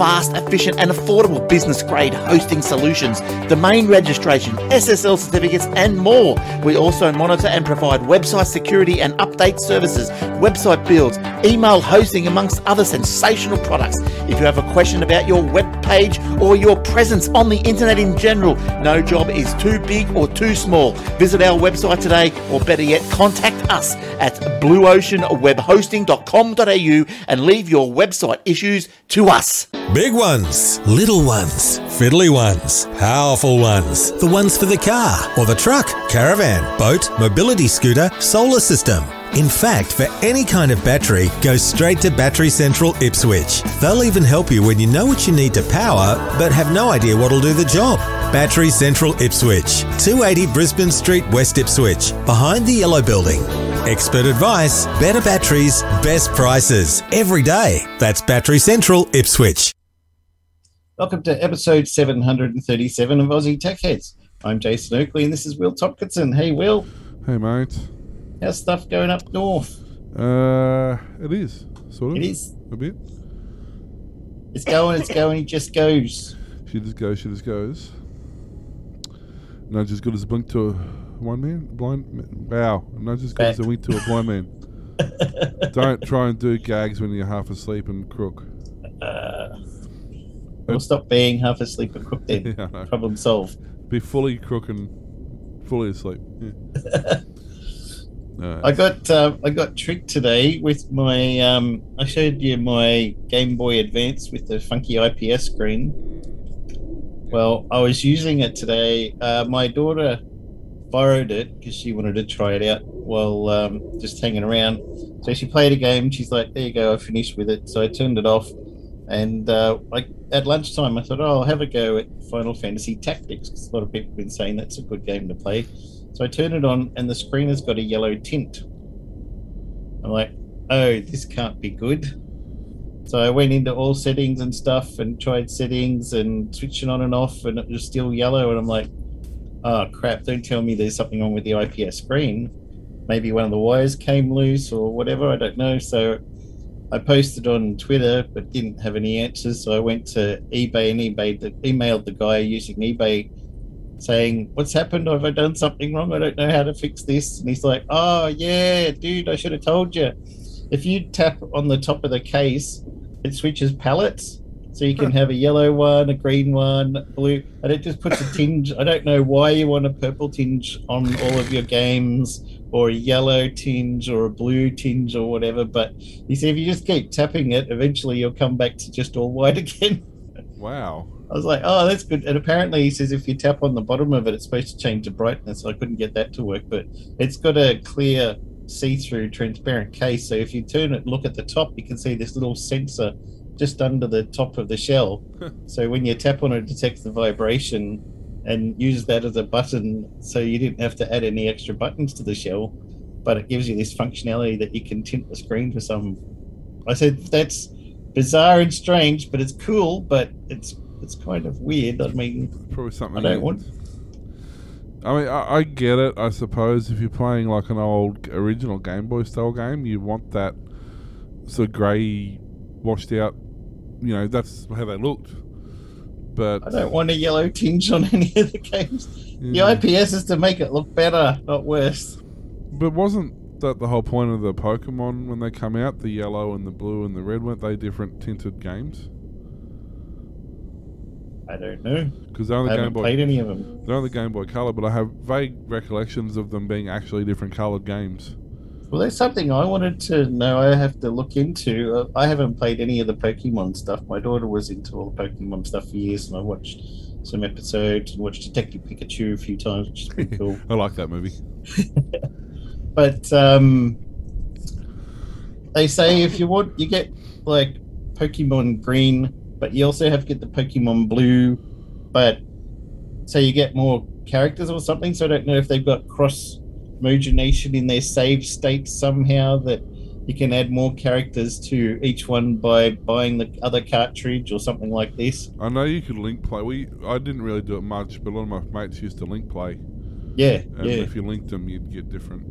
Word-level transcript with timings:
fast, 0.00 0.32
efficient, 0.32 0.78
and 0.78 0.90
affordable 0.90 1.46
business 1.46 1.82
grade 1.82 2.14
hosting 2.14 2.62
solutions, 2.62 3.20
domain 3.50 3.86
registration, 3.86 4.56
SSL 4.70 5.18
certificates, 5.18 5.66
and 5.76 5.98
more. 5.98 6.36
We 6.64 6.74
also 6.74 7.12
monitor 7.12 7.48
and 7.48 7.66
provide 7.66 8.00
website 8.00 8.46
security 8.46 9.02
and 9.02 9.12
update 9.18 9.60
services, 9.60 10.08
website 10.40 10.88
builds, 10.88 11.18
email 11.44 11.82
hosting, 11.82 12.26
amongst 12.26 12.62
other 12.64 12.82
sensational 12.82 13.58
products. 13.58 13.98
If 14.22 14.38
you 14.38 14.46
have 14.46 14.56
a 14.56 14.72
question 14.72 15.02
about 15.02 15.28
your 15.28 15.42
web 15.42 15.82
page 15.82 16.18
or 16.40 16.56
your 16.56 16.76
presence 16.76 17.28
on 17.28 17.50
the 17.50 17.58
internet 17.58 17.98
in 17.98 18.16
general, 18.16 18.56
no 18.80 19.02
job 19.02 19.28
is 19.28 19.52
too 19.54 19.78
big 19.80 20.08
or 20.16 20.28
too 20.28 20.54
small. 20.54 20.92
Visit 21.18 21.42
our 21.42 21.60
website 21.60 22.00
today, 22.00 22.32
or 22.50 22.58
better 22.60 22.84
yet, 22.84 23.02
contact 23.10 23.70
us 23.70 23.96
at 24.18 24.36
blueoceanwebhosting.com.au 24.62 27.04
and 27.28 27.44
leave 27.44 27.68
your 27.68 27.92
website 27.92 28.38
issues 28.46 28.88
to 29.08 29.28
us. 29.28 29.66
Big 29.94 30.14
ones, 30.14 30.78
little 30.86 31.24
ones, 31.24 31.80
fiddly 31.98 32.30
ones, 32.30 32.86
powerful 32.96 33.58
ones, 33.58 34.12
the 34.20 34.26
ones 34.26 34.56
for 34.56 34.66
the 34.66 34.76
car 34.76 35.18
or 35.36 35.44
the 35.44 35.54
truck, 35.56 35.88
caravan, 36.08 36.62
boat, 36.78 37.10
mobility 37.18 37.66
scooter, 37.66 38.08
solar 38.20 38.60
system. 38.60 39.02
In 39.34 39.48
fact, 39.48 39.92
for 39.92 40.06
any 40.22 40.44
kind 40.44 40.70
of 40.70 40.84
battery, 40.84 41.28
go 41.42 41.56
straight 41.56 42.00
to 42.02 42.10
Battery 42.12 42.50
Central 42.50 42.94
Ipswich. 43.02 43.62
They'll 43.80 44.04
even 44.04 44.22
help 44.22 44.48
you 44.52 44.62
when 44.62 44.78
you 44.78 44.86
know 44.86 45.06
what 45.06 45.26
you 45.26 45.32
need 45.32 45.54
to 45.54 45.62
power, 45.64 46.14
but 46.38 46.52
have 46.52 46.72
no 46.72 46.90
idea 46.90 47.16
what'll 47.16 47.40
do 47.40 47.52
the 47.52 47.64
job. 47.64 47.98
Battery 48.32 48.70
Central 48.70 49.20
Ipswich, 49.20 49.80
280 49.98 50.46
Brisbane 50.52 50.92
Street, 50.92 51.28
West 51.32 51.58
Ipswich, 51.58 52.12
behind 52.26 52.64
the 52.64 52.74
Yellow 52.74 53.02
Building. 53.02 53.42
Expert 53.88 54.24
advice, 54.26 54.86
better 55.00 55.20
batteries, 55.20 55.82
best 56.04 56.30
prices, 56.30 57.02
every 57.10 57.42
day. 57.42 57.84
That's 57.98 58.22
Battery 58.22 58.60
Central 58.60 59.08
Ipswich. 59.12 59.72
Welcome 61.00 61.22
to 61.22 61.42
episode 61.42 61.88
737 61.88 63.20
of 63.20 63.28
Aussie 63.28 63.58
Tech 63.58 63.80
Heads. 63.80 64.16
I'm 64.44 64.60
Jason 64.60 64.98
Oakley 65.00 65.24
and 65.24 65.32
this 65.32 65.46
is 65.46 65.56
Will 65.56 65.72
Topkinson. 65.72 66.30
Hey, 66.34 66.52
Will. 66.52 66.86
Hey, 67.24 67.38
mate. 67.38 67.74
How's 68.42 68.58
stuff 68.58 68.86
going 68.86 69.08
up 69.08 69.26
north? 69.32 69.82
Uh, 70.14 70.98
it 71.22 71.32
is 71.32 71.64
sort 71.88 72.12
of. 72.12 72.16
It 72.18 72.24
is. 72.26 72.54
a 72.70 72.76
bit. 72.76 72.94
It's 74.52 74.66
going, 74.66 75.00
it's 75.00 75.08
going, 75.08 75.40
it 75.40 75.46
just 75.46 75.72
goes. 75.72 76.36
She 76.66 76.80
just 76.80 76.96
goes. 76.96 77.18
She 77.18 77.30
just 77.30 77.46
goes. 77.46 77.92
Not 79.70 79.90
as 79.90 80.02
good 80.02 80.12
as 80.12 80.24
a 80.24 80.26
blink 80.26 80.50
to 80.50 80.68
a 80.68 80.72
one 80.72 81.40
man 81.40 81.66
blind. 81.72 82.12
ma- 82.12 82.24
Wow, 82.56 82.84
not 82.98 83.12
as 83.22 83.32
good 83.32 83.46
as 83.46 83.58
a 83.58 83.62
wink 83.62 83.82
to 83.84 83.96
a 83.96 84.00
blind 84.04 84.26
man. 84.28 85.70
Don't 85.72 86.02
try 86.02 86.28
and 86.28 86.38
do 86.38 86.58
gags 86.58 87.00
when 87.00 87.10
you're 87.10 87.24
half 87.24 87.48
asleep 87.48 87.88
and 87.88 88.06
crook. 88.10 88.44
Uh, 89.00 89.48
we'll 90.70 90.80
stop 90.90 91.08
being 91.08 91.38
half 91.38 91.60
asleep 91.60 91.94
and 91.96 92.06
cook 92.06 92.26
then. 92.26 92.54
Yeah, 92.58 92.84
Problem 92.86 93.16
solved. 93.16 93.58
Be 93.88 94.00
fully 94.00 94.38
crook 94.38 94.68
and 94.68 94.88
fully 95.68 95.90
asleep. 95.90 96.20
Yeah. 96.82 97.20
No, 98.46 98.60
I 98.64 98.72
got 98.72 99.10
uh, 99.10 99.36
I 99.44 99.50
got 99.50 99.76
tricked 99.76 100.08
today 100.08 100.60
with 100.60 100.90
my 100.90 101.40
um, 101.40 101.82
I 101.98 102.06
showed 102.06 102.40
you 102.40 102.56
my 102.56 103.14
Game 103.28 103.54
Boy 103.54 103.80
Advance 103.80 104.30
with 104.30 104.48
the 104.48 104.58
funky 104.58 104.96
IPS 104.96 105.44
screen. 105.44 105.92
Well, 107.30 107.66
I 107.70 107.80
was 107.80 108.02
using 108.02 108.40
it 108.40 108.56
today. 108.56 109.14
Uh, 109.20 109.44
my 109.46 109.68
daughter 109.68 110.20
borrowed 110.90 111.30
it 111.30 111.58
because 111.58 111.74
she 111.74 111.92
wanted 111.92 112.14
to 112.14 112.24
try 112.24 112.54
it 112.54 112.62
out 112.62 112.82
while 112.82 113.48
um, 113.50 114.00
just 114.00 114.20
hanging 114.22 114.42
around. 114.42 114.78
So 115.22 115.34
she 115.34 115.44
played 115.44 115.72
a 115.72 115.76
game. 115.76 116.10
She's 116.10 116.32
like, 116.32 116.54
"There 116.54 116.62
you 116.62 116.72
go, 116.72 116.94
I 116.94 116.96
finished 116.96 117.36
with 117.36 117.50
it." 117.50 117.68
So 117.68 117.82
I 117.82 117.88
turned 117.88 118.16
it 118.16 118.24
off, 118.24 118.48
and 119.10 119.50
uh, 119.50 119.78
like 119.90 120.06
at 120.30 120.46
lunchtime, 120.46 120.96
I 120.96 121.02
thought, 121.02 121.20
"Oh, 121.20 121.40
I'll 121.40 121.44
have 121.44 121.60
a 121.60 121.66
go 121.66 121.98
at 121.98 122.06
Final 122.30 122.54
Fantasy 122.54 122.94
Tactics 122.94 123.48
because 123.48 123.68
a 123.68 123.72
lot 123.72 123.82
of 123.82 123.92
people 123.92 124.10
have 124.10 124.16
been 124.16 124.30
saying 124.30 124.56
that's 124.56 124.78
a 124.78 124.82
good 124.82 125.04
game 125.04 125.28
to 125.28 125.34
play. 125.34 125.66
So 126.12 126.24
I 126.24 126.28
turn 126.28 126.52
it 126.52 126.64
on, 126.64 126.92
and 126.96 127.10
the 127.10 127.14
screen 127.14 127.48
has 127.48 127.60
got 127.60 127.76
a 127.76 127.82
yellow 127.82 128.14
tint. 128.14 128.62
I'm 130.04 130.10
like, 130.10 130.30
"Oh, 130.70 131.00
this 131.00 131.24
can't 131.24 131.60
be 131.60 131.70
good." 131.70 132.06
So 133.04 133.18
I 133.18 133.30
went 133.30 133.52
into 133.52 133.74
all 133.74 133.94
settings 133.94 134.40
and 134.40 134.54
stuff, 134.54 135.00
and 135.00 135.20
tried 135.20 135.50
settings 135.50 136.12
and 136.12 136.54
switching 136.54 136.88
on 136.88 137.02
and 137.02 137.14
off, 137.14 137.44
and 137.44 137.58
it 137.58 137.68
was 137.68 137.84
still 137.84 138.14
yellow. 138.14 138.50
And 138.50 138.58
I'm 138.60 138.66
like, 138.66 138.88
"Oh 139.64 139.86
crap! 139.92 140.22
Don't 140.22 140.44
tell 140.44 140.62
me 140.62 140.76
there's 140.76 140.94
something 140.94 141.20
wrong 141.20 141.32
with 141.32 141.44
the 141.44 141.54
IPS 141.54 141.98
screen." 141.98 142.50
maybe 143.08 143.32
one 143.32 143.42
of 143.42 143.50
the 143.50 143.58
wires 143.58 143.96
came 143.96 144.32
loose 144.32 144.70
or 144.70 144.94
whatever. 144.94 145.28
I 145.28 145.36
don't 145.36 145.56
know. 145.56 145.80
So 145.80 146.20
I 146.92 146.98
posted 146.98 147.46
on 147.46 147.76
Twitter, 147.76 148.26
but 148.32 148.50
didn't 148.50 148.78
have 148.78 148.96
any 148.96 149.18
answers. 149.18 149.62
So 149.64 149.72
I 149.72 149.78
went 149.78 150.06
to 150.08 150.42
eBay 150.52 150.90
and 150.90 151.00
eBay 151.00 151.38
the, 151.38 151.50
emailed 151.68 152.04
the 152.04 152.12
guy 152.12 152.38
using 152.38 152.76
eBay 152.76 153.30
saying, 153.98 154.50
"What's 154.54 154.72
happened? 154.72 155.06
Have 155.06 155.24
I 155.24 155.30
done 155.30 155.54
something 155.54 155.94
wrong? 155.94 156.12
I 156.12 156.18
don't 156.18 156.36
know 156.36 156.50
how 156.50 156.64
to 156.64 156.74
fix 156.74 157.02
this." 157.02 157.38
And 157.40 157.48
he's 157.48 157.62
like, 157.62 157.84
"Oh 157.90 158.26
yeah, 158.26 158.90
dude, 158.90 159.28
I 159.28 159.36
should 159.36 159.52
have 159.52 159.60
told 159.60 159.94
you. 159.94 160.12
If 160.70 160.84
you 160.84 161.00
tap 161.00 161.40
on 161.54 161.68
the 161.68 161.78
top 161.78 162.04
of 162.04 162.10
the 162.10 162.20
case, 162.20 162.84
it 163.24 163.34
switches 163.34 163.72
palettes." 163.72 164.40
So 164.72 164.84
you 164.84 164.94
can 164.94 165.10
have 165.10 165.30
a 165.30 165.34
yellow 165.34 165.72
one, 165.72 166.08
a 166.10 166.14
green 166.14 166.52
one, 166.52 166.96
blue, 167.14 167.42
and 167.62 167.72
it 167.72 167.82
just 167.82 168.00
puts 168.00 168.20
a 168.20 168.32
tinge. 168.32 168.72
I 168.72 168.84
don't 168.84 169.04
know 169.04 169.22
why 169.22 169.50
you 169.50 169.66
want 169.66 169.84
a 169.84 169.90
purple 169.90 170.28
tinge 170.28 170.78
on 170.88 171.14
all 171.22 171.38
of 171.38 171.52
your 171.52 171.62
games, 171.62 172.42
or 172.72 172.90
a 172.90 172.94
yellow 172.94 173.48
tinge, 173.48 174.08
or 174.08 174.26
a 174.26 174.30
blue 174.30 174.70
tinge, 174.70 175.16
or 175.16 175.30
whatever. 175.30 175.64
But 175.64 175.94
you 175.98 176.36
see, 176.36 176.48
if 176.48 176.56
you 176.56 176.64
just 176.64 176.86
keep 176.86 177.10
tapping 177.10 177.52
it, 177.52 177.70
eventually 177.70 178.18
you'll 178.18 178.32
come 178.32 178.56
back 178.56 178.76
to 178.78 178.90
just 178.90 179.16
all 179.16 179.32
white 179.40 179.58
again. 179.58 180.04
wow. 180.56 181.08
I 181.30 181.34
was 181.34 181.44
like, 181.44 181.60
oh, 181.62 181.86
that's 181.86 182.02
good. 182.02 182.24
And 182.24 182.36
apparently, 182.36 182.82
he 182.82 182.90
says 182.90 183.12
if 183.12 183.28
you 183.28 183.34
tap 183.34 183.62
on 183.62 183.74
the 183.74 183.80
bottom 183.80 184.12
of 184.12 184.26
it, 184.26 184.34
it's 184.34 184.44
supposed 184.44 184.76
to 184.76 184.82
change 184.82 185.04
the 185.04 185.12
brightness. 185.12 185.64
I 185.64 185.72
couldn't 185.74 185.96
get 185.96 186.12
that 186.14 186.32
to 186.34 186.44
work, 186.44 186.62
but 186.66 186.86
it's 187.20 187.36
got 187.36 187.56
a 187.56 187.80
clear, 187.84 188.36
see-through, 188.66 189.30
transparent 189.30 189.92
case. 189.92 190.28
So 190.28 190.34
if 190.34 190.52
you 190.52 190.62
turn 190.62 190.92
it, 190.92 191.06
look 191.06 191.24
at 191.24 191.34
the 191.34 191.44
top, 191.44 191.72
you 191.76 191.86
can 191.86 191.96
see 191.96 192.16
this 192.16 192.34
little 192.34 192.56
sensor 192.56 193.12
just 193.56 193.80
under 193.80 194.08
the 194.08 194.24
top 194.24 194.58
of 194.58 194.66
the 194.66 194.76
shell. 194.76 195.22
so 195.66 195.88
when 195.88 196.04
you 196.04 196.14
tap 196.14 196.42
on 196.42 196.50
it, 196.50 196.58
it 196.58 196.66
detects 196.66 197.02
the 197.02 197.12
vibration 197.12 198.02
and 198.50 198.80
uses 198.80 199.06
that 199.06 199.24
as 199.24 199.36
a 199.36 199.42
button. 199.42 200.10
So 200.22 200.40
you 200.40 200.58
didn't 200.58 200.80
have 200.80 200.96
to 200.96 201.14
add 201.14 201.24
any 201.24 201.48
extra 201.48 201.74
buttons 201.74 202.12
to 202.14 202.22
the 202.22 202.34
shell, 202.34 202.68
but 203.22 203.36
it 203.36 203.48
gives 203.48 203.68
you 203.68 203.76
this 203.76 203.94
functionality 203.94 204.58
that 204.58 204.74
you 204.74 204.84
can 204.84 205.02
tint 205.02 205.28
the 205.28 205.36
screen 205.36 205.72
for 205.72 205.80
some. 205.80 206.18
I 206.88 206.94
said 206.94 207.18
that's 207.26 207.68
bizarre 208.14 208.60
and 208.60 208.72
strange, 208.74 209.30
but 209.30 209.40
it's 209.40 209.52
cool. 209.52 210.00
But 210.00 210.30
it's 210.48 210.74
it's 211.02 211.14
kind 211.14 211.46
of 211.46 211.60
weird. 211.60 212.02
I 212.02 212.08
mean, 212.08 212.48
Probably 212.72 212.90
something. 212.90 213.24
I 213.24 213.34
don't 213.34 213.42
want. 213.42 213.62
I 215.02 215.18
mean, 215.18 215.28
I, 215.28 215.54
I 215.56 215.62
get 215.62 215.98
it. 215.98 216.18
I 216.18 216.28
suppose 216.28 216.90
if 216.90 217.00
you're 217.00 217.08
playing 217.08 217.48
like 217.48 217.70
an 217.70 217.78
old 217.78 218.28
original 218.28 218.78
Game 218.78 219.06
Boy 219.06 219.22
style 219.22 219.52
game, 219.52 219.86
you 219.86 220.00
want 220.00 220.32
that 220.32 220.54
sort 221.46 221.68
of 221.68 221.72
grey, 221.72 222.38
washed 222.40 223.12
out. 223.12 223.34
You 224.02 224.14
know, 224.14 224.26
that's 224.26 224.66
how 224.74 224.84
they 224.84 224.96
looked. 224.96 225.30
But 226.40 226.66
I 226.66 226.70
don't 226.70 226.90
want 226.90 227.10
a 227.10 227.14
yellow 227.14 227.50
tinge 227.50 227.92
on 227.92 228.06
any 228.06 228.32
of 228.34 228.50
the 228.50 228.58
games. 228.58 229.06
yeah. 229.42 229.74
The 229.74 229.98
IPS 230.00 230.14
is 230.14 230.24
to 230.24 230.38
make 230.38 230.58
it 230.58 230.72
look 230.72 230.94
better, 230.94 231.38
not 231.44 231.64
worse. 231.66 232.16
But 232.72 232.94
wasn't 232.94 233.60
that 233.60 233.78
the 233.78 233.88
whole 233.88 234.02
point 234.02 234.30
of 234.30 234.40
the 234.40 234.54
Pokemon 234.54 235.26
when 235.26 235.40
they 235.40 235.50
come 235.50 235.76
out? 235.76 235.98
The 235.98 236.08
yellow 236.08 236.54
and 236.54 236.66
the 236.66 236.70
blue 236.70 237.04
and 237.04 237.14
the 237.14 237.20
red 237.20 237.42
weren't 237.42 237.60
they 237.60 237.76
different 237.76 238.22
tinted 238.22 238.58
games? 238.58 239.10
I 241.46 241.58
don't 241.58 241.82
know. 241.82 242.04
Because 242.28 242.48
they're 242.48 242.56
I 242.56 242.60
on 242.60 242.66
the 242.66 242.70
haven't 242.70 242.86
Game 242.86 242.92
Boy. 242.94 243.00
played 243.02 243.20
any 243.20 243.38
of 243.38 243.48
them. 243.48 243.84
They're 243.84 243.96
on 243.96 244.02
the 244.02 244.08
Game 244.08 244.32
Boy 244.32 244.44
Color, 244.44 244.72
but 244.72 244.86
I 244.86 244.90
have 244.92 245.10
vague 245.10 245.56
recollections 245.66 246.38
of 246.38 246.48
them 246.50 246.66
being 246.66 246.88
actually 246.88 247.26
different 247.26 247.54
colored 247.54 247.84
games. 247.84 248.36
Well, 248.90 249.00
that's 249.00 249.16
something 249.16 249.52
I 249.52 249.64
wanted 249.64 250.00
to 250.02 250.26
know. 250.26 250.58
I 250.58 250.74
have 250.74 250.98
to 251.00 251.10
look 251.10 251.36
into. 251.36 251.94
Uh, 251.94 252.18
I 252.18 252.26
haven't 252.26 252.56
played 252.56 252.80
any 252.80 252.98
of 252.98 253.06
the 253.06 253.14
Pokemon 253.14 253.76
stuff. 253.76 254.00
My 254.08 254.18
daughter 254.18 254.48
was 254.48 254.70
into 254.70 254.96
all 254.96 255.10
the 255.10 255.22
Pokemon 255.22 255.66
stuff 255.66 255.88
for 255.88 255.96
years, 255.96 256.28
and 256.28 256.36
I 256.36 256.40
watched 256.40 256.82
some 257.22 257.44
episodes 257.44 258.12
and 258.12 258.20
watched 258.20 258.42
Detective 258.42 258.82
Pikachu 258.82 259.34
a 259.34 259.36
few 259.36 259.56
times, 259.56 259.88
which 259.88 260.02
is 260.02 260.08
pretty 260.08 260.36
cool. 260.38 260.58
I 260.68 260.74
like 260.74 260.94
that 260.96 261.08
movie. 261.08 261.32
But 262.94 263.32
um, 263.32 263.98
they 265.74 265.86
say 265.86 266.22
if 266.22 266.40
you 266.40 266.46
want, 266.46 266.78
you 266.78 266.88
get 266.88 267.10
like 267.44 267.76
Pokemon 268.14 268.82
Green, 268.82 269.32
but 269.58 269.72
you 269.72 269.86
also 269.86 270.10
have 270.10 270.20
to 270.20 270.26
get 270.26 270.40
the 270.40 270.46
Pokemon 270.46 271.08
Blue. 271.08 271.56
But 272.10 272.40
so 273.26 273.38
you 273.38 273.52
get 273.52 273.74
more 273.74 274.06
characters 274.26 274.70
or 274.70 274.80
something. 274.80 275.14
So 275.14 275.26
I 275.26 275.28
don't 275.28 275.46
know 275.46 275.56
if 275.56 275.68
they've 275.68 275.84
got 275.84 276.06
cross 276.08 276.58
mogenation 277.02 277.74
in 277.74 277.86
their 277.86 278.00
save 278.00 278.44
states 278.44 278.92
somehow 278.92 279.58
that 279.58 279.82
you 280.26 280.34
can 280.34 280.52
add 280.52 280.70
more 280.70 280.94
characters 280.94 281.58
to 281.58 281.98
each 282.02 282.28
one 282.28 282.56
by 282.56 282.90
buying 282.90 283.38
the 283.38 283.50
other 283.62 283.80
cartridge 283.80 284.52
or 284.52 284.60
something 284.60 284.90
like 284.90 285.16
this. 285.16 285.50
I 285.58 285.68
know 285.68 285.84
you 285.84 286.02
could 286.02 286.18
link 286.18 286.42
play. 286.42 286.62
We 286.62 286.88
I 287.04 287.18
didn't 287.18 287.42
really 287.42 287.62
do 287.62 287.76
it 287.76 287.82
much, 287.82 288.22
but 288.22 288.30
a 288.30 288.34
lot 288.36 288.42
of 288.42 288.48
my 288.48 288.86
mates 288.86 289.00
used 289.02 289.18
to 289.18 289.24
link 289.24 289.48
play, 289.50 289.78
Yeah, 290.36 290.62
and 290.76 290.84
yeah. 290.84 290.96
if 290.96 291.16
you 291.16 291.26
linked 291.26 291.48
them, 291.48 291.68
you'd 291.68 291.90
get 291.90 292.10
different 292.10 292.44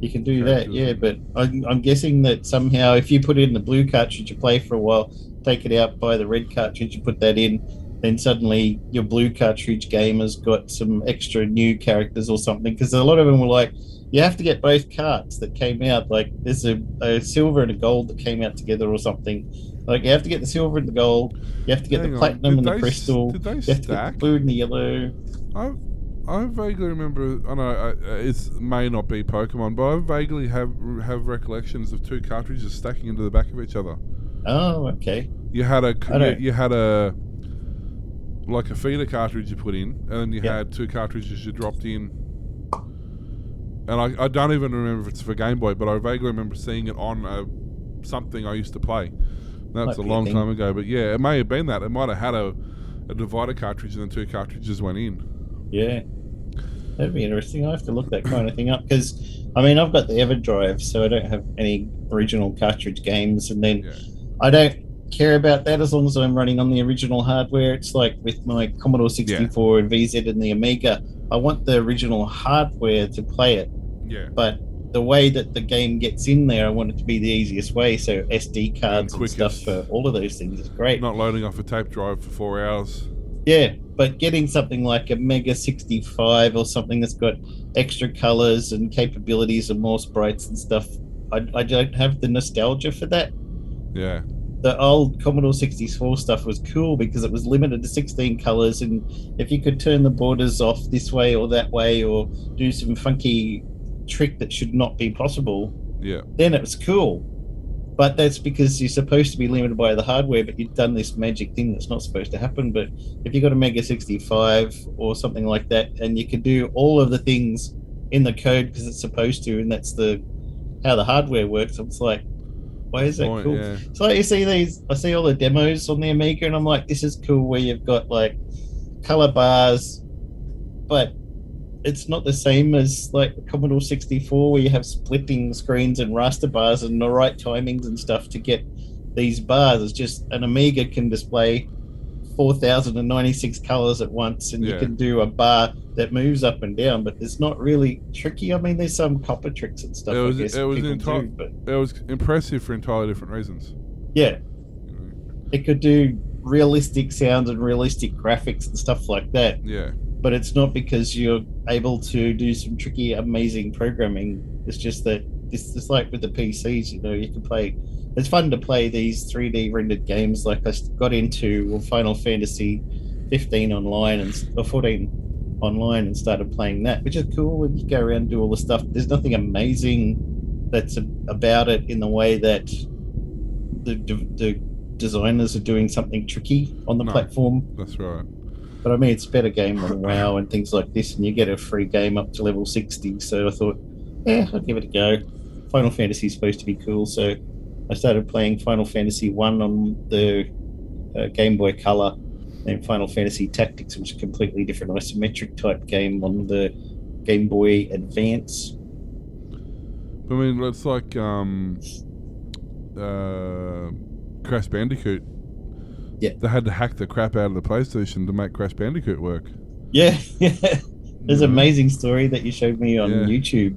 You 0.00 0.10
can 0.10 0.24
do 0.24 0.44
that, 0.44 0.72
yeah. 0.72 0.92
But 0.92 1.18
I'm, 1.36 1.64
I'm 1.64 1.80
guessing 1.80 2.22
that 2.22 2.44
somehow, 2.44 2.94
if 2.94 3.10
you 3.10 3.20
put 3.20 3.38
in 3.38 3.52
the 3.54 3.60
blue 3.60 3.88
cartridge, 3.88 4.28
you 4.28 4.36
play 4.36 4.58
for 4.58 4.74
a 4.74 4.80
while, 4.80 5.14
take 5.44 5.64
it 5.64 5.72
out, 5.72 5.98
buy 6.00 6.16
the 6.16 6.26
red 6.26 6.54
cartridge, 6.54 6.94
you 6.96 7.02
put 7.02 7.20
that 7.20 7.38
in, 7.38 7.62
then 8.02 8.18
suddenly 8.18 8.80
your 8.90 9.04
blue 9.04 9.30
cartridge 9.32 9.88
game 9.88 10.18
has 10.20 10.34
got 10.36 10.70
some 10.70 11.02
extra 11.06 11.46
new 11.46 11.78
characters 11.78 12.28
or 12.28 12.36
something. 12.36 12.74
Because 12.74 12.92
a 12.92 13.04
lot 13.04 13.18
of 13.20 13.26
them 13.26 13.40
were 13.40 13.46
like, 13.46 13.72
you 14.12 14.22
have 14.22 14.36
to 14.36 14.44
get 14.44 14.60
both 14.62 14.94
carts 14.94 15.38
that 15.38 15.54
came 15.54 15.82
out. 15.82 16.10
Like 16.10 16.30
there's 16.42 16.64
a, 16.64 16.80
a 17.00 17.20
silver 17.20 17.62
and 17.62 17.70
a 17.70 17.74
gold 17.74 18.08
that 18.08 18.18
came 18.18 18.42
out 18.42 18.56
together 18.56 18.88
or 18.88 18.98
something. 18.98 19.50
Like 19.86 20.04
you 20.04 20.10
have 20.10 20.22
to 20.22 20.28
get 20.28 20.40
the 20.40 20.46
silver 20.46 20.78
and 20.78 20.86
the 20.86 20.92
gold. 20.92 21.36
You 21.66 21.74
have 21.74 21.82
to 21.82 21.88
get 21.88 22.02
Hang 22.02 22.12
the 22.12 22.18
platinum 22.18 22.58
and 22.58 22.66
the 22.66 22.78
crystal. 22.78 23.32
Did 23.32 23.42
they 23.42 23.50
You 23.50 23.56
have 23.56 23.64
to 23.64 23.72
get 23.74 23.84
stack? 23.84 24.12
the 24.14 24.18
blue 24.18 24.36
and 24.36 24.48
the 24.48 24.52
yellow. 24.54 25.12
I 25.56 25.72
I 26.28 26.44
vaguely 26.44 26.86
remember. 26.86 27.40
I 27.48 27.54
know 27.54 27.70
uh, 27.70 27.94
it 28.16 28.36
may 28.60 28.88
not 28.88 29.08
be 29.08 29.24
Pokemon, 29.24 29.74
but 29.74 29.96
I 29.96 29.98
vaguely 29.98 30.46
have 30.48 30.70
have 31.02 31.26
recollections 31.26 31.92
of 31.92 32.02
two 32.06 32.20
cartridges 32.20 32.72
stacking 32.74 33.06
into 33.08 33.22
the 33.22 33.30
back 33.30 33.50
of 33.50 33.60
each 33.60 33.74
other. 33.74 33.96
Oh, 34.46 34.86
okay. 34.88 35.30
You 35.52 35.64
had 35.64 35.84
a 35.84 35.94
you, 36.38 36.46
you 36.46 36.52
had 36.52 36.70
a 36.72 37.14
like 38.46 38.70
a 38.70 38.74
feeder 38.74 39.06
cartridge 39.06 39.50
you 39.50 39.56
put 39.56 39.74
in, 39.74 39.90
and 40.10 40.10
then 40.10 40.32
you 40.32 40.40
Yeah. 40.44 40.58
had 40.58 40.72
two 40.72 40.86
cartridges 40.86 41.44
you 41.46 41.52
dropped 41.52 41.84
in. 41.84 42.10
And 43.88 44.00
I, 44.00 44.24
I 44.24 44.28
don't 44.28 44.52
even 44.52 44.72
remember 44.72 45.02
if 45.02 45.08
it's 45.08 45.22
for 45.22 45.34
Game 45.34 45.58
Boy, 45.58 45.74
but 45.74 45.88
I 45.88 45.98
vaguely 45.98 46.28
remember 46.28 46.54
seeing 46.54 46.86
it 46.86 46.96
on 46.96 47.24
a, 47.24 48.06
something 48.06 48.46
I 48.46 48.54
used 48.54 48.72
to 48.74 48.80
play. 48.80 49.10
That's 49.72 49.86
Might 49.86 49.98
a 49.98 50.02
be 50.02 50.08
a 50.08 50.12
long 50.12 50.26
time 50.26 50.48
ago, 50.50 50.72
but 50.72 50.86
yeah, 50.86 51.14
it 51.14 51.20
may 51.20 51.38
have 51.38 51.48
been 51.48 51.66
that. 51.66 51.82
It 51.82 51.88
might 51.88 52.08
have 52.08 52.18
had 52.18 52.34
a, 52.34 52.54
a 53.08 53.14
divider 53.14 53.54
cartridge 53.54 53.94
and 53.94 54.02
then 54.02 54.10
two 54.10 54.26
cartridges 54.26 54.80
went 54.82 54.98
in. 54.98 55.68
Yeah. 55.70 56.02
That'd 56.96 57.14
be 57.14 57.24
interesting. 57.24 57.66
I 57.66 57.70
have 57.70 57.82
to 57.84 57.92
look 57.92 58.10
that 58.10 58.24
kind 58.24 58.48
of 58.48 58.54
thing 58.54 58.68
up 58.68 58.82
because, 58.82 59.46
I 59.56 59.62
mean, 59.62 59.78
I've 59.78 59.92
got 59.92 60.08
the 60.08 60.14
EverDrive, 60.14 60.80
so 60.80 61.04
I 61.04 61.08
don't 61.08 61.24
have 61.24 61.44
any 61.56 61.88
original 62.10 62.52
cartridge 62.52 63.02
games, 63.02 63.50
and 63.50 63.64
then 63.64 63.78
Yeah. 63.78 63.92
I 64.42 64.50
don't 64.50 64.81
care 65.12 65.36
about 65.36 65.64
that 65.66 65.80
as 65.80 65.92
long 65.92 66.06
as 66.06 66.16
I'm 66.16 66.34
running 66.34 66.58
on 66.58 66.70
the 66.70 66.80
original 66.82 67.22
hardware. 67.22 67.74
It's 67.74 67.94
like 67.94 68.16
with 68.22 68.44
my 68.46 68.68
Commodore 68.80 69.10
64 69.10 69.78
and 69.80 69.90
VZ 69.90 70.28
and 70.28 70.42
the 70.42 70.50
Amiga, 70.50 71.02
I 71.30 71.36
want 71.36 71.64
the 71.64 71.76
original 71.76 72.26
hardware 72.26 73.06
to 73.08 73.22
play 73.22 73.56
it, 73.56 73.70
Yeah. 74.06 74.28
but 74.34 74.58
the 74.92 75.00
way 75.02 75.30
that 75.30 75.54
the 75.54 75.60
game 75.60 75.98
gets 75.98 76.28
in 76.28 76.46
there, 76.46 76.66
I 76.66 76.68
want 76.70 76.90
it 76.90 76.98
to 76.98 77.04
be 77.04 77.18
the 77.18 77.28
easiest 77.28 77.72
way. 77.74 77.96
So 77.96 78.22
SD 78.24 78.78
cards 78.80 79.12
and, 79.14 79.20
quickest. 79.20 79.34
stuff 79.36 79.58
for 79.62 79.86
all 79.90 80.06
of 80.06 80.12
those 80.14 80.36
things 80.36 80.60
is 80.60 80.68
great. 80.68 81.00
Not 81.00 81.16
loading 81.16 81.44
off 81.44 81.58
a 81.58 81.62
tape 81.62 81.88
drive 81.88 82.22
for 82.22 82.30
four 82.30 82.64
hours. 82.64 83.08
Yeah, 83.46 83.72
but 83.96 84.18
getting 84.18 84.46
something 84.46 84.84
like 84.84 85.10
a 85.10 85.16
Mega 85.16 85.54
65 85.54 86.56
or 86.56 86.64
something 86.66 87.00
that's 87.00 87.14
got 87.14 87.34
extra 87.74 88.08
colors 88.12 88.72
and 88.72 88.92
capabilities 88.92 89.70
and 89.70 89.80
more 89.80 89.98
sprites 89.98 90.46
and 90.48 90.58
stuff, 90.58 90.86
I, 91.32 91.46
I 91.54 91.62
don't 91.62 91.94
have 91.94 92.20
the 92.20 92.28
nostalgia 92.28 92.92
for 92.92 93.06
that. 93.06 93.32
Yeah. 93.94 94.20
The 94.62 94.78
old 94.78 95.22
Commodore 95.22 95.52
64 95.52 96.16
stuff 96.18 96.44
was 96.46 96.60
cool 96.60 96.96
because 96.96 97.24
it 97.24 97.32
was 97.32 97.46
limited 97.46 97.82
to 97.82 97.88
16 97.88 98.38
colors, 98.38 98.80
and 98.80 99.02
if 99.40 99.50
you 99.50 99.60
could 99.60 99.80
turn 99.80 100.02
the 100.04 100.10
borders 100.10 100.60
off 100.60 100.78
this 100.90 101.12
way 101.12 101.34
or 101.34 101.48
that 101.48 101.70
way 101.70 102.04
or 102.04 102.26
do 102.54 102.70
some 102.70 102.94
funky 102.94 103.64
trick 104.06 104.38
that 104.38 104.52
should 104.52 104.72
not 104.74 104.96
be 104.98 105.10
possible, 105.10 105.72
Yeah. 106.00 106.20
then 106.36 106.54
it 106.54 106.60
was 106.60 106.76
cool. 106.76 107.20
But 107.96 108.16
that's 108.16 108.38
because 108.38 108.80
you're 108.80 108.88
supposed 108.88 109.32
to 109.32 109.38
be 109.38 109.48
limited 109.48 109.76
by 109.76 109.94
the 109.94 110.02
hardware, 110.02 110.44
but 110.44 110.58
you've 110.58 110.74
done 110.74 110.94
this 110.94 111.16
magic 111.16 111.54
thing 111.54 111.72
that's 111.72 111.90
not 111.90 112.02
supposed 112.02 112.30
to 112.32 112.38
happen. 112.38 112.72
But 112.72 112.88
if 113.24 113.34
you've 113.34 113.42
got 113.42 113.52
a 113.52 113.56
Mega 113.56 113.82
65 113.82 114.74
or 114.96 115.14
something 115.14 115.44
like 115.46 115.68
that, 115.68 115.90
and 116.00 116.18
you 116.18 116.26
can 116.26 116.40
do 116.40 116.70
all 116.74 117.00
of 117.00 117.10
the 117.10 117.18
things 117.18 117.74
in 118.12 118.22
the 118.22 118.32
code 118.32 118.66
because 118.66 118.86
it's 118.86 119.00
supposed 119.00 119.44
to, 119.44 119.60
and 119.60 119.70
that's 119.70 119.92
the 119.92 120.22
how 120.84 120.96
the 120.96 121.04
hardware 121.04 121.46
works, 121.46 121.78
it's 121.78 122.00
like, 122.00 122.22
why 122.92 123.04
is 123.04 123.16
that 123.16 123.26
Point, 123.26 123.44
cool? 123.44 123.56
yeah. 123.56 123.78
So 123.94 124.08
you 124.10 124.22
see 124.22 124.44
these, 124.44 124.82
I 124.90 124.94
see 124.94 125.14
all 125.14 125.22
the 125.22 125.32
demos 125.32 125.88
on 125.88 125.98
the 125.98 126.10
Amiga, 126.10 126.44
and 126.44 126.54
I'm 126.54 126.64
like, 126.64 126.86
this 126.86 127.02
is 127.02 127.16
cool. 127.26 127.48
Where 127.48 127.58
you've 127.58 127.86
got 127.86 128.08
like 128.10 128.36
color 129.02 129.32
bars, 129.32 130.02
but 130.86 131.14
it's 131.84 132.06
not 132.06 132.24
the 132.24 132.34
same 132.34 132.74
as 132.74 133.08
like 133.14 133.34
Commodore 133.46 133.80
64, 133.80 134.52
where 134.52 134.60
you 134.60 134.68
have 134.68 134.84
splitting 134.84 135.54
screens 135.54 136.00
and 136.00 136.12
raster 136.12 136.52
bars 136.52 136.82
and 136.82 137.00
the 137.00 137.08
right 137.08 137.38
timings 137.38 137.86
and 137.86 137.98
stuff 137.98 138.28
to 138.28 138.38
get 138.38 138.62
these 139.14 139.40
bars. 139.40 139.82
It's 139.82 139.92
just 139.92 140.26
an 140.30 140.44
Amiga 140.44 140.84
can 140.84 141.08
display 141.08 141.70
4,096 142.36 143.58
colors 143.60 144.00
at 144.00 144.10
once, 144.10 144.52
and 144.52 144.64
you 144.64 144.78
can 144.78 144.94
do 144.96 145.20
a 145.20 145.26
bar 145.26 145.72
that 145.94 146.12
moves 146.12 146.42
up 146.44 146.62
and 146.62 146.76
down, 146.76 147.04
but 147.04 147.16
it's 147.20 147.38
not 147.38 147.58
really 147.58 148.00
tricky. 148.14 148.52
I 148.54 148.58
mean, 148.58 148.76
there's 148.76 148.96
some 148.96 149.18
copper 149.22 149.50
tricks 149.50 149.82
and 149.84 149.96
stuff. 149.96 150.14
It 150.14 150.20
was- 150.20 150.40
it 150.54 150.62
was 150.64 150.78
enti- 150.80 151.36
do, 151.36 151.72
It 151.72 151.76
was 151.76 151.94
impressive 152.08 152.62
for 152.62 152.74
entirely 152.74 153.08
different 153.08 153.32
reasons. 153.32 153.74
yeah, 154.14 154.30
know. 154.32 154.38
it 155.52 155.64
could 155.64 155.80
do 155.80 156.18
realistic 156.42 157.12
sounds 157.12 157.48
and 157.50 157.60
realistic 157.62 158.12
graphics 158.14 158.66
and 158.66 158.76
stuff 158.76 159.08
like 159.08 159.30
that 159.32 159.64
Yeah. 159.64 159.92
but 160.20 160.32
it's 160.32 160.56
not 160.56 160.74
because 160.74 161.16
you're 161.16 161.42
able 161.68 162.00
to 162.00 162.34
do 162.34 162.52
some 162.52 162.76
tricky 162.76 163.12
amazing 163.12 163.70
programming 163.72 164.42
it's 164.66 164.76
just 164.76 165.04
that 165.04 165.22
it's 165.52 165.72
just 165.72 165.88
like 165.88 166.10
with 166.10 166.20
the 166.20 166.28
pcs 166.28 166.90
you 166.92 167.00
know 167.00 167.12
you 167.12 167.28
can 167.28 167.42
play 167.42 167.76
it's 168.16 168.28
fun 168.28 168.50
to 168.50 168.58
play 168.58 168.88
these 168.88 169.32
3d 169.32 169.72
rendered 169.72 170.04
games 170.06 170.44
like 170.44 170.66
I 170.66 170.72
got 170.96 171.12
into 171.12 171.80
final 171.80 172.14
fantasy 172.14 172.82
15 173.30 173.72
online 173.72 174.20
and 174.20 174.48
or 174.56 174.64
14 174.64 175.58
online 175.62 176.06
and 176.06 176.16
started 176.16 176.52
playing 176.52 176.82
that 176.82 177.02
which 177.04 177.16
is 177.16 177.24
cool 177.34 177.64
and 177.64 177.78
you 177.78 177.86
go 177.86 178.00
around 178.00 178.16
and 178.22 178.30
do 178.30 178.40
all 178.40 178.50
the 178.50 178.56
stuff 178.56 178.82
there's 178.88 179.08
nothing 179.08 179.34
amazing 179.34 180.18
that's 180.70 180.96
a, 180.96 181.06
about 181.28 181.68
it 181.68 181.88
in 181.88 182.00
the 182.00 182.06
way 182.08 182.36
that 182.38 182.66
the, 183.84 183.94
the, 183.94 184.14
the 184.36 184.60
designers 184.96 185.54
are 185.56 185.60
doing 185.60 185.88
something 185.88 186.26
tricky 186.26 186.74
on 186.88 186.98
the 186.98 187.04
No. 187.04 187.12
platform 187.12 187.66
That's 187.76 187.98
right. 187.98 188.24
but 188.82 188.92
I 188.92 188.96
mean, 188.96 189.10
it's 189.10 189.26
a 189.26 189.30
better 189.30 189.48
game 189.48 189.76
than 189.80 190.00
WoW 190.02 190.36
and 190.36 190.48
things 190.50 190.72
like 190.72 190.92
this, 190.92 191.14
and 191.16 191.24
you 191.24 191.32
get 191.32 191.48
a 191.48 191.56
free 191.56 191.84
game 191.84 192.16
up 192.18 192.32
to 192.34 192.42
level 192.42 192.64
60. 192.66 193.18
So 193.20 193.46
I 193.48 193.50
thought, 193.50 193.76
yeah, 194.26 194.46
I'll 194.52 194.60
give 194.60 194.76
it 194.76 194.84
a 194.84 194.88
go. 194.88 195.16
Final 195.70 195.90
Fantasy 195.90 196.26
is 196.28 196.34
supposed 196.34 196.60
to 196.60 196.66
be 196.66 196.74
cool, 196.76 197.06
so 197.06 197.34
I 197.90 197.94
started 197.94 198.28
playing 198.28 198.58
Final 198.60 198.84
Fantasy 198.84 199.30
1 199.30 199.60
on 199.62 199.96
the 200.08 200.48
uh, 201.16 201.26
Game 201.28 201.56
Boy 201.56 201.72
Color 201.74 202.14
and 202.66 202.84
Final 202.86 203.06
Fantasy 203.08 203.48
Tactics, 203.48 203.96
which 203.96 204.12
is 204.12 204.16
a 204.16 204.20
completely 204.20 204.64
different 204.64 204.92
isometric 204.92 205.56
type 205.56 205.84
game 205.86 206.22
on 206.24 206.46
the 206.46 206.70
Game 207.24 207.48
Boy 207.48 207.88
Advance. 207.90 208.74
I 210.30 210.34
mean, 210.34 210.62
it's 210.62 210.84
like 210.86 211.14
um, 211.16 211.78
uh, 212.96 213.90
Crash 214.48 214.68
Bandicoot. 214.68 215.22
Yeah. 216.20 216.30
They 216.38 216.48
had 216.48 216.64
to 216.66 216.70
hack 216.70 216.96
the 216.96 217.06
crap 217.06 217.36
out 217.36 217.46
of 217.46 217.54
the 217.54 217.62
PlayStation 217.62 218.26
to 218.26 218.32
make 218.32 218.52
Crash 218.52 218.72
Bandicoot 218.74 219.20
work. 219.20 219.44
Yeah, 219.90 220.16
yeah. 220.38 220.50
There's 221.24 221.40
Mhm. 221.40 221.44
an 221.44 221.50
amazing 221.50 221.88
story 221.90 222.26
that 222.28 222.42
you 222.42 222.52
showed 222.52 222.78
me 222.80 222.96
on 222.98 223.10
Yeah. 223.10 223.16
YouTube. 223.26 223.76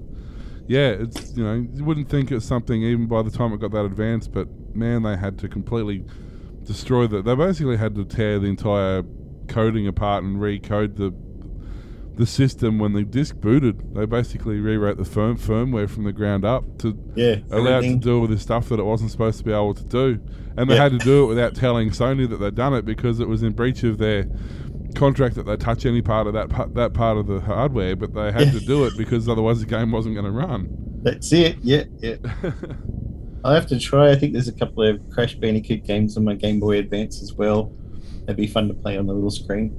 Yeah, 0.67 0.89
it's 0.89 1.35
you 1.35 1.43
know 1.43 1.67
you 1.73 1.83
wouldn't 1.83 2.09
think 2.09 2.31
it's 2.31 2.45
something 2.45 2.81
even 2.83 3.07
by 3.07 3.21
the 3.21 3.31
time 3.31 3.53
it 3.53 3.59
got 3.59 3.71
that 3.71 3.85
advanced, 3.85 4.31
but 4.31 4.47
man, 4.75 5.03
they 5.03 5.15
had 5.15 5.37
to 5.39 5.47
completely 5.47 6.03
destroy 6.63 7.07
that. 7.07 7.25
They 7.25 7.35
basically 7.35 7.77
had 7.77 7.95
to 7.95 8.05
tear 8.05 8.39
the 8.39 8.47
entire 8.47 9.03
coding 9.47 9.87
apart 9.87 10.23
and 10.23 10.37
recode 10.37 10.95
the 10.97 11.13
the 12.15 12.25
system 12.25 12.79
when 12.79 12.93
the 12.93 13.03
disk 13.03 13.35
booted. 13.35 13.93
They 13.93 14.05
basically 14.05 14.59
rewrote 14.59 14.97
the 14.97 15.03
firm, 15.05 15.37
firmware 15.37 15.89
from 15.89 16.05
the 16.05 16.13
ground 16.13 16.45
up 16.45 16.77
to 16.79 16.97
Yeah, 17.13 17.39
allow 17.51 17.79
it 17.79 17.81
to 17.81 17.95
do 17.97 18.19
all 18.21 18.27
this 18.27 18.41
stuff 18.41 18.69
that 18.69 18.79
it 18.79 18.83
wasn't 18.85 19.11
supposed 19.11 19.37
to 19.39 19.43
be 19.43 19.51
able 19.51 19.73
to 19.73 19.83
do. 19.83 20.19
And 20.57 20.69
they 20.69 20.75
Yeah. 20.75 20.83
had 20.83 20.93
to 20.93 20.97
do 20.99 21.25
it 21.25 21.27
without 21.27 21.55
telling 21.55 21.89
Sony 21.89 22.27
that 22.29 22.37
they'd 22.37 22.55
done 22.55 22.73
it 22.73 22.85
because 22.85 23.19
it 23.19 23.27
was 23.27 23.43
in 23.43 23.51
breach 23.51 23.83
of 23.83 23.97
their 23.97 24.27
contract 24.95 25.35
that 25.35 25.43
they 25.43 25.57
touch 25.57 25.85
any 25.85 26.01
part 26.01 26.27
of 26.27 26.33
that 26.33 26.49
part, 26.49 26.73
that 26.75 26.93
part 26.93 27.17
of 27.17 27.27
the 27.27 27.39
hardware, 27.39 27.95
but 27.95 28.13
they 28.13 28.31
had 28.31 28.51
to 28.51 28.59
do 28.59 28.85
it 28.85 28.93
because 28.97 29.29
otherwise 29.29 29.59
the 29.59 29.65
game 29.65 29.91
wasn't 29.91 30.15
going 30.15 30.25
to 30.25 30.31
run. 30.31 30.69
That's 31.03 31.31
it. 31.33 31.57
Yeah, 31.61 31.83
yeah. 31.99 32.15
I 33.43 33.53
have 33.53 33.67
to 33.67 33.79
try. 33.79 34.09
I 34.09 34.15
think 34.15 34.33
there's 34.33 34.47
a 34.47 34.53
couple 34.53 34.83
of 34.83 34.99
Crash 35.11 35.35
Bandicoot 35.35 35.83
games 35.83 36.17
on 36.17 36.23
my 36.23 36.33
Game 36.33 36.59
Boy 36.59 36.79
Advance 36.79 37.21
as 37.21 37.33
well. 37.33 37.71
That'd 38.21 38.37
be 38.37 38.47
fun 38.47 38.67
to 38.69 38.73
play 38.73 38.97
on 38.97 39.05
the 39.05 39.13
little 39.13 39.29
screen. 39.29 39.69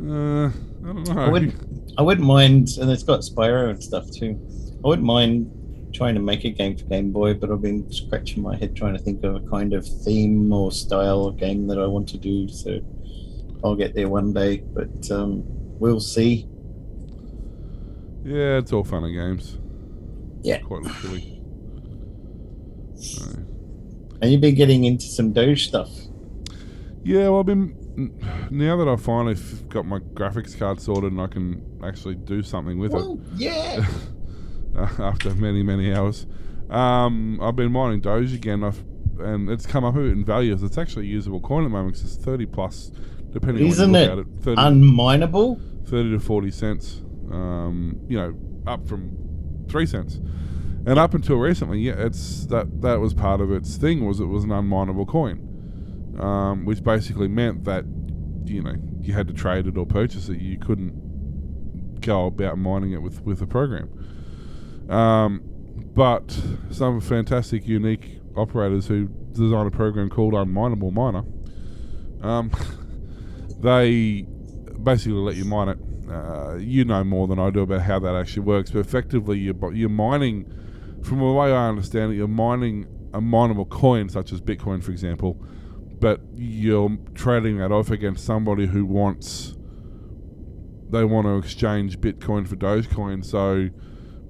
uh, 0.00 0.46
I 0.46 0.92
don't 0.92 1.08
know. 1.08 1.20
I 1.20 1.28
wouldn't. 1.28 1.54
I 1.98 2.02
wouldn't 2.02 2.26
mind, 2.26 2.68
and 2.80 2.90
it's 2.90 3.02
got 3.02 3.20
Spyro 3.20 3.68
and 3.68 3.82
stuff 3.82 4.10
too. 4.10 4.40
I 4.82 4.88
wouldn't 4.88 5.06
mind 5.06 5.50
trying 5.92 6.14
to 6.14 6.22
make 6.22 6.44
a 6.44 6.50
game 6.50 6.76
for 6.76 6.84
Game 6.84 7.12
Boy, 7.12 7.34
but 7.34 7.50
I've 7.50 7.60
been 7.60 7.90
scratching 7.92 8.42
my 8.42 8.56
head 8.56 8.74
trying 8.74 8.94
to 8.94 8.98
think 8.98 9.22
of 9.24 9.34
a 9.34 9.40
kind 9.40 9.74
of 9.74 9.86
theme 9.86 10.50
or 10.52 10.72
style 10.72 11.26
of 11.26 11.36
game 11.36 11.66
that 11.66 11.78
I 11.78 11.86
want 11.86 12.08
to 12.10 12.18
do. 12.18 12.48
So 12.48 12.80
I'll 13.64 13.76
get 13.76 13.94
there 13.94 14.08
one 14.08 14.32
day, 14.32 14.58
but 14.58 15.10
um, 15.10 15.42
we'll 15.46 16.00
see. 16.00 16.48
Yeah, 18.24 18.58
it's 18.58 18.72
all 18.72 18.84
fun 18.84 19.04
and 19.04 19.14
games. 19.14 19.58
Yeah. 20.42 20.58
Quite 20.60 20.82
literally. 20.82 21.38
So, 22.94 23.24
And 24.20 24.30
you've 24.30 24.40
been 24.40 24.54
getting 24.54 24.84
into 24.84 25.06
some 25.06 25.32
Doge 25.32 25.66
stuff. 25.66 25.90
yeah, 27.02 27.28
well, 27.30 27.40
I've 27.40 27.46
been. 27.46 27.76
Now 28.50 28.76
that 28.76 28.86
I've 28.88 29.02
finally 29.02 29.34
got 29.68 29.86
my 29.86 29.98
graphics 29.98 30.56
card 30.56 30.80
sorted 30.80 31.10
and 31.10 31.20
I 31.20 31.26
can 31.26 31.62
actually 31.82 32.14
do 32.14 32.42
something 32.44 32.78
with 32.78 32.94
it. 32.94 33.18
Yeah. 33.34 33.84
after 34.98 35.34
many 35.34 35.62
many 35.64 35.92
hours. 35.92 36.26
Um, 36.70 37.40
I've 37.42 37.56
been 37.56 37.72
mining 37.72 38.00
Doge 38.00 38.32
again, 38.32 38.62
I've, 38.64 38.82
and 39.18 39.50
it's 39.50 39.66
come 39.66 39.84
up 39.84 39.96
a 39.96 39.98
bit 39.98 40.12
in 40.12 40.24
value. 40.24 40.56
It's 40.58 40.78
actually 40.78 41.06
a 41.06 41.10
usable 41.10 41.40
coin 41.40 41.62
at 41.64 41.66
the 41.66 41.70
moment 41.70 41.96
because 41.96 42.14
it's 42.14 42.24
thirty 42.24 42.46
plus, 42.46 42.92
depending 43.32 43.66
Isn't 43.66 43.90
on 43.90 43.94
it 43.94 44.04
you 44.04 44.14
look 44.14 44.26
at 44.26 44.32
it. 44.38 44.44
30, 44.44 44.60
Unmineable? 44.60 45.88
30 45.88 46.10
to 46.12 46.20
40 46.20 46.50
cents. 46.50 47.00
Um, 47.30 47.98
you 48.08 48.18
know, 48.18 48.34
up 48.66 48.86
from 48.86 49.16
3 49.68 49.86
cents. 49.86 50.20
And 50.84 50.98
up 50.98 51.14
until 51.14 51.36
recently, 51.36 51.78
yeah, 51.80 51.94
it's 51.96 52.46
that 52.46 52.82
that 52.82 53.00
was 53.00 53.14
part 53.14 53.40
of 53.40 53.52
its 53.52 53.76
thing 53.76 54.04
was 54.04 54.18
it 54.18 54.26
was 54.26 54.44
an 54.44 54.50
unminable 54.50 55.06
coin. 55.06 55.48
Um, 56.18 56.64
which 56.66 56.82
basically 56.82 57.28
meant 57.28 57.64
that 57.64 57.84
you 58.44 58.62
know, 58.62 58.74
you 59.00 59.12
had 59.12 59.28
to 59.28 59.32
trade 59.34 59.66
it 59.66 59.76
or 59.78 59.86
purchase 59.86 60.28
it. 60.28 60.40
You 60.40 60.58
couldn't 60.58 62.00
go 62.00 62.26
about 62.26 62.58
mining 62.58 62.92
it 62.92 63.00
with 63.00 63.22
with 63.22 63.40
a 63.42 63.46
program. 63.46 63.88
Um, 64.90 65.42
but 65.94 66.36
some 66.70 67.00
fantastic 67.00 67.66
unique 67.66 68.20
operators 68.36 68.86
who 68.88 69.06
designed 69.32 69.68
a 69.68 69.70
program 69.70 70.10
called 70.10 70.34
Unmineable 70.34 70.92
Miner. 70.92 71.22
Um, 72.22 72.50
they 73.62 74.26
basically 74.82 75.18
let 75.18 75.36
you 75.36 75.44
mine 75.44 75.68
it. 75.68 75.78
Uh, 76.10 76.56
you 76.56 76.84
know 76.84 77.02
more 77.02 77.26
than 77.26 77.38
I 77.38 77.48
do 77.50 77.60
about 77.60 77.80
how 77.82 77.98
that 78.00 78.14
actually 78.14 78.42
works, 78.42 78.70
but 78.70 78.80
effectively 78.80 79.38
you're, 79.38 79.72
you're 79.72 79.88
mining, 79.88 80.52
from 81.02 81.20
the 81.20 81.24
way 81.24 81.52
I 81.52 81.68
understand 81.68 82.12
it, 82.12 82.16
you're 82.16 82.28
mining 82.28 82.86
a 83.14 83.20
mineable 83.20 83.66
coin 83.66 84.08
such 84.08 84.32
as 84.32 84.40
Bitcoin, 84.40 84.82
for 84.82 84.90
example, 84.90 85.34
but 86.00 86.20
you're 86.34 86.98
trading 87.14 87.58
that 87.58 87.72
off 87.72 87.90
against 87.90 88.24
somebody 88.24 88.66
who 88.66 88.84
wants, 88.84 89.54
they 90.90 91.04
want 91.04 91.26
to 91.26 91.38
exchange 91.38 91.98
Bitcoin 92.00 92.46
for 92.46 92.56
Dogecoin. 92.56 93.24
So 93.24 93.70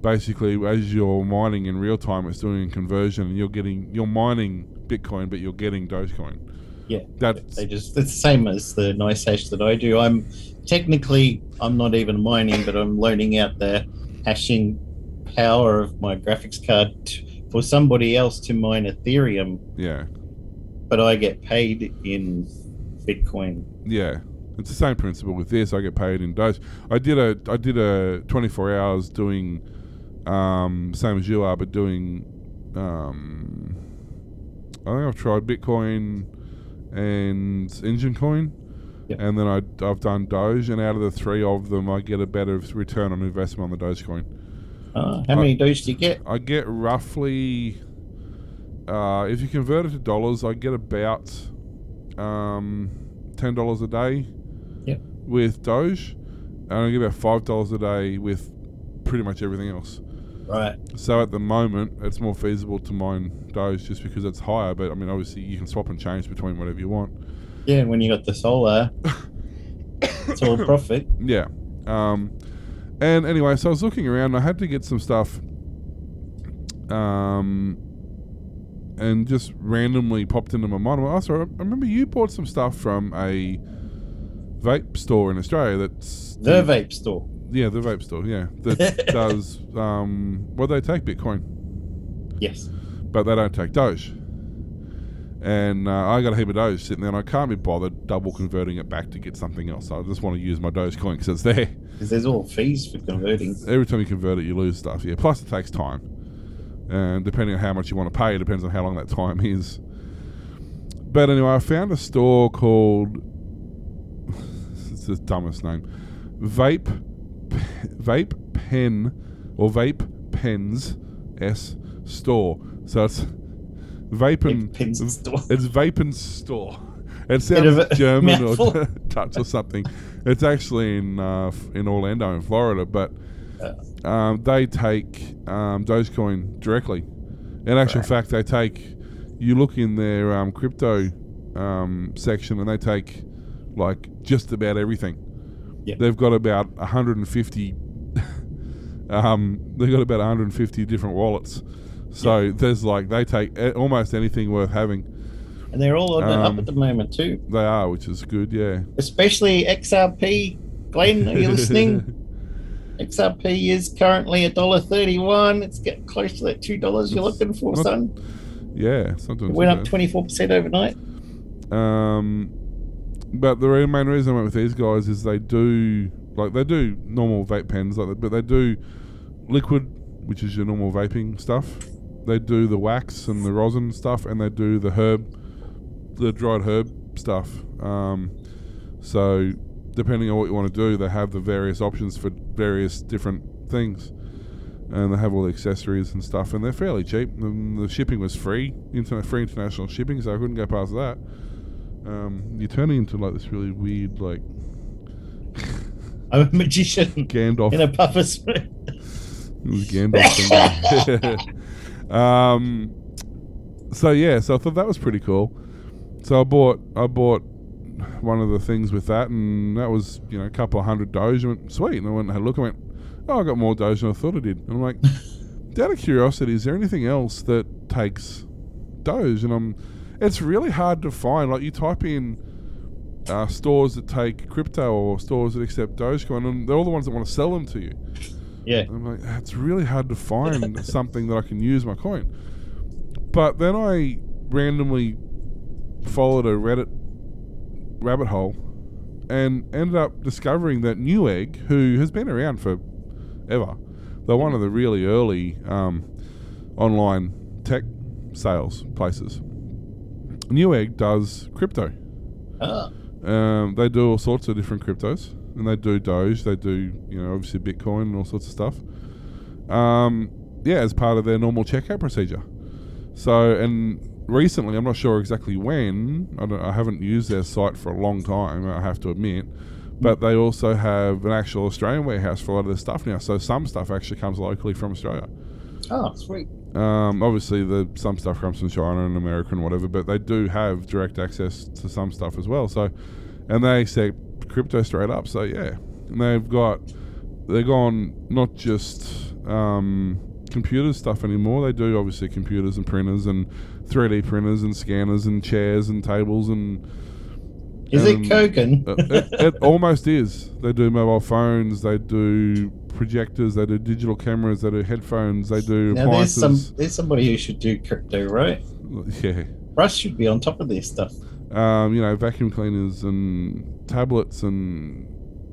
basically, 0.01 0.63
as 0.65 0.93
you're 0.93 1.25
mining 1.25 1.65
in 1.65 1.77
real 1.77 1.97
time, 1.97 2.27
it's 2.27 2.39
doing 2.39 2.69
a 2.69 2.71
conversion, 2.71 3.27
and 3.27 3.37
you're 3.37 3.49
getting, 3.49 3.93
you're 3.93 4.07
mining 4.07 4.67
Bitcoin, 4.87 5.29
but 5.29 5.39
you're 5.39 5.53
getting 5.53 5.87
Dogecoin. 5.87 6.52
Yeah. 6.87 7.01
That's 7.17 7.55
They 7.55 7.65
just 7.65 7.97
it's 7.97 8.11
the 8.11 8.19
same 8.19 8.47
as 8.47 8.75
the 8.75 8.93
NiceHash 8.93 9.49
that 9.49 9.61
I 9.61 9.75
do. 9.75 9.99
I'm 9.99 10.27
technically 10.65 11.41
I'm 11.59 11.77
not 11.77 11.95
even 11.95 12.21
mining, 12.21 12.65
but 12.65 12.75
I'm 12.75 12.97
loaning 12.97 13.37
out 13.37 13.57
the 13.59 13.85
hashing 14.25 14.79
power 15.35 15.79
of 15.79 15.99
my 16.01 16.15
graphics 16.15 16.65
card 16.65 16.93
t- 17.05 17.43
for 17.51 17.61
somebody 17.61 18.15
else 18.17 18.39
to 18.41 18.53
mine 18.53 18.85
Ethereum, 18.85 19.59
yeah. 19.77 20.05
but 20.87 20.99
I 20.99 21.15
get 21.15 21.41
paid 21.41 21.93
in 22.03 22.47
Bitcoin. 23.05 23.63
Yeah, 23.85 24.19
it's 24.57 24.69
the 24.69 24.75
same 24.75 24.95
principle 24.95 25.33
with 25.33 25.49
this. 25.49 25.73
I 25.73 25.81
get 25.81 25.95
paid 25.95 26.21
in 26.21 26.33
Doge. 26.33 26.59
I 26.89 26.97
did 26.99 27.17
a 27.17 27.51
I 27.51 27.57
did 27.57 27.77
a 27.77 28.21
24 28.27 28.77
hours 28.77 29.09
doing 29.09 29.61
um, 30.25 30.93
same 30.93 31.17
as 31.17 31.27
you 31.27 31.43
are, 31.43 31.55
but 31.55 31.71
doing 31.71 32.25
um, 32.75 33.75
I 34.85 34.91
think 34.91 35.07
I've 35.07 35.15
tried 35.15 35.43
Bitcoin 35.43 36.25
and 36.95 37.69
Enjin 37.69 38.15
Coin, 38.15 38.51
Yep. 39.07 39.19
and 39.19 39.37
then 39.37 39.47
I 39.47 39.57
I've 39.85 39.99
done 39.99 40.25
Doge, 40.27 40.69
and 40.69 40.79
out 40.79 40.95
of 40.95 41.01
the 41.01 41.11
three 41.11 41.43
of 41.43 41.69
them, 41.69 41.89
I 41.89 42.01
get 42.01 42.19
a 42.21 42.27
better 42.27 42.59
return 42.73 43.11
on 43.11 43.21
investment 43.21 43.71
on 43.71 43.77
the 43.77 43.85
Dogecoin. 43.85 44.23
Uh, 44.95 45.23
how 45.27 45.35
many 45.35 45.55
Doge 45.55 45.83
do 45.83 45.91
you 45.91 45.97
get? 45.97 46.21
I 46.25 46.37
get 46.37 46.65
roughly, 46.67 47.81
uh, 48.87 49.27
if 49.29 49.41
you 49.41 49.47
convert 49.47 49.87
it 49.87 49.89
to 49.91 49.97
dollars, 49.99 50.43
I 50.43 50.53
get 50.53 50.73
about 50.73 51.31
um, 52.17 52.91
ten 53.35 53.55
dollars 53.55 53.81
a 53.81 53.87
day. 53.87 54.27
Yep. 54.85 55.01
With 55.25 55.63
Doge, 55.63 56.11
and 56.11 56.73
I 56.73 56.89
get 56.91 56.97
about 57.01 57.13
five 57.15 57.43
dollars 57.45 57.71
a 57.71 57.77
day 57.77 58.17
with 58.17 58.51
pretty 59.03 59.23
much 59.23 59.41
everything 59.41 59.69
else. 59.69 59.99
Right. 60.47 60.77
So 60.95 61.21
at 61.21 61.31
the 61.31 61.39
moment, 61.39 61.93
it's 62.01 62.19
more 62.19 62.35
feasible 62.35 62.79
to 62.79 62.93
mine 62.93 63.49
those 63.53 63.87
just 63.87 64.03
because 64.03 64.25
it's 64.25 64.39
higher. 64.39 64.73
But 64.73 64.91
I 64.91 64.95
mean, 64.95 65.09
obviously, 65.09 65.41
you 65.41 65.57
can 65.57 65.67
swap 65.67 65.89
and 65.89 65.99
change 65.99 66.29
between 66.29 66.57
whatever 66.57 66.79
you 66.79 66.89
want. 66.89 67.11
Yeah, 67.65 67.83
when 67.83 68.01
you 68.01 68.09
got 68.13 68.25
the 68.25 68.33
solar, 68.33 68.91
it's 70.01 70.41
all 70.41 70.57
profit. 70.57 71.07
Yeah. 71.19 71.47
Um, 71.87 72.37
and 73.01 73.25
anyway, 73.25 73.55
so 73.55 73.69
I 73.69 73.71
was 73.71 73.83
looking 73.83 74.07
around. 74.07 74.35
And 74.35 74.37
I 74.37 74.41
had 74.41 74.57
to 74.59 74.67
get 74.67 74.83
some 74.83 74.99
stuff. 74.99 75.39
Um, 76.89 77.77
and 78.97 79.27
just 79.27 79.53
randomly 79.57 80.25
popped 80.25 80.53
into 80.53 80.67
my 80.67 80.77
mind. 80.77 81.01
Oh, 81.01 81.19
sorry, 81.19 81.41
I 81.41 81.45
remember 81.57 81.85
you 81.85 82.05
bought 82.05 82.31
some 82.31 82.45
stuff 82.45 82.77
from 82.77 83.13
a 83.13 83.57
vape 84.61 84.97
store 84.97 85.31
in 85.31 85.37
Australia. 85.37 85.77
That's 85.77 86.37
The 86.37 86.63
vape 86.63 86.93
store. 86.93 87.27
Yeah, 87.53 87.69
the 87.69 87.79
vape 87.79 88.03
store. 88.03 88.25
Yeah, 88.25 88.47
that 88.61 89.05
does. 89.07 89.59
Um, 89.75 90.45
well, 90.55 90.67
they 90.67 90.81
take 90.81 91.03
Bitcoin, 91.03 91.41
Yes. 92.39 92.67
but 92.67 93.23
they 93.23 93.35
don't 93.35 93.53
take 93.53 93.71
Doge. 93.71 94.13
And 95.45 95.89
uh, 95.89 96.07
I 96.07 96.21
got 96.21 96.31
a 96.33 96.35
heap 96.37 96.47
of 96.47 96.55
Doge 96.55 96.81
sitting 96.81 97.01
there, 97.01 97.09
and 97.09 97.17
I 97.17 97.21
can't 97.21 97.49
be 97.49 97.55
bothered 97.57 98.07
double 98.07 98.31
converting 98.31 98.77
it 98.77 98.87
back 98.87 99.11
to 99.11 99.19
get 99.19 99.35
something 99.35 99.69
else. 99.69 99.91
I 99.91 100.01
just 100.03 100.21
want 100.21 100.37
to 100.37 100.41
use 100.41 100.59
my 100.61 100.69
Dogecoin 100.69 101.13
because 101.13 101.27
it's 101.29 101.43
there. 101.43 101.69
Because 101.93 102.09
there's 102.09 102.25
all 102.25 102.43
fees 102.43 102.91
for 102.91 102.97
converting. 102.97 103.55
Every 103.67 103.85
time 103.85 103.99
you 103.99 104.07
convert 104.07 104.39
it, 104.39 104.45
you 104.45 104.55
lose 104.57 104.79
stuff. 104.79 105.05
Yeah. 105.05 105.13
Plus, 105.15 105.43
it 105.43 105.47
takes 105.47 105.69
time, 105.69 106.01
and 106.89 107.23
depending 107.23 107.53
on 107.55 107.61
how 107.61 107.71
much 107.71 107.91
you 107.91 107.95
want 107.95 108.11
to 108.11 108.17
pay, 108.17 108.33
it 108.33 108.39
depends 108.39 108.63
on 108.63 108.71
how 108.71 108.81
long 108.81 108.95
that 108.95 109.09
time 109.09 109.39
is. 109.45 109.77
But 111.11 111.29
anyway, 111.29 111.51
I 111.53 111.59
found 111.59 111.91
a 111.91 111.97
store 111.97 112.49
called 112.49 113.17
it's 114.91 115.05
the 115.05 115.15
dumbest 115.17 115.63
name, 115.63 115.83
Vape, 116.41 116.87
Vape 117.53 118.53
Pen, 118.53 119.11
or 119.57 119.69
Vape 119.69 120.31
Pens 120.31 120.97
S 121.41 121.75
Store. 122.05 122.59
So 122.85 123.05
it's 123.05 123.21
Vape 124.09 124.45
and 124.45 124.71
Vape 124.73 125.09
store. 125.09 125.39
It's 125.49 125.65
Vapen's 125.65 126.19
store. 126.19 126.79
It 127.29 127.41
sounds 127.41 127.97
German 127.97 128.43
or. 128.43 128.85
Dutch 129.07 129.37
or 129.37 129.45
something. 129.45 129.85
It's 130.25 130.43
actually 130.43 130.97
in 130.97 131.19
uh, 131.19 131.51
in 131.73 131.87
Orlando, 131.87 132.33
in 132.35 132.41
Florida, 132.41 132.85
but 132.85 133.11
um, 134.03 134.43
they 134.43 134.65
take 134.65 135.35
um, 135.47 135.85
Dogecoin 135.85 136.59
directly. 136.59 136.99
In 137.65 137.77
actual 137.77 138.01
Right. 138.01 138.07
fact, 138.09 138.29
they 138.29 138.43
take. 138.43 138.97
You 139.39 139.55
look 139.55 139.77
in 139.77 139.95
their 139.95 140.33
um, 140.33 140.51
crypto 140.51 141.09
um, 141.55 142.13
section, 142.15 142.59
and 142.59 142.67
they 142.67 142.77
take 142.77 143.23
like 143.75 144.09
just 144.21 144.51
about 144.51 144.77
everything. 144.77 145.15
Yep. 145.85 145.99
They've 145.99 146.15
got 146.17 146.33
about 146.33 146.71
150. 146.73 147.75
um, 149.09 149.59
they've 149.77 149.91
got 149.91 150.01
about 150.01 150.19
150 150.19 150.85
different 150.85 151.15
wallets. 151.15 151.61
So 152.11 152.51
there's 152.51 152.83
like 152.85 153.09
they 153.09 153.25
take 153.25 153.57
almost 153.75 154.13
anything 154.13 154.51
worth 154.51 154.71
having. 154.71 155.05
And 155.71 155.81
they're 155.81 155.97
all 155.97 156.23
Um, 156.23 156.41
up 156.41 156.57
at 156.59 156.65
the 156.67 156.71
moment 156.71 157.13
too. 157.13 157.41
They 157.49 157.57
are, 157.65 157.89
which 157.89 158.07
is 158.07 158.23
good. 158.23 158.53
Yeah. 158.53 158.81
Especially 158.97 159.65
XRP. 159.65 160.59
Glenn, 160.91 161.27
are 161.27 161.37
you 161.37 161.49
listening? 161.49 162.19
XRP 162.99 163.69
is 163.71 163.93
currently 163.97 164.45
a 164.45 164.49
dollar 164.51 164.79
thirty-one. 164.79 165.63
It's 165.63 165.79
getting 165.79 166.05
close 166.05 166.33
to 166.37 166.43
that 166.45 166.61
two 166.61 166.77
dollars 166.77 167.11
you're 167.11 167.23
looking 167.23 167.51
for, 167.51 167.73
Not- 167.75 167.83
son. 167.83 168.71
yeah, 168.75 169.15
It 169.17 169.41
went 169.51 169.71
up 169.71 169.83
twenty-four 169.83 170.25
percent 170.25 170.51
overnight. 170.51 170.95
Um, 171.71 172.51
but 173.33 173.59
the 173.59 173.67
main 173.87 174.07
reason 174.07 174.33
I 174.33 174.35
went 174.35 174.45
with 174.45 174.53
these 174.53 174.73
guys 174.73 175.09
is 175.09 175.23
they 175.23 175.39
do 175.39 176.11
like 176.35 176.53
they 176.53 176.63
do 176.63 176.97
normal 177.05 177.45
vape 177.45 177.67
pens, 177.67 177.97
like 177.97 178.19
but 178.19 178.31
they 178.31 178.41
do 178.41 178.77
liquid, 179.49 179.87
which 180.25 180.43
is 180.43 180.55
your 180.55 180.65
normal 180.65 180.91
vaping 180.91 181.39
stuff. 181.39 181.67
They 182.25 182.39
do 182.39 182.67
the 182.67 182.77
wax 182.77 183.27
and 183.27 183.45
the 183.45 183.51
rosin 183.51 183.91
stuff, 183.91 184.25
and 184.25 184.39
they 184.39 184.49
do 184.49 184.79
the 184.79 184.91
herb, 184.91 185.35
the 186.15 186.31
dried 186.31 186.61
herb 186.61 187.19
stuff. 187.19 187.49
Um, 187.81 188.37
so 189.01 189.51
depending 189.95 190.29
on 190.29 190.37
what 190.37 190.45
you 190.45 190.53
want 190.53 190.73
to 190.73 190.73
do, 190.73 190.95
they 190.95 191.09
have 191.09 191.31
the 191.31 191.39
various 191.39 191.81
options 191.81 192.17
for 192.17 192.29
various 192.29 193.01
different 193.01 193.69
things. 193.69 194.11
And 194.91 195.11
they 195.11 195.17
have 195.17 195.33
all 195.33 195.43
the 195.43 195.49
accessories 195.49 196.13
and 196.13 196.23
stuff, 196.23 196.53
and 196.53 196.63
they're 196.63 196.71
fairly 196.71 197.03
cheap. 197.03 197.29
And 197.39 197.79
the 197.79 197.89
shipping 197.89 198.19
was 198.19 198.35
free, 198.35 198.73
internet 198.93 199.25
free 199.25 199.41
international 199.41 199.87
shipping, 199.87 200.21
so 200.21 200.33
I 200.33 200.37
couldn't 200.37 200.55
go 200.55 200.67
past 200.67 200.93
that. 200.93 201.17
Um, 202.05 202.57
you're 202.57 202.69
turning 202.69 202.97
into 202.97 203.17
like 203.17 203.33
this 203.33 203.47
really 203.47 203.71
weird, 203.71 204.19
like 204.19 204.41
I'm 206.31 206.47
a 206.47 206.49
magician 206.51 207.07
Gandalf. 207.27 207.73
in 207.73 207.81
a 207.81 207.87
puffer 207.87 208.23
suit. 208.23 208.47
It 208.47 209.65
was 209.65 209.87
Gandalf. 209.87 211.39
um, 212.11 212.91
so 213.93 214.11
yeah, 214.11 214.39
so 214.39 214.55
I 214.55 214.57
thought 214.57 214.73
that 214.75 214.87
was 214.87 214.97
pretty 214.97 215.19
cool. 215.19 215.55
So 216.23 216.41
I 216.41 216.43
bought 216.43 216.79
I 216.95 217.07
bought 217.07 217.43
one 218.21 218.41
of 218.41 218.49
the 218.49 218.59
things 218.59 218.91
with 218.91 219.07
that, 219.07 219.29
and 219.29 219.77
that 219.77 219.89
was 219.89 220.21
you 220.29 220.37
know 220.37 220.45
a 220.45 220.49
couple 220.49 220.79
of 220.79 220.85
hundred 220.85 221.11
Doge. 221.11 221.45
I 221.45 221.49
went 221.49 221.71
sweet, 221.71 221.97
and 221.97 222.07
I 222.07 222.11
went 222.11 222.27
and 222.27 222.31
had 222.31 222.41
a 222.41 222.45
look. 222.45 222.57
I 222.57 222.61
went, 222.61 222.77
oh, 223.27 223.39
I 223.39 223.43
got 223.43 223.57
more 223.57 223.75
Doge 223.75 224.01
than 224.01 224.09
I 224.09 224.13
thought 224.13 224.35
I 224.35 224.39
did. 224.39 224.57
And 224.59 224.71
I'm 224.71 224.81
like, 224.81 224.97
out 225.79 225.91
of 225.91 225.99
curiosity, 225.99 226.53
is 226.53 226.63
there 226.63 226.75
anything 226.75 227.05
else 227.05 227.41
that 227.43 227.89
takes 227.89 228.45
Doge? 229.03 229.43
And 229.43 229.53
I'm, 229.53 229.75
it's 230.23 230.41
really 230.41 230.71
hard 230.71 231.01
to 231.01 231.11
find. 231.11 231.51
Like 231.51 231.61
you 231.61 231.71
type 231.71 232.03
in 232.03 232.37
uh, 233.27 233.47
stores 233.47 233.95
that 233.95 234.07
take 234.07 234.49
crypto 234.49 234.93
or 234.93 235.19
stores 235.19 235.53
that 235.53 235.61
accept 235.61 235.97
Dogecoin, 235.97 236.47
and 236.47 236.67
they're 236.67 236.75
all 236.75 236.85
the 236.85 236.89
ones 236.89 237.05
that 237.05 237.11
want 237.11 237.25
to 237.27 237.31
sell 237.31 237.51
them 237.51 237.65
to 237.67 237.79
you. 237.79 237.91
Yeah. 238.65 238.85
I'm 238.87 239.05
like, 239.05 239.19
it's 239.41 239.53
really 239.53 239.83
hard 239.83 240.07
to 240.09 240.15
find 240.15 240.83
something 240.85 241.27
that 241.27 241.35
I 241.35 241.41
can 241.41 241.61
use 241.61 241.85
my 241.85 241.95
coin. 241.95 242.33
But 243.31 243.59
then 243.59 243.75
I 243.75 244.19
randomly 244.49 245.17
followed 246.07 246.45
a 246.45 246.51
Reddit 246.51 246.87
rabbit 246.89 248.27
hole 248.27 248.55
and 249.29 249.73
ended 249.75 249.95
up 249.95 250.23
discovering 250.23 250.81
that 250.81 250.97
Newegg, 250.97 251.55
who 251.67 251.99
has 251.99 252.11
been 252.11 252.29
around 252.29 252.57
for 252.57 252.79
ever, 253.49 253.75
they're 254.25 254.37
one 254.37 254.53
of 254.53 254.61
the 254.61 254.69
really 254.69 255.05
early 255.05 255.57
um, 255.65 256.05
online 256.77 257.33
tech 257.65 257.83
sales 258.33 258.85
places. 258.95 259.41
Newegg 260.45 260.97
does 260.97 261.49
crypto. 261.53 261.91
Ah, 262.61 262.89
Um, 263.23 263.75
they 263.75 263.89
do 263.89 264.09
all 264.09 264.17
sorts 264.17 264.47
of 264.47 264.55
different 264.55 264.85
cryptos, 264.85 265.33
and 265.55 265.67
they 265.67 265.75
do 265.75 265.99
Doge. 265.99 266.43
They 266.43 266.55
do, 266.55 266.93
you 267.09 267.21
know, 267.21 267.33
obviously 267.33 267.59
Bitcoin 267.59 268.03
and 268.03 268.15
all 268.15 268.25
sorts 268.25 268.45
of 268.47 268.51
stuff. 268.51 268.75
Um, 269.69 270.29
yeah, 270.63 270.77
as 270.77 270.93
part 270.93 271.17
of 271.17 271.25
their 271.25 271.37
normal 271.37 271.63
checkout 271.63 271.99
procedure. 271.99 272.43
So, 273.15 273.55
and 273.55 273.99
recently, 274.27 274.75
I'm 274.77 274.83
not 274.83 274.95
sure 274.95 275.19
exactly 275.19 275.55
when. 275.55 276.35
I, 276.39 276.45
don't, 276.45 276.61
I 276.61 276.71
haven't 276.71 277.01
used 277.01 277.29
their 277.29 277.43
site 277.43 277.77
for 277.77 277.91
a 277.93 277.97
long 277.99 278.23
time. 278.23 278.67
I 278.67 278.81
have 278.81 278.99
to 279.01 279.09
admit, 279.09 279.45
but 280.01 280.19
they 280.19 280.35
also 280.35 280.73
have 280.73 281.23
an 281.25 281.31
actual 281.31 281.65
Australian 281.65 282.05
warehouse 282.05 282.41
for 282.41 282.51
a 282.51 282.55
lot 282.55 282.61
of 282.61 282.67
their 282.67 282.77
stuff 282.77 283.05
now. 283.05 283.17
So 283.19 283.37
some 283.37 283.65
stuff 283.67 283.89
actually 283.91 284.19
comes 284.19 284.39
locally 284.39 284.73
from 284.73 284.91
Australia. 284.91 285.27
oh, 285.91 286.13
sweet. 286.15 286.47
Um, 286.75 287.21
obviously, 287.21 287.63
the 287.63 287.87
some 287.95 288.17
stuff 288.17 288.41
comes 288.41 288.59
from 288.59 288.69
China 288.69 289.05
and 289.05 289.15
America 289.15 289.51
and 289.51 289.63
whatever, 289.63 289.87
but 289.87 290.07
they 290.07 290.17
do 290.17 290.47
have 290.47 290.87
direct 290.87 291.19
access 291.19 291.65
to 291.65 291.87
some 291.87 292.11
stuff 292.11 292.37
as 292.37 292.47
well. 292.47 292.67
So, 292.67 292.89
and 293.47 293.63
they 293.63 293.81
accept 293.81 294.49
crypto 294.49 294.81
straight 294.81 295.09
up. 295.09 295.27
So 295.27 295.43
yeah, 295.43 295.75
and 296.09 296.19
they've 296.19 296.47
got 296.47 296.79
they've 297.47 297.65
gone 297.65 298.13
not 298.29 298.55
just 298.55 299.35
um, 299.45 300.19
computer 300.49 300.93
stuff 300.93 301.23
anymore. 301.23 301.65
They 301.65 301.77
do 301.77 301.97
obviously 301.97 302.29
computers 302.29 302.77
and 302.77 302.85
printers 302.87 303.25
and 303.25 303.47
3D 303.87 304.25
printers 304.25 304.63
and 304.63 304.75
scanners 304.75 305.25
and 305.25 305.43
chairs 305.43 305.89
and 305.89 306.03
tables 306.03 306.49
and 306.49 306.89
Is 307.93 308.01
Um, 308.03 308.07
it 308.07 308.29
Kogan? 308.29 308.87
uh, 308.87 308.95
it, 309.15 309.27
it 309.39 309.55
almost 309.61 310.07
is. 310.07 310.49
They 310.61 310.73
do 310.73 310.89
mobile 310.89 311.19
phones. 311.19 311.81
They 311.81 311.97
do 311.99 312.69
projectors. 312.95 313.55
They 313.55 313.65
do 313.65 313.77
digital 313.77 314.15
cameras. 314.15 314.61
They 314.61 314.71
do 314.71 314.81
headphones. 314.83 315.49
They 315.49 315.61
do 315.61 315.93
now 315.93 316.11
there's 316.11 316.33
some 316.33 316.57
there's 316.75 316.93
somebody 316.95 317.27
who 317.27 317.37
should 317.37 317.59
do 317.59 317.77
crypto, 317.79 318.25
right? 318.25 318.61
Yeah. 319.23 319.43
Russ 319.75 319.95
should 319.95 320.17
be 320.17 320.27
on 320.27 320.39
top 320.39 320.59
of 320.59 320.67
this 320.69 320.87
stuff. 320.89 321.11
um, 321.51 321.93
you 321.95 322.01
know, 322.01 322.15
vacuum 322.15 322.51
cleaners 322.51 323.03
and 323.03 323.87
tablets 323.87 324.43
and 324.43 325.07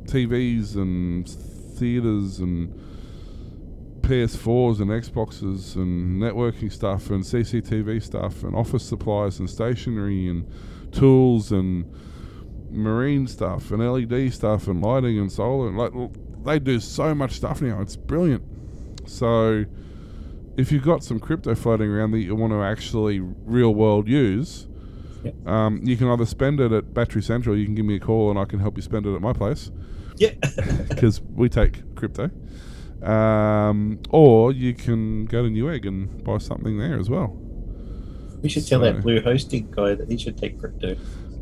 TVs 0.06 0.76
and 0.76 1.26
theaters 1.78 2.38
and 2.40 2.68
PS4s 4.02 4.80
and 4.80 4.90
Xboxes 4.90 5.76
and 5.76 6.20
networking 6.20 6.72
stuff 6.72 7.10
and 7.10 7.22
CCTV 7.22 8.02
stuff 8.02 8.42
and 8.44 8.54
office 8.54 8.82
supplies 8.84 9.38
and 9.38 9.48
stationery 9.48 10.26
and 10.28 10.46
tools 10.92 11.52
and 11.52 11.84
marine 12.70 13.26
stuff 13.26 13.70
and 13.70 13.80
LED 13.82 14.32
stuff 14.32 14.66
and 14.68 14.80
lighting 14.82 15.18
and 15.18 15.30
solar. 15.30 15.68
and 15.68 15.76
Like 15.78 15.92
they 16.44 16.58
do 16.58 16.80
so 16.80 17.14
much 17.14 17.32
stuff 17.32 17.60
now. 17.62 17.80
It's 17.80 17.96
brilliant. 17.96 18.42
So 19.06 19.64
if 20.56 20.70
you've 20.72 20.84
got 20.84 21.02
some 21.04 21.18
crypto 21.20 21.54
floating 21.54 21.90
around 21.90 22.10
that 22.12 22.20
you 22.20 22.34
want 22.34 22.52
to 22.52 22.62
actually 22.62 23.20
real 23.20 23.74
world 23.74 24.08
use, 24.08 24.66
Yep. 25.22 25.46
um, 25.46 25.80
you 25.84 25.96
can 25.98 26.08
either 26.08 26.24
spend 26.24 26.60
it 26.60 26.72
at 26.72 26.94
Battery 26.94 27.22
Central. 27.22 27.54
You 27.56 27.66
can 27.66 27.74
give 27.74 27.84
me 27.84 27.96
a 27.96 28.00
call 28.00 28.30
and 28.30 28.38
I 28.38 28.46
can 28.46 28.58
help 28.58 28.76
you 28.78 28.82
spend 28.82 29.04
it 29.04 29.14
at 29.14 29.20
my 29.20 29.34
place 29.34 29.70
Yeah. 30.16 30.30
because 30.88 31.20
we 31.34 31.48
take 31.50 31.94
crypto. 31.94 32.30
Um, 33.02 33.98
or 34.10 34.52
you 34.52 34.74
can 34.74 35.24
go 35.26 35.42
to 35.42 35.48
Newegg 35.50 35.86
and 35.86 36.22
buy 36.24 36.38
something 36.38 36.78
there 36.78 36.98
as 36.98 37.08
well. 37.10 37.36
we 38.42 38.48
should 38.48 38.66
tell 38.66 38.80
So- 38.80 38.92
that 38.92 39.02
blue 39.02 39.20
hosting 39.20 39.68
guy 39.70 39.94
that 39.94 40.10
he 40.10 40.16
should 40.16 40.38
take 40.38 40.58
crypto. 40.58 40.96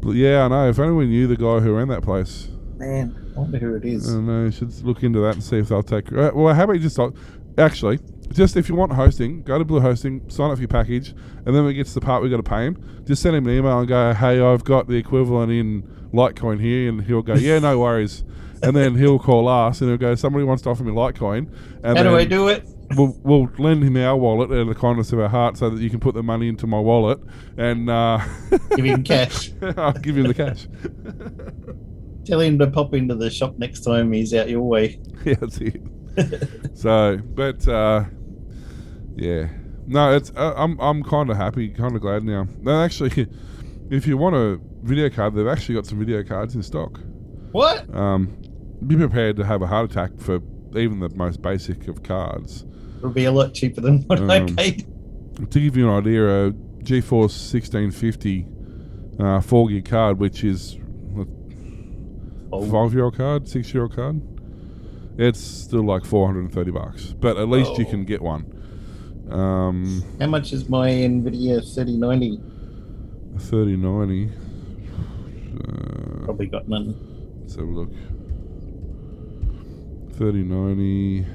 Yeah, 0.05 0.45
I 0.45 0.49
know. 0.49 0.69
If 0.69 0.79
only 0.79 0.95
we 0.95 1.07
knew 1.07 1.27
the 1.27 1.37
guy 1.37 1.61
who 1.61 1.75
ran 1.75 1.89
that 1.89 2.03
place. 2.03 2.49
Man, 2.77 3.33
I 3.37 3.41
wonder 3.41 3.59
who 3.59 3.75
it 3.75 3.85
is. 3.85 4.15
I 4.15 4.21
know. 4.21 4.45
You 4.45 4.51
should 4.53 4.73
look 4.83 5.03
into 5.03 5.21
that 5.21 5.35
and 5.35 5.43
see 5.43 5.59
if 5.59 5.69
they'll 5.69 5.83
take. 5.83 6.13
Uh, 6.13 6.31
well, 6.35 6.55
how 6.55 6.65
about 6.65 6.75
you 6.75 6.81
just 6.81 6.99
actually, 7.59 7.99
just 8.33 8.57
if 8.57 8.69
you 8.69 8.75
want 8.77 8.93
hosting, 8.93 9.43
go 9.43 9.59
to 9.59 9.65
Blue 9.65 9.81
Hosting, 9.81 10.29
sign 10.31 10.51
up 10.51 10.57
for 10.57 10.63
your 10.63 10.69
package, 10.69 11.11
and 11.45 11.55
then 11.55 11.65
when 11.65 11.73
it 11.73 11.75
gets 11.75 11.93
to 11.95 12.01
the 12.01 12.07
part 12.07 12.23
we 12.23 12.31
got 12.31 12.37
to 12.37 12.43
pay 12.43 12.67
him, 12.67 13.03
just 13.05 13.23
send 13.23 13.35
him 13.35 13.47
an 13.47 13.53
email 13.57 13.81
and 13.81 13.89
go, 13.89 14.15
"Hey, 14.15 14.41
I've 14.41 14.65
got 14.65 14.87
the 14.87 14.95
equivalent 14.95 15.51
in 15.51 15.83
Litecoin 16.13 16.61
here," 16.61 16.89
and 16.89 17.03
he'll 17.03 17.23
go, 17.23 17.35
"Yeah, 17.35 17.59
no 17.59 17.79
worries." 17.79 18.25
And 18.61 18.75
then 18.75 18.97
he'll 18.97 19.21
call 19.21 19.47
us 19.47 19.81
and 19.81 19.89
he'll 19.89 19.99
go, 19.99 20.17
"Somebody 20.17 20.45
wants 20.45 20.65
to 20.65 20.71
offer 20.71 20.83
me 20.83 20.91
Litecoin." 20.91 21.49
And 21.85 21.97
How 21.97 22.03
do 22.03 22.17
I 22.17 22.25
do 22.25 22.49
it? 22.49 22.69
We'll, 22.97 23.15
we'll 23.23 23.51
lend 23.59 23.85
him 23.85 23.97
our 23.99 24.17
wallet 24.17 24.51
out 24.51 24.59
of 24.59 24.69
the 24.69 24.75
kindness 24.75 25.13
of 25.13 25.21
our 25.21 25.29
heart 25.29 25.59
so 25.59 25.69
that 25.71 25.81
you 25.81 25.91
can 25.91 26.01
put 26.01 26.15
the 26.15 26.23
money 26.23 26.49
into 26.49 26.67
my 26.67 26.79
wallet 26.81 27.21
and 27.59 27.91
uh, 27.91 28.19
Give 28.77 28.85
him 28.85 29.05
cash. 29.05 29.51
I'll 29.77 29.93
give 29.93 30.17
him 30.17 30.27
the 30.27 30.35
cash. 30.35 30.67
Tell 32.25 32.41
him 32.41 32.59
to 32.59 32.67
pop 32.67 32.95
into 32.95 33.15
the 33.15 33.31
shop 33.31 33.59
next 33.59 33.81
time 33.81 34.13
he's 34.13 34.33
out 34.35 34.49
your 34.49 34.63
way. 34.63 35.01
yeah, 35.25 35.35
that's 35.35 35.59
it. 35.59 35.83
so, 36.75 37.19
but 37.35 37.67
uh, 37.69 38.05
yeah, 39.17 39.49
no, 39.87 40.15
it's 40.15 40.31
uh, 40.37 40.55
I'm 40.57 40.79
I'm 40.81 41.03
kind 41.03 41.31
of 41.31 41.37
happy, 41.37 41.69
kind 41.71 41.95
of 41.95 42.03
glad 42.03 42.25
now. 42.25 42.47
No, 42.61 42.83
actually, 42.83 43.29
if 43.91 44.07
you 44.07 44.19
want 44.19 44.37
a 44.37 44.61
video 44.83 45.09
card, 45.09 45.35
they've 45.35 45.47
actually 45.47 45.77
got 45.77 45.87
some 45.87 45.99
video 45.99 46.23
cards 46.23 46.55
in 46.55 46.63
stock. 46.63 47.01
What? 47.53 47.95
Um, 47.95 48.37
be 48.87 48.97
prepared 48.97 49.37
to 49.37 49.45
have 49.45 49.63
a 49.63 49.67
heart 49.67 49.91
attack 49.91 50.11
for 50.19 50.41
even 50.77 51.01
the 51.01 51.09
most 51.11 51.41
basic 51.41 51.89
of 51.89 52.03
cards. 52.03 52.65
Be 53.13 53.25
a 53.25 53.33
lot 53.33 53.55
cheaper 53.55 53.81
than 53.81 54.03
what 54.03 54.21
I 54.31 54.39
Um, 54.41 54.57
paid. 54.57 54.87
To 55.51 55.61
give 55.61 55.77
you 55.77 55.89
an 55.91 55.95
idea, 55.99 56.47
a 56.49 56.51
GeForce 56.83 57.53
1650 57.53 58.47
uh, 59.21 59.41
4 59.41 59.69
gig 59.69 59.85
card, 59.85 60.19
which 60.19 60.43
is 60.45 60.77
five 62.71 62.93
year 62.95 63.05
old 63.05 63.17
card, 63.17 63.49
six 63.49 63.73
year 63.73 63.85
old 63.85 63.95
card. 63.95 64.21
It's 65.17 65.41
still 65.41 65.83
like 65.85 66.05
four 66.05 66.27
hundred 66.27 66.41
and 66.41 66.53
thirty 66.53 66.71
bucks, 66.71 67.13
but 67.19 67.37
at 67.37 67.49
least 67.49 67.77
you 67.79 67.85
Oh. 67.87 67.91
can 67.91 68.05
get 68.05 68.23
one. 68.23 68.45
Um, 69.31 70.03
How 70.21 70.27
much 70.29 70.53
is 70.53 70.69
my 70.69 70.89
Nvidia 70.91 71.61
3090? 71.75 72.41
thirty 73.39 73.77
ninety. 73.77 74.31
Uh, 75.57 76.25
Probably 76.25 76.47
got 76.47 76.69
none. 76.69 76.95
let's 77.41 77.57
have 77.57 77.65
a 77.67 77.71
look. 77.71 77.91
Thirty 80.13 80.43
ninety. 80.43 81.27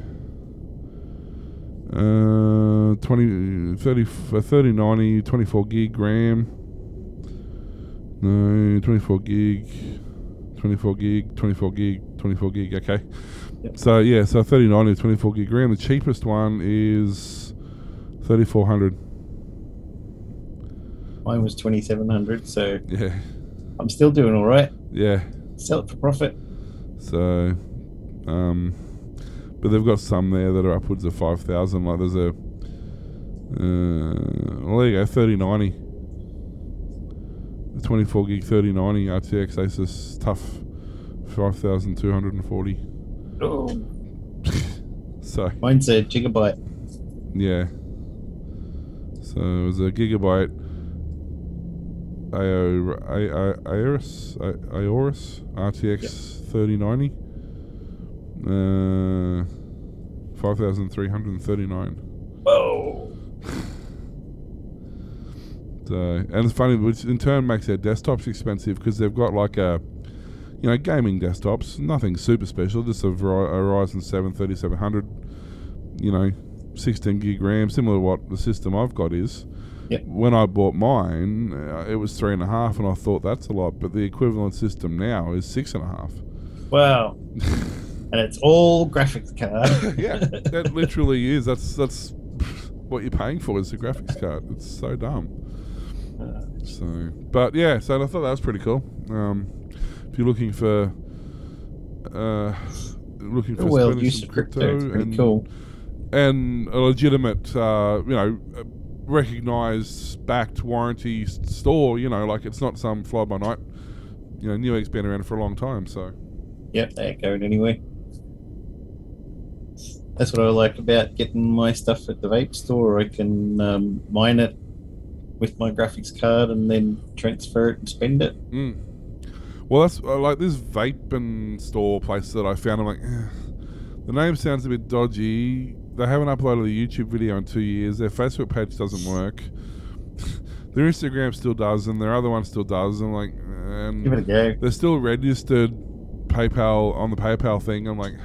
Uh, 1.93 2.95
20, 3.01 3.75
30, 3.77 4.01
uh, 4.01 4.41
3090, 4.41 5.21
24 5.21 5.65
gig 5.67 5.97
RAM. 5.99 6.47
No, 8.21 8.79
24 8.79 9.19
gig, 9.19 9.67
24 10.57 10.95
gig, 10.95 11.35
24 11.35 11.71
gig, 11.71 12.17
24 12.17 12.51
gig. 12.51 12.73
Okay. 12.75 13.03
Yep. 13.63 13.77
So 13.77 13.99
yeah, 13.99 14.23
so 14.25 14.41
3090, 14.43 14.99
24 15.01 15.33
gig 15.33 15.51
RAM. 15.51 15.71
The 15.71 15.77
cheapest 15.77 16.25
one 16.25 16.61
is 16.63 17.53
3400. 18.25 18.97
Mine 21.25 21.41
was 21.41 21.55
2700 21.55 22.45
so 22.47 22.79
Yeah, 22.87 23.13
I'm 23.79 23.89
still 23.89 24.11
doing 24.11 24.35
all 24.35 24.45
right. 24.45 24.71
yeah. 24.91 25.21
Sell 25.55 25.79
it 25.79 25.89
for 25.89 25.95
profit. 25.97 26.35
So, 26.97 27.55
um, 28.27 28.73
but 29.63 29.71
they've 29.71 29.85
got 29.85 29.97
some 29.99 30.29
there 30.31 30.51
that 30.51 30.65
are 30.65 30.73
upwards 30.73 31.05
of 31.05 31.15
5,000. 31.15 31.85
Like 31.85 31.97
there's 31.99 32.15
a, 32.15 32.27
uh, 32.29 32.33
well, 34.61 34.77
there 34.79 34.87
you 34.89 34.97
go, 34.99 35.05
3090. 35.05 35.69
The 37.75 37.81
24 37.81 38.27
gig 38.27 38.43
3090 38.43 39.05
RTX 39.07 39.55
Asus 39.55 40.19
TUF 40.19 40.39
5240. 41.33 42.77
Oh. 43.41 43.69
So, 45.25 45.49
Mine's 45.61 45.87
a 45.87 46.03
gigabyte. 46.03 46.59
yeah. 47.33 47.67
So 49.23 49.39
it 49.39 49.65
was 49.65 49.79
a 49.79 49.89
gigabyte 49.89 50.51
Aor- 52.33 52.99
A- 53.09 53.31
A- 53.31 53.61
Aorus, 53.65 54.35
A- 54.41 54.59
Aorus 54.75 55.39
RTX 55.55 56.51
3090. 56.51 57.11
Uh, 58.45 59.45
5,339. 60.43 61.93
Whoa. 62.43 63.17
So, 65.87 65.95
and 65.95 66.33
it's 66.33 66.53
funny, 66.53 66.75
which 66.75 67.05
in 67.05 67.17
turn 67.17 67.47
makes 67.47 67.67
their 67.67 67.77
desktops 67.77 68.27
expensive 68.27 68.77
because 68.77 68.97
they've 68.97 69.13
got 69.13 69.33
like 69.33 69.57
a, 69.57 69.81
you 70.61 70.69
know, 70.69 70.77
gaming 70.77 71.19
desktops, 71.19 71.79
nothing 71.79 72.17
super 72.17 72.45
special, 72.45 72.83
just 72.83 73.03
a, 73.03 73.07
Ryzen 73.07 74.01
7 74.01 74.33
3700, 74.33 76.01
you 76.01 76.11
know, 76.11 76.31
16 76.75 77.19
gig 77.19 77.41
RAM, 77.41 77.69
similar 77.69 77.97
to 77.97 78.01
what 78.01 78.29
the 78.29 78.37
system 78.37 78.75
I've 78.75 78.95
got 78.95 79.13
is. 79.13 79.45
Yep. 79.89 80.03
When 80.05 80.33
I 80.33 80.45
bought 80.45 80.73
mine, 80.73 81.53
uh, 81.53 81.85
it 81.87 81.95
was 81.95 82.17
three 82.17 82.33
and 82.33 82.41
a 82.41 82.47
half, 82.47 82.79
and 82.79 82.87
I 82.87 82.93
thought 82.93 83.21
that's 83.21 83.47
a 83.47 83.53
lot, 83.53 83.79
but 83.79 83.93
the 83.93 84.03
equivalent 84.03 84.55
system 84.55 84.97
now 84.97 85.33
is 85.33 85.45
six 85.45 85.73
and 85.73 85.83
a 85.83 85.87
half. 85.87 86.11
Wow. 86.69 87.17
and 88.13 88.21
it's 88.21 88.37
all 88.43 88.87
graphics 88.87 89.35
card. 89.35 89.97
yeah, 89.99 90.17
that 90.17 90.71
literally 90.73 91.31
is. 91.31 91.45
That's 91.45 91.75
that's 91.75 92.13
what 92.87 93.01
you're 93.01 93.11
paying 93.11 93.39
for 93.39 93.59
is 93.59 93.71
the 93.71 93.77
graphics 93.77 94.19
card. 94.19 94.45
It's 94.51 94.79
so 94.79 94.95
dumb. 94.95 95.29
Uh, 96.21 96.45
So, 96.63 96.85
but 97.31 97.55
yeah, 97.55 97.79
so 97.79 98.01
I 98.01 98.05
thought 98.05 98.21
that 98.21 98.29
was 98.29 98.39
pretty 98.39 98.59
cool. 98.59 98.83
Um, 99.09 99.47
if 100.11 100.17
you're 100.17 100.27
looking 100.27 100.53
for 100.53 100.93
uh, 102.13 102.53
looking 103.17 103.55
for 103.55 103.65
well, 103.65 103.97
use 103.97 104.21
of 104.21 104.29
crypto. 104.29 104.77
And 104.77 105.17
cool. 105.17 105.47
and 106.11 106.67
a 106.67 106.77
legitimate, 106.77 107.55
uh, 107.55 108.03
you 108.07 108.13
know, 108.13 108.39
recognized, 109.05 110.23
backed 110.27 110.61
warranty 110.63 111.25
store. 111.25 111.97
You 111.97 112.09
know, 112.09 112.27
like 112.27 112.45
it's 112.45 112.61
not 112.61 112.77
some 112.77 113.03
fly 113.03 113.25
by 113.25 113.39
night. 113.39 113.57
You 114.37 114.49
know, 114.49 114.57
Newegg's 114.57 114.89
been 114.89 115.07
around 115.07 115.25
for 115.25 115.35
a 115.35 115.39
long 115.39 115.55
time, 115.55 115.87
so 115.87 116.13
Yep, 116.73 116.93
they 116.93 117.13
going 117.15 117.41
anywhere. 117.41 117.77
That's 120.17 120.31
what 120.31 120.45
I 120.45 120.49
like 120.49 120.77
about 120.77 121.15
getting 121.15 121.49
my 121.51 121.73
stuff 121.73 122.07
at 122.09 122.21
the 122.21 122.29
vape 122.29 122.55
store. 122.55 122.99
I 122.99 123.07
can 123.07 123.59
um, 123.59 124.01
mine 124.09 124.39
it 124.39 124.55
with 125.39 125.57
my 125.59 125.71
graphics 125.71 126.17
card 126.19 126.49
and 126.49 126.69
then 126.69 127.01
transfer 127.15 127.69
it 127.69 127.79
and 127.79 127.89
spend 127.89 128.21
it. 128.21 128.51
Mm. 128.51 128.77
Well, 129.69 129.81
that's 129.81 129.99
uh, 130.01 130.19
like 130.19 130.37
this 130.37 130.55
vape 130.55 131.13
and 131.13 131.59
store 131.59 131.99
place 131.99 132.31
that 132.33 132.45
I 132.45 132.53
found. 132.55 132.81
I'm 132.81 132.87
like, 132.87 132.99
eh, 132.99 133.27
the 134.05 134.13
name 134.13 134.35
sounds 134.35 134.65
a 134.65 134.69
bit 134.69 134.87
dodgy. 134.87 135.75
They 135.95 136.05
haven't 136.05 136.27
uploaded 136.27 136.65
a 136.65 136.87
YouTube 136.87 137.07
video 137.07 137.37
in 137.37 137.45
two 137.45 137.61
years. 137.61 137.97
Their 137.97 138.09
Facebook 138.09 138.49
page 138.49 138.77
doesn't 138.77 139.11
work. 139.11 139.41
their 140.75 140.85
Instagram 140.87 141.33
still 141.33 141.53
does, 141.53 141.87
and 141.87 142.01
their 142.01 142.13
other 142.13 142.29
one 142.29 142.43
still 142.45 142.63
does. 142.63 143.01
I'm 143.01 143.13
like, 143.13 143.33
and 143.33 144.03
Give 144.03 144.13
it 144.13 144.19
a 144.19 144.21
go. 144.21 144.55
they're 144.59 144.71
still 144.71 144.99
registered 144.99 145.71
PayPal 146.27 146.95
on 146.95 147.09
the 147.09 147.15
PayPal 147.15 147.61
thing. 147.61 147.87
I'm 147.87 147.97
like, 147.97 148.15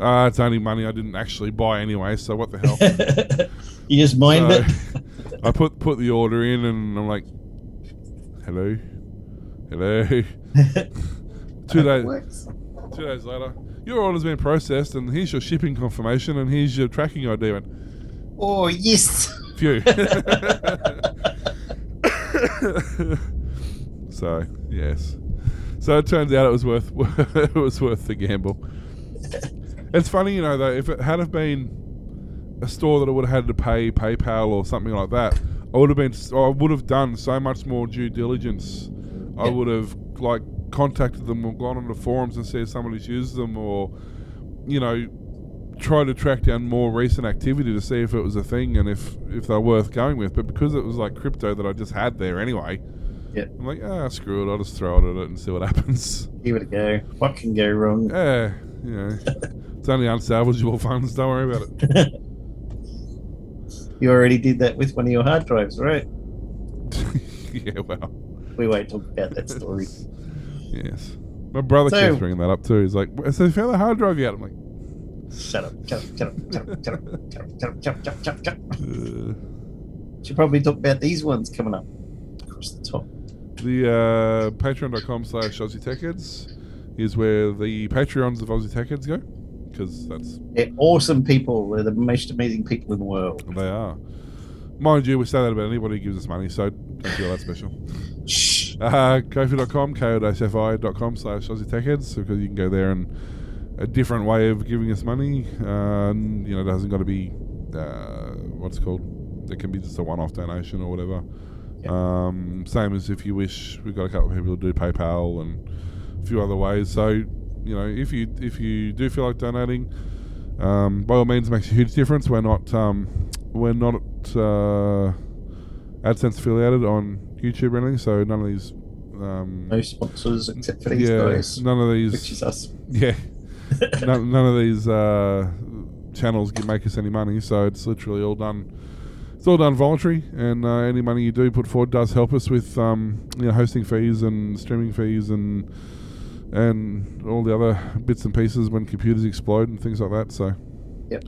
ah, 0.00 0.26
it's 0.26 0.40
only 0.40 0.58
money 0.58 0.86
I 0.86 0.92
didn't 0.92 1.14
actually 1.16 1.50
buy 1.50 1.80
anyway. 1.80 2.16
So 2.16 2.36
what 2.36 2.50
the 2.50 2.58
hell? 2.58 3.48
you 3.88 4.00
just 4.02 4.18
mined 4.18 4.50
So, 4.52 4.60
it. 4.60 5.40
I 5.44 5.52
put 5.52 5.78
put 5.78 5.98
the 5.98 6.10
order 6.10 6.44
in, 6.44 6.64
and 6.64 6.98
I'm 6.98 7.08
like, 7.08 7.24
hello, 8.44 8.76
hello. 9.70 10.04
Two 11.68 11.82
days. 11.82 12.48
Two 12.94 13.04
days 13.04 13.24
later, 13.24 13.54
your 13.86 14.00
order's 14.00 14.24
been 14.24 14.36
processed, 14.36 14.94
and 14.96 15.08
here's 15.10 15.32
your 15.32 15.40
shipping 15.40 15.76
confirmation, 15.76 16.36
and 16.38 16.50
here's 16.52 16.76
your 16.76 16.88
tracking 16.88 17.28
ID. 17.28 17.48
I 17.48 17.52
went, 17.52 17.66
Oh 18.38 18.66
yes. 18.68 19.32
Phew. 19.56 19.80
so 24.10 24.44
yes, 24.70 25.16
so 25.78 25.98
it 25.98 26.06
turns 26.06 26.32
out 26.32 26.46
it 26.46 26.50
was 26.50 26.64
worth 26.64 26.90
it 27.34 27.54
was 27.54 27.80
worth 27.80 28.06
the 28.06 28.14
gamble. 28.14 28.58
It's 29.92 30.08
funny, 30.08 30.34
you 30.34 30.42
know, 30.42 30.56
though, 30.56 30.70
if 30.72 30.88
it 30.88 31.00
had 31.00 31.18
have 31.18 31.30
been 31.32 32.58
a 32.62 32.68
store 32.68 33.00
that 33.00 33.08
I 33.08 33.12
would 33.12 33.24
have 33.26 33.44
had 33.44 33.48
to 33.48 33.54
pay 33.54 33.90
PayPal 33.90 34.48
or 34.48 34.64
something 34.64 34.92
like 34.92 35.10
that, 35.10 35.38
I 35.74 35.78
would 35.78 35.90
have 35.90 35.96
been, 35.96 36.14
I 36.36 36.48
would 36.48 36.70
have 36.70 36.86
done 36.86 37.16
so 37.16 37.40
much 37.40 37.66
more 37.66 37.86
due 37.86 38.08
diligence. 38.10 38.90
I 39.38 39.46
Yeah. 39.46 39.50
would 39.50 39.68
have 39.68 39.96
like 40.18 40.42
contacted 40.70 41.26
them 41.26 41.44
or 41.44 41.52
gone 41.54 41.76
on 41.76 41.88
the 41.88 41.94
forums 41.94 42.36
and 42.36 42.46
see 42.46 42.58
if 42.60 42.68
somebody's 42.68 43.08
used 43.08 43.34
them, 43.36 43.56
or 43.56 43.90
you 44.66 44.78
know, 44.78 45.06
try 45.78 46.04
to 46.04 46.12
track 46.12 46.42
down 46.42 46.68
more 46.68 46.92
recent 46.92 47.26
activity 47.26 47.72
to 47.72 47.80
see 47.80 48.02
if 48.02 48.12
it 48.12 48.20
was 48.20 48.36
a 48.36 48.44
thing 48.44 48.76
and 48.76 48.88
if 48.88 49.16
if 49.30 49.46
they're 49.46 49.58
worth 49.60 49.90
going 49.90 50.16
with. 50.18 50.34
But 50.34 50.46
because 50.46 50.74
it 50.74 50.84
was 50.84 50.96
like 50.96 51.14
crypto 51.14 51.54
that 51.54 51.66
I 51.66 51.72
just 51.72 51.92
had 51.92 52.18
there 52.18 52.38
anyway, 52.38 52.80
Yeah. 53.34 53.44
I'm 53.58 53.64
like, 53.66 53.80
ah, 53.82 54.08
screw 54.08 54.46
it, 54.46 54.52
I'll 54.52 54.58
just 54.58 54.76
throw 54.76 54.98
it 54.98 55.10
at 55.10 55.16
it 55.16 55.28
and 55.28 55.38
see 55.38 55.50
what 55.50 55.62
happens. 55.66 56.28
Give 56.44 56.56
it 56.56 56.62
a 56.62 56.66
go. 56.66 56.98
What 57.18 57.36
can 57.36 57.54
go 57.54 57.68
wrong? 57.70 58.10
Yeah, 58.10 58.52
you 58.84 58.90
know, 58.90 59.18
it's 59.80 59.88
only 59.88 60.06
unsalvageable 60.06 60.80
funds. 60.80 61.14
Don't 61.14 61.28
worry 61.28 61.50
about 61.56 61.68
it. 61.96 62.12
You 64.00 64.10
already 64.10 64.38
did 64.38 64.58
that 64.60 64.76
with 64.76 64.94
one 64.96 65.06
of 65.06 65.12
your 65.12 65.22
hard 65.22 65.44
drives, 65.46 65.78
right? 65.78 66.06
yeah, 67.52 67.80
well, 67.80 68.08
We 68.56 68.66
won't 68.66 68.88
talk 68.88 69.02
about 69.04 69.34
that 69.34 69.50
story. 69.50 69.86
yes. 70.70 71.16
My 71.52 71.60
brother 71.60 71.90
So- 71.90 72.08
keeps 72.08 72.18
bringing 72.18 72.38
that 72.38 72.48
up 72.50 72.62
too. 72.62 72.80
He's 72.82 72.94
like, 72.94 73.10
so 73.32 73.44
you 73.44 73.50
found 73.50 73.74
the 73.74 73.78
hard 73.78 73.98
drive 73.98 74.18
yet? 74.18 74.34
I'm 74.34 74.40
like, 74.40 74.52
Shut 75.38 75.64
up, 75.64 75.72
shut 75.86 76.02
up, 76.02 76.18
shut 76.18 76.28
up, 76.28 76.34
shut 76.52 76.68
up, 76.68 76.84
shut 76.84 76.94
up, 76.94 77.00
shut 77.04 77.42
up, 77.42 77.52
shut 77.62 77.70
up, 77.70 77.82
shut 77.84 77.96
up, 77.96 78.04
shut 78.04 78.08
up, 78.08 78.24
shut 78.24 78.28
up, 78.38 78.44
shut 78.44 78.48
up. 78.48 78.58
uh, 78.72 80.24
Should 80.24 80.36
probably 80.36 80.60
talk 80.60 80.76
about 80.78 81.00
these 81.00 81.22
ones 81.24 81.50
coming 81.50 81.74
up 81.74 81.84
across 82.42 82.72
the 82.72 82.82
top. 82.82 83.04
the 83.56 83.88
uh, 83.88 84.50
patreon.com 84.52 85.24
slash 85.24 85.58
Aussie 85.60 85.80
Tech 85.84 86.00
Heads 86.00 86.56
is 86.98 87.16
where 87.16 87.52
the 87.52 87.86
Patreons 87.88 88.42
of 88.42 88.48
Aussie 88.48 88.72
Tech 88.72 88.88
Heads 88.88 89.06
go 89.06 89.18
because 89.80 90.08
that's 90.08 90.38
They're 90.52 90.72
awesome 90.76 91.24
people. 91.24 91.70
They're 91.70 91.82
the 91.82 91.92
most 91.92 92.30
amazing 92.30 92.64
people 92.64 92.92
in 92.92 92.98
the 92.98 93.04
world. 93.04 93.42
They 93.54 93.68
are. 93.68 93.96
Mind 94.78 95.06
you, 95.06 95.18
we 95.18 95.26
say 95.26 95.42
that 95.42 95.52
about 95.52 95.66
anybody 95.66 95.98
who 95.98 96.04
gives 96.04 96.18
us 96.18 96.26
money, 96.26 96.48
so 96.48 96.70
don't 96.70 97.12
feel 97.14 97.30
that 97.30 97.40
special. 97.40 97.70
Shh. 98.26 98.76
Uh, 98.80 99.20
Kofi.com, 99.20 99.94
ko-fi.com 99.94 101.16
slash 101.16 101.48
Aussie 101.48 101.70
Tech 101.70 101.84
Heads, 101.84 102.14
because 102.14 102.38
you 102.38 102.46
can 102.46 102.54
go 102.54 102.68
there 102.68 102.90
and 102.90 103.06
a 103.78 103.86
different 103.86 104.24
way 104.24 104.48
of 104.48 104.66
giving 104.66 104.90
us 104.90 105.02
money. 105.02 105.46
Uh, 105.60 106.10
and, 106.10 106.48
you 106.48 106.54
know, 106.54 106.66
it 106.66 106.72
hasn't 106.72 106.90
got 106.90 106.98
to 106.98 107.04
be, 107.04 107.30
uh, 107.74 108.30
what's 108.56 108.78
it 108.78 108.84
called? 108.84 109.50
It 109.50 109.58
can 109.58 109.70
be 109.70 109.80
just 109.80 109.98
a 109.98 110.02
one-off 110.02 110.32
donation 110.32 110.80
or 110.80 110.90
whatever. 110.90 111.22
Yeah. 111.82 111.90
Um, 111.90 112.64
same 112.66 112.94
as 112.94 113.10
if 113.10 113.26
you 113.26 113.34
wish, 113.34 113.78
we've 113.84 113.94
got 113.94 114.04
a 114.04 114.08
couple 114.08 114.30
of 114.30 114.36
people 114.36 114.50
who 114.50 114.56
do 114.56 114.72
PayPal 114.72 115.42
and 115.42 116.22
a 116.22 116.26
few 116.26 116.40
other 116.40 116.56
ways. 116.56 116.88
So, 116.88 117.24
you 117.64 117.74
know, 117.74 117.86
if 117.86 118.12
you 118.12 118.28
if 118.40 118.58
you 118.60 118.92
do 118.92 119.08
feel 119.10 119.26
like 119.26 119.38
donating, 119.38 119.92
um, 120.58 121.02
by 121.02 121.14
all 121.16 121.24
means, 121.24 121.48
it 121.48 121.50
makes 121.50 121.70
a 121.70 121.74
huge 121.74 121.92
difference. 121.94 122.28
We're 122.28 122.40
not 122.40 122.72
um, 122.74 123.08
we're 123.52 123.72
not 123.72 124.02
uh, 124.34 125.12
AdSense 126.02 126.38
affiliated 126.38 126.84
on 126.84 127.18
YouTube 127.42 127.72
or 127.72 127.78
anything, 127.78 127.98
so 127.98 128.22
none 128.24 128.40
of 128.40 128.46
these. 128.46 128.72
Um, 129.20 129.68
No 129.68 129.80
sponsors 129.82 130.48
except 130.48 130.82
for 130.82 130.90
these 130.90 131.08
yeah, 131.10 131.18
guys, 131.18 131.60
none 131.60 131.78
of 131.78 131.92
these. 131.92 132.12
which 132.12 132.30
is 132.30 132.42
us. 132.42 132.68
Yeah, 132.90 133.14
none, 134.00 134.32
none 134.32 134.46
of 134.46 134.56
these 134.58 134.88
uh, 134.88 135.48
channels 136.14 136.50
can 136.52 136.66
make 136.66 136.86
us 136.86 136.96
any 136.98 137.10
money, 137.10 137.40
so 137.40 137.66
it's 137.66 137.86
literally 137.86 138.22
all 138.22 138.34
done. 138.34 138.76
It's 139.36 139.46
all 139.46 139.56
done 139.56 139.74
voluntary, 139.74 140.24
and 140.36 140.64
uh, 140.64 140.80
any 140.80 141.00
money 141.02 141.22
you 141.22 141.32
do 141.32 141.50
put 141.50 141.66
forward 141.66 141.90
does 141.90 142.12
help 142.12 142.32
us 142.32 142.50
with 142.50 142.76
um, 142.78 143.28
you 143.38 143.46
know 143.46 143.52
hosting 143.52 143.84
fees 143.84 144.22
and 144.22 144.58
streaming 144.58 144.92
fees 144.92 145.30
and 145.30 145.70
and 146.52 147.22
all 147.26 147.42
the 147.42 147.54
other 147.54 147.74
bits 148.04 148.24
and 148.24 148.34
pieces 148.34 148.70
when 148.70 148.86
computers 148.86 149.24
explode 149.24 149.68
and 149.68 149.80
things 149.80 150.00
like 150.00 150.10
that. 150.10 150.32
So. 150.32 150.54
Yep. 151.10 151.24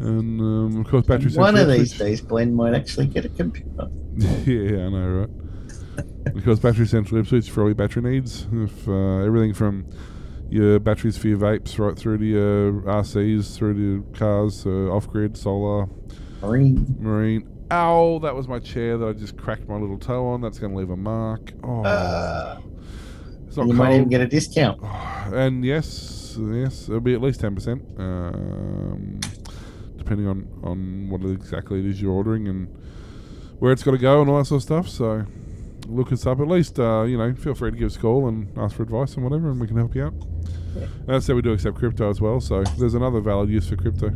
And 0.00 0.40
um, 0.40 0.80
of 0.80 0.86
course, 0.88 1.06
batteries. 1.06 1.36
One 1.36 1.56
of 1.56 1.68
these 1.68 1.98
days, 1.98 2.20
Glenn 2.20 2.54
might 2.54 2.74
actually 2.74 3.06
get 3.06 3.24
a 3.24 3.28
computer. 3.28 3.88
yeah, 4.16 4.86
I 4.86 4.88
know, 4.90 5.08
right? 5.20 6.34
because 6.34 6.60
battery 6.60 6.86
central 6.86 7.20
Ipswich 7.20 7.50
for 7.50 7.62
all 7.62 7.68
your 7.68 7.74
battery 7.74 8.02
needs. 8.02 8.46
If 8.52 8.88
uh, 8.88 9.18
everything 9.24 9.54
from 9.54 9.86
your 10.50 10.78
batteries 10.78 11.18
for 11.18 11.28
your 11.28 11.38
vapes 11.38 11.78
right 11.78 11.96
through 11.98 12.18
to 12.18 12.24
your 12.24 12.72
RCs, 12.82 13.56
through 13.56 13.74
to 13.74 14.18
cars, 14.18 14.64
uh, 14.66 14.90
off 14.90 15.08
grid, 15.08 15.36
solar, 15.36 15.88
Marine. 16.40 16.96
marine. 16.98 17.48
Ow, 17.70 18.20
that 18.22 18.34
was 18.34 18.48
my 18.48 18.58
chair 18.58 18.96
that 18.96 19.06
I 19.06 19.12
just 19.12 19.36
cracked 19.36 19.68
my 19.68 19.76
little 19.76 19.98
toe 19.98 20.26
on. 20.28 20.40
That's 20.40 20.58
going 20.58 20.72
to 20.72 20.78
leave 20.78 20.90
a 20.90 20.96
mark. 20.96 21.52
Oh, 21.62 21.82
Uh, 21.84 22.60
not 23.58 23.66
you 23.68 23.74
might 23.74 23.94
even 23.94 24.08
get 24.08 24.20
a 24.20 24.26
discount. 24.26 24.82
And 25.28 25.62
yes, 25.62 26.38
yes, 26.40 26.88
it'll 26.88 27.00
be 27.00 27.12
at 27.12 27.20
least 27.20 27.40
ten 27.40 27.54
percent, 27.54 27.82
um, 27.98 29.20
depending 29.98 30.26
on 30.26 30.48
on 30.62 31.10
what 31.10 31.20
exactly 31.20 31.80
it 31.80 31.84
is 31.84 32.00
you're 32.00 32.12
ordering 32.12 32.48
and 32.48 32.66
where 33.58 33.72
it's 33.72 33.82
got 33.82 33.90
to 33.90 33.98
go 33.98 34.22
and 34.22 34.30
all 34.30 34.38
that 34.38 34.46
sort 34.46 34.60
of 34.60 34.62
stuff. 34.62 34.88
So 34.88 35.26
look 35.86 36.12
us 36.12 36.24
up. 36.24 36.40
At 36.40 36.48
least 36.48 36.78
uh, 36.78 37.02
you 37.02 37.18
know, 37.18 37.34
feel 37.34 37.54
free 37.54 37.70
to 37.70 37.76
give 37.76 37.88
us 37.88 37.96
a 37.96 38.00
call 38.00 38.26
and 38.26 38.56
ask 38.56 38.76
for 38.76 38.84
advice 38.84 39.16
and 39.16 39.24
whatever, 39.24 39.50
and 39.50 39.60
we 39.60 39.66
can 39.66 39.76
help 39.76 39.94
you 39.94 40.04
out. 40.06 40.14
Yeah. 40.74 40.84
And 40.84 41.10
as 41.10 41.24
I 41.24 41.26
said, 41.26 41.36
we 41.36 41.42
do 41.42 41.52
accept 41.52 41.76
crypto 41.76 42.08
as 42.08 42.22
well, 42.22 42.40
so 42.40 42.62
there's 42.78 42.94
another 42.94 43.20
valid 43.20 43.50
use 43.50 43.68
for 43.68 43.76
crypto. 43.76 44.12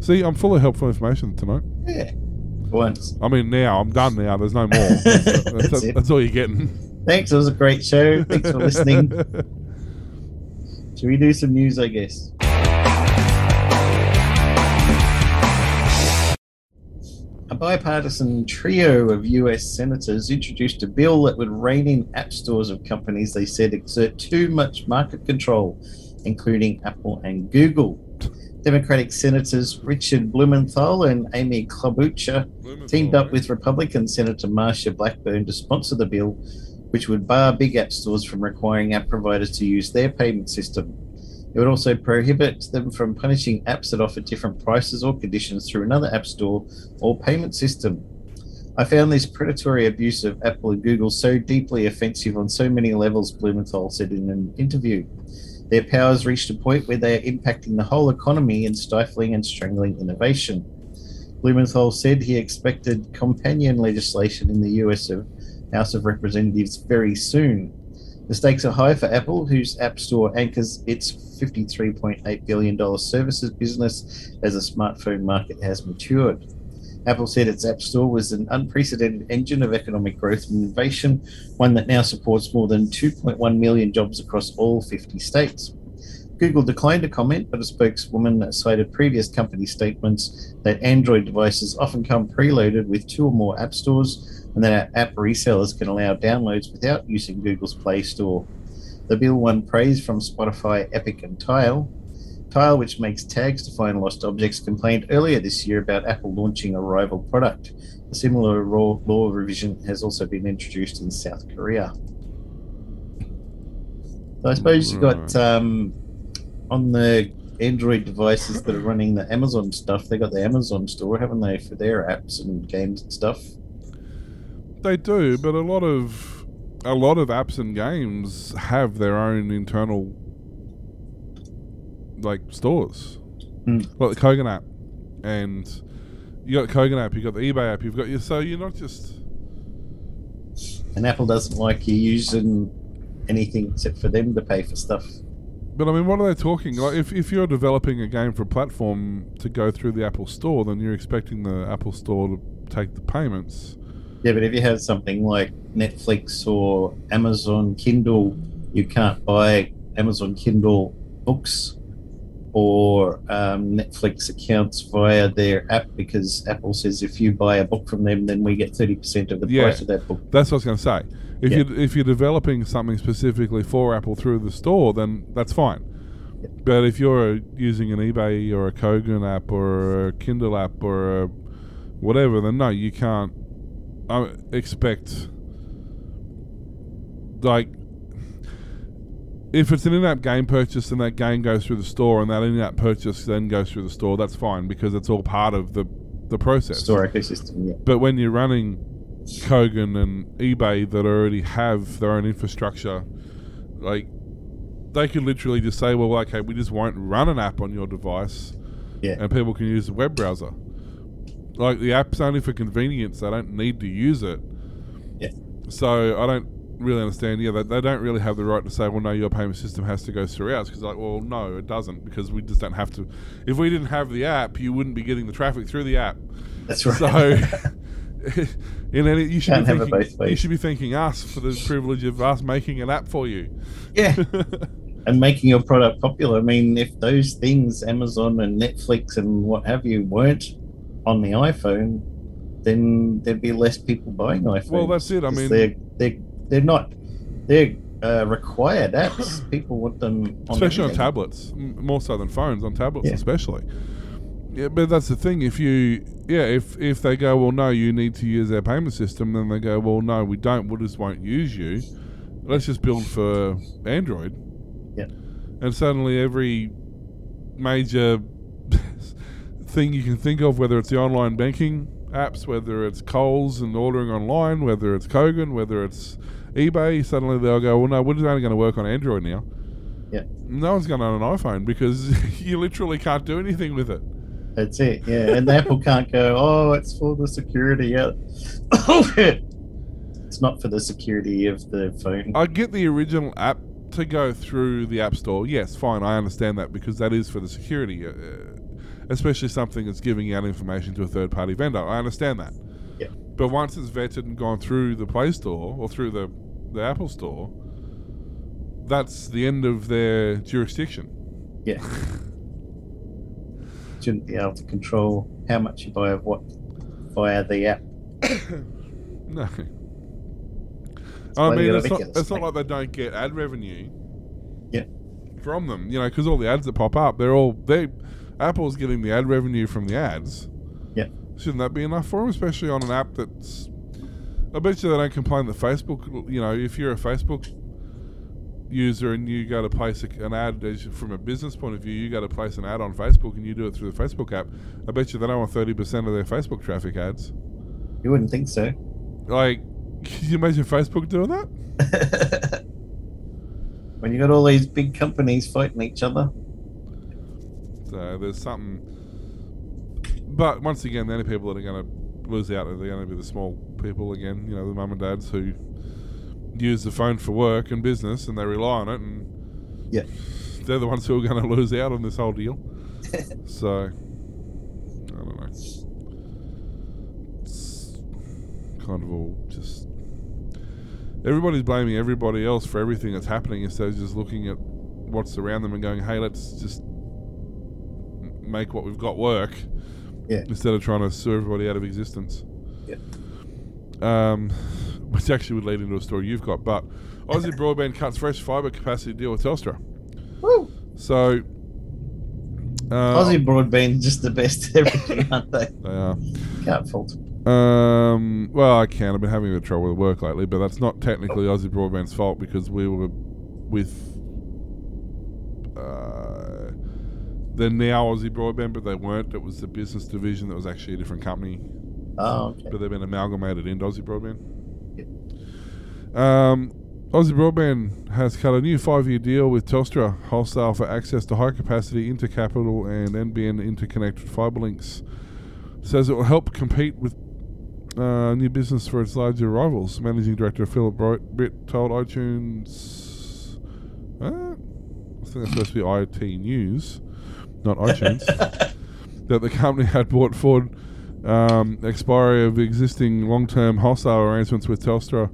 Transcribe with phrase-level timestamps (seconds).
[0.00, 1.62] See, I'm full of helpful information tonight.
[1.86, 2.10] Yeah.
[2.14, 3.16] Once.
[3.22, 4.16] I mean, now I'm done.
[4.16, 4.70] Now there's no more.
[5.04, 6.93] That's, that's, That's that's all you're getting.
[7.06, 7.32] Thanks.
[7.32, 8.24] It was a great show.
[8.24, 9.10] Thanks for listening.
[10.96, 12.30] Should we do some news, I guess?
[17.50, 22.70] A bipartisan trio of US senators introduced a bill that would rein in app stores
[22.70, 25.78] of companies they said exert too much market control,
[26.24, 28.00] including Apple and Google.
[28.62, 32.48] Democratic Senators Richard Blumenthal and Amy Klobuchar
[32.88, 36.38] teamed up with Republican Senator Marsha Blackburn to sponsor the bill,
[36.94, 40.96] which would bar big app stores from requiring app providers to use their payment system.
[41.52, 45.82] It would also prohibit them from punishing apps that offer different prices or conditions through
[45.82, 46.64] another app store
[47.00, 48.00] or payment system.
[48.78, 52.94] I found this predatory abuse of Apple and Google so deeply offensive on so many
[52.94, 55.04] levels, Blumenthal said in an interview.
[55.70, 59.44] Their powers reached a point where they are impacting the whole economy and stifling and
[59.44, 60.64] strangling innovation.
[61.42, 65.26] Blumenthal said he expected companion legislation in the US of
[65.74, 67.72] House of Representatives very soon.
[68.28, 74.32] The stakes are high for Apple, whose App Store anchors its $53.8 billion services business
[74.42, 76.46] as the smartphone market has matured.
[77.06, 81.22] Apple said its App Store was an unprecedented engine of economic growth and innovation,
[81.58, 85.74] one that now supports more than 2.1 million jobs across all 50 states.
[86.38, 92.02] Google declined to comment, but a spokeswoman cited previous company statements that Android devices often
[92.02, 96.72] come preloaded with two or more app stores and that app resellers can allow downloads
[96.72, 98.46] without using Google's Play Store.
[99.08, 101.90] The bill won praise from Spotify, Epic, and Tile.
[102.50, 106.74] Tile, which makes tags to find lost objects, complained earlier this year about Apple launching
[106.76, 107.72] a rival product.
[108.10, 111.92] A similar law, law revision has also been introduced in South Korea.
[114.42, 115.92] So I suppose you've got um,
[116.70, 120.04] on the Android devices that are running the Amazon stuff.
[120.04, 123.40] They got the Amazon store, haven't they, for their apps and games and stuff?
[124.84, 126.44] They do, but a lot of
[126.84, 130.14] a lot of apps and games have their own internal
[132.20, 133.18] like stores,
[133.66, 133.86] Mm.
[133.98, 134.62] like the Kogan app,
[135.22, 135.66] and
[136.44, 138.74] you got Kogan app, you got the eBay app, you've got your so you're not
[138.74, 139.14] just
[140.96, 142.70] And Apple doesn't like you using
[143.28, 145.04] anything except for them to pay for stuff.
[145.76, 146.76] But I mean, what are they talking?
[146.76, 150.26] Like, if, if you're developing a game for a platform to go through the Apple
[150.26, 153.76] Store, then you're expecting the Apple Store to take the payments.
[154.24, 158.34] Yeah, but if you have something like Netflix or Amazon Kindle,
[158.72, 161.76] you can't buy Amazon Kindle books
[162.54, 167.86] or um, Netflix accounts via their app because Apple says if you buy a book
[167.86, 169.64] from them, then we get 30% of the Yeah.
[169.64, 170.20] price of that book.
[170.30, 171.02] That's what I was going to say.
[171.42, 171.58] If Yeah.
[171.58, 175.80] you if you're developing something specifically for Apple through the store, then that's fine.
[176.64, 181.22] But if you're using an eBay or a Kogan app or a Kindle app or
[181.24, 181.26] a
[182.00, 183.32] whatever, then no, you can't
[184.08, 185.28] uh, expect
[187.42, 187.68] like
[189.52, 192.42] if it's an in-app game purchase and that game goes through the store and that
[192.42, 195.84] in-app purchase then goes through the store, that's fine because it's all part of the
[196.28, 196.78] the process.
[196.82, 197.74] Store ecosystem, yeah.
[197.84, 198.78] But when you're running
[199.42, 203.04] Kogan and eBay that already have their own infrastructure,
[203.78, 204.08] like
[204.92, 207.86] they could literally just say, "Well, okay, we just won't run an app on your
[207.86, 208.56] device,
[209.02, 209.16] Yeah.
[209.20, 210.50] and people can use the web browser."
[211.56, 214.40] Like the app's only for convenience; they don't need to use it.
[215.18, 215.30] Yeah.
[215.68, 217.40] So I don't really understand.
[217.40, 219.84] Yeah, they, they don't really have the right to say, "Well, no, your payment system
[219.84, 222.72] has to go through ours." Because like, well, no, it doesn't, because we just don't
[222.72, 223.08] have to.
[223.46, 226.16] If we didn't have the app, you wouldn't be getting the traffic through the app.
[226.66, 226.96] That's right.
[226.96, 228.42] So,
[228.92, 231.60] in any, you should Can't be thanking, both you should be thanking us for the
[231.66, 233.50] privilege of us making an app for you.
[233.94, 234.16] yeah.
[235.06, 236.38] and making your product popular.
[236.38, 240.44] I mean, if those things, Amazon and Netflix and what have you, weren't
[241.06, 242.00] on the iPhone,
[242.62, 244.70] then there'd be less people buying iPhones.
[244.70, 245.24] Well, that's it.
[245.24, 246.16] I mean- they're they're
[246.48, 246.92] they're not
[247.46, 249.48] they're uh, required apps.
[249.50, 252.64] People want them, on especially on tablets, more so than phones.
[252.64, 253.14] On tablets, Yeah.
[253.14, 253.64] especially.
[254.52, 255.42] Yeah, but that's the thing.
[255.42, 258.92] If you, yeah, if if they go, well, no, you need to use our payment
[258.92, 260.68] system, then they go, well, no, we don't.
[260.68, 261.82] We just won't use you.
[262.44, 264.32] Let's just build for Android.
[264.96, 265.06] Yeah.
[265.60, 266.70] And suddenly, every
[267.56, 268.18] major
[269.74, 273.74] thing you can think of, whether it's the online banking apps, whether it's Coles and
[273.76, 276.16] ordering online, whether it's Kogan, whether it's
[276.52, 279.44] eBay, suddenly they'll go, well, no, we're only going to work on Android now.
[280.12, 280.22] Yeah.
[280.46, 284.00] No one's going on an iPhone because you literally can't do anything with it.
[284.54, 285.02] That's it.
[285.06, 286.36] Yeah, and Apple can't go.
[286.38, 287.88] Oh, it's for the security.
[287.88, 288.12] Yeah.
[288.72, 292.30] it's not for the security of the phone.
[292.36, 293.58] I get the original app
[293.92, 295.46] to go through the App Store.
[295.46, 298.12] Yes, fine, I understand that because that is for the security, uh,
[299.10, 301.78] especially something that's giving out information to a third party vendor.
[301.86, 302.52] I understand that.
[302.98, 303.08] Yeah.
[303.36, 306.30] But once it's vetted and gone through the Play Store or through the,
[306.72, 307.50] the Apple Store,
[308.86, 311.10] that's the end of their jurisdiction.
[311.64, 311.82] Yeah.
[314.00, 316.42] Shouldn't be able to control how much you buy of what
[317.14, 317.82] via the app.
[319.26, 319.46] No.
[321.34, 323.90] why I mean, it's not, it's not like- like they don't get ad revenue.
[324.70, 324.84] Yeah.
[325.42, 327.88] From them, you know, because all the ads that pop up, they're all they.
[328.40, 330.48] Apple's getting the ad revenue from the ads.
[330.94, 331.06] Yeah.
[331.36, 333.68] Shouldn't that be enough for them, especially on an app that's?
[334.54, 336.30] I bet you they don't complain that Facebook.
[336.30, 337.52] You know, if you're a Facebook
[338.70, 341.74] user and you go to place a, an ad as you- from a business point
[341.74, 343.90] of view, you go to place an ad on Facebook and you do it through
[343.92, 344.46] the Facebook app.
[344.88, 347.32] I bet you they don't want thirty percent of their Facebook traffic ads.
[348.02, 348.72] You wouldn't think so.
[349.26, 349.58] Like,
[350.04, 352.64] can you imagine Facebook doing that?
[353.98, 356.30] when you got all these big companies fighting each other.
[357.94, 358.80] So there's something.
[360.26, 363.06] But once again, the only people that are going to lose out are going to
[363.06, 364.46] be the small people again.
[364.48, 365.52] You know, the mum and dads who
[366.58, 370.02] use the phone for work and business, and they rely on it, and Yeah.
[370.62, 372.58] they're the ones who are going to lose out on this whole deal.
[373.46, 375.46] so I don't know.
[377.42, 378.00] It's
[378.84, 379.86] kind of all just.
[381.24, 385.62] Everybody's blaming everybody else for everything that's happening instead of just looking at what's around
[385.62, 386.82] them and going, "Hey, let's just
[388.54, 389.54] make what we've got work."
[390.28, 390.44] Yeah.
[390.48, 392.44] Instead of trying to sue everybody out of existence.
[392.86, 392.96] Yeah.
[394.00, 394.50] Um,
[395.10, 396.84] which actually would lead into a story you've got, but
[397.26, 399.78] Aussie Broadband cuts fresh fibre capacity deal with Telstra.
[400.40, 400.70] Woo!
[400.96, 401.42] So.
[402.90, 405.68] Uh, Aussie broadband just the best everything, aren't they?
[405.82, 406.16] They are.
[406.64, 407.16] Can't fault.
[407.46, 409.14] Um, well, I can.
[409.14, 411.68] I've been having a bit of trouble with work lately, but that's not technically Aussie
[411.68, 413.92] Broadband's fault because we were with.
[415.76, 416.23] Uh,
[417.54, 419.34] they're now Aussie Broadband, but they weren't.
[419.34, 421.60] It was the business division that was actually a different company,
[422.18, 422.68] Oh, okay.
[422.70, 424.38] but they've been amalgamated into Aussie Broadband.
[426.16, 426.70] Um,
[427.10, 432.12] Aussie Broadband has cut a new five-year deal with Telstra wholesale for access to high-capacity
[432.12, 435.02] intercapital and NBN interconnected fibre links.
[435.82, 437.14] Says it will help compete with
[437.98, 440.00] uh, new business for its larger rivals.
[440.00, 440.96] Managing Director Philip
[441.32, 443.58] Britt told iTunes.
[444.20, 447.00] Uh, I think that's supposed to be IT News,
[447.64, 448.24] not iTunes.
[449.26, 450.74] that the company had brought forward
[451.24, 455.30] um, expiry of existing long-term wholesale arrangements with Telstra.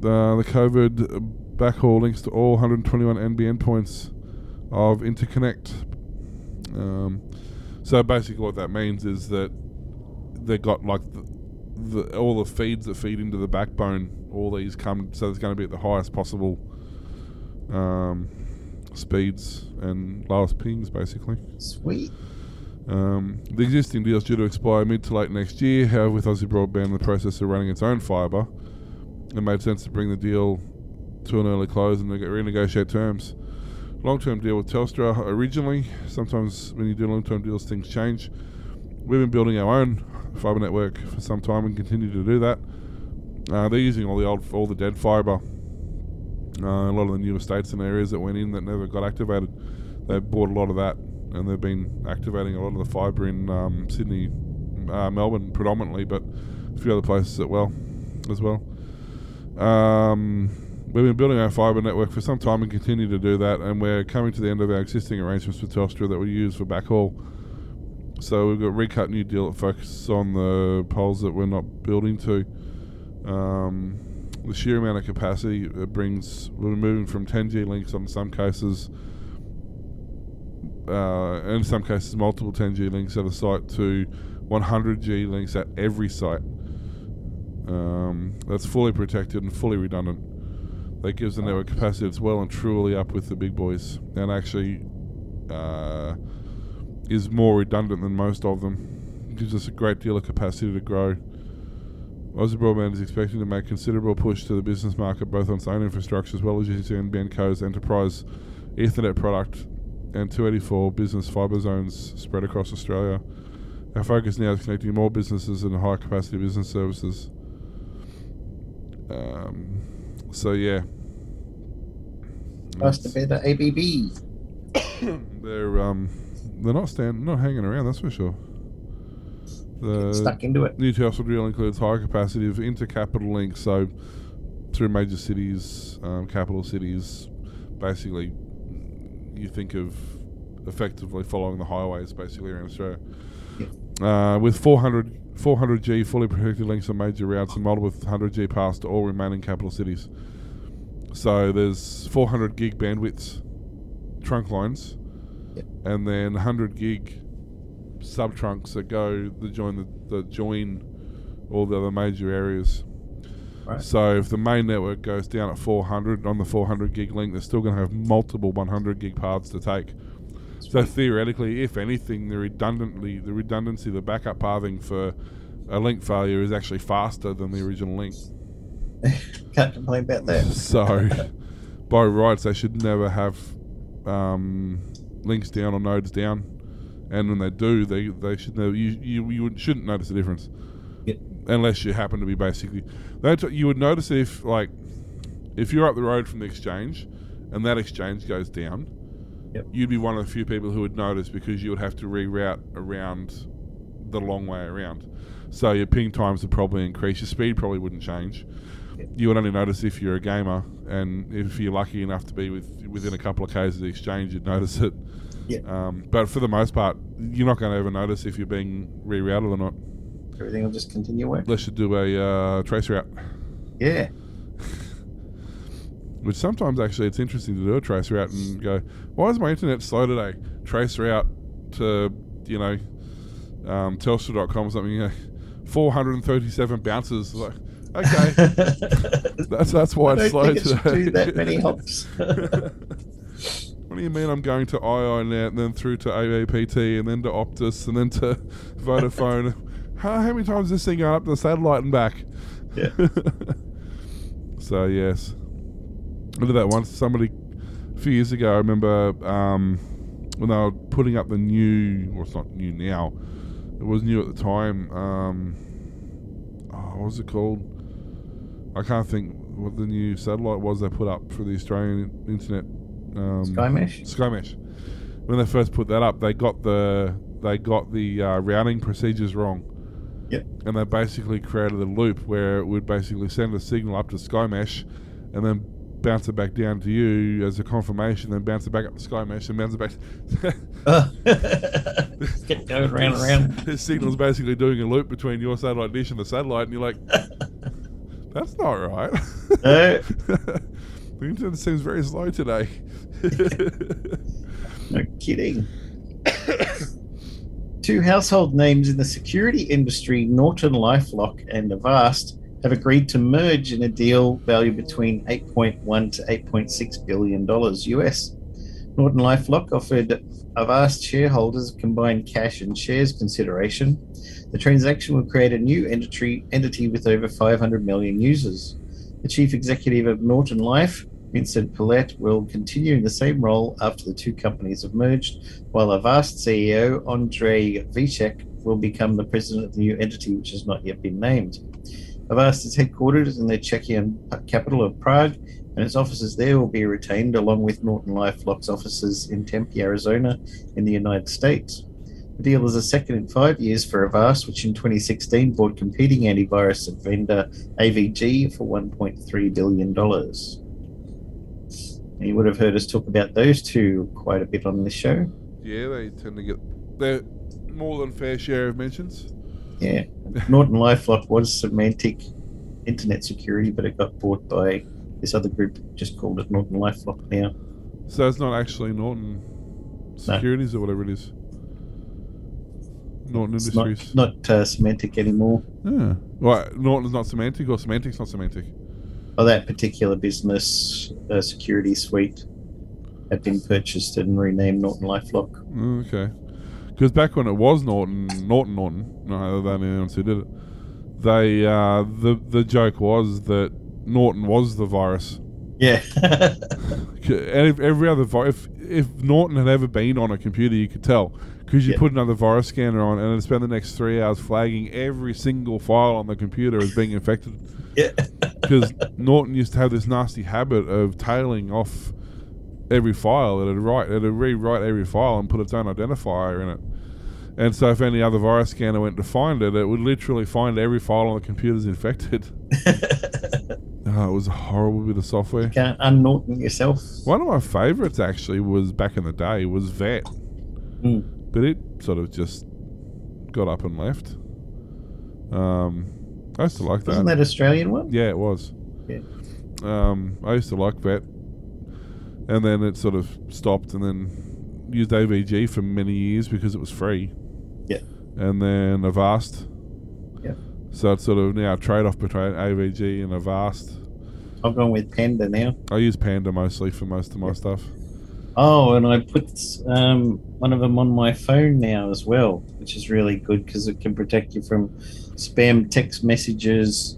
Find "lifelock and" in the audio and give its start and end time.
310.72-311.72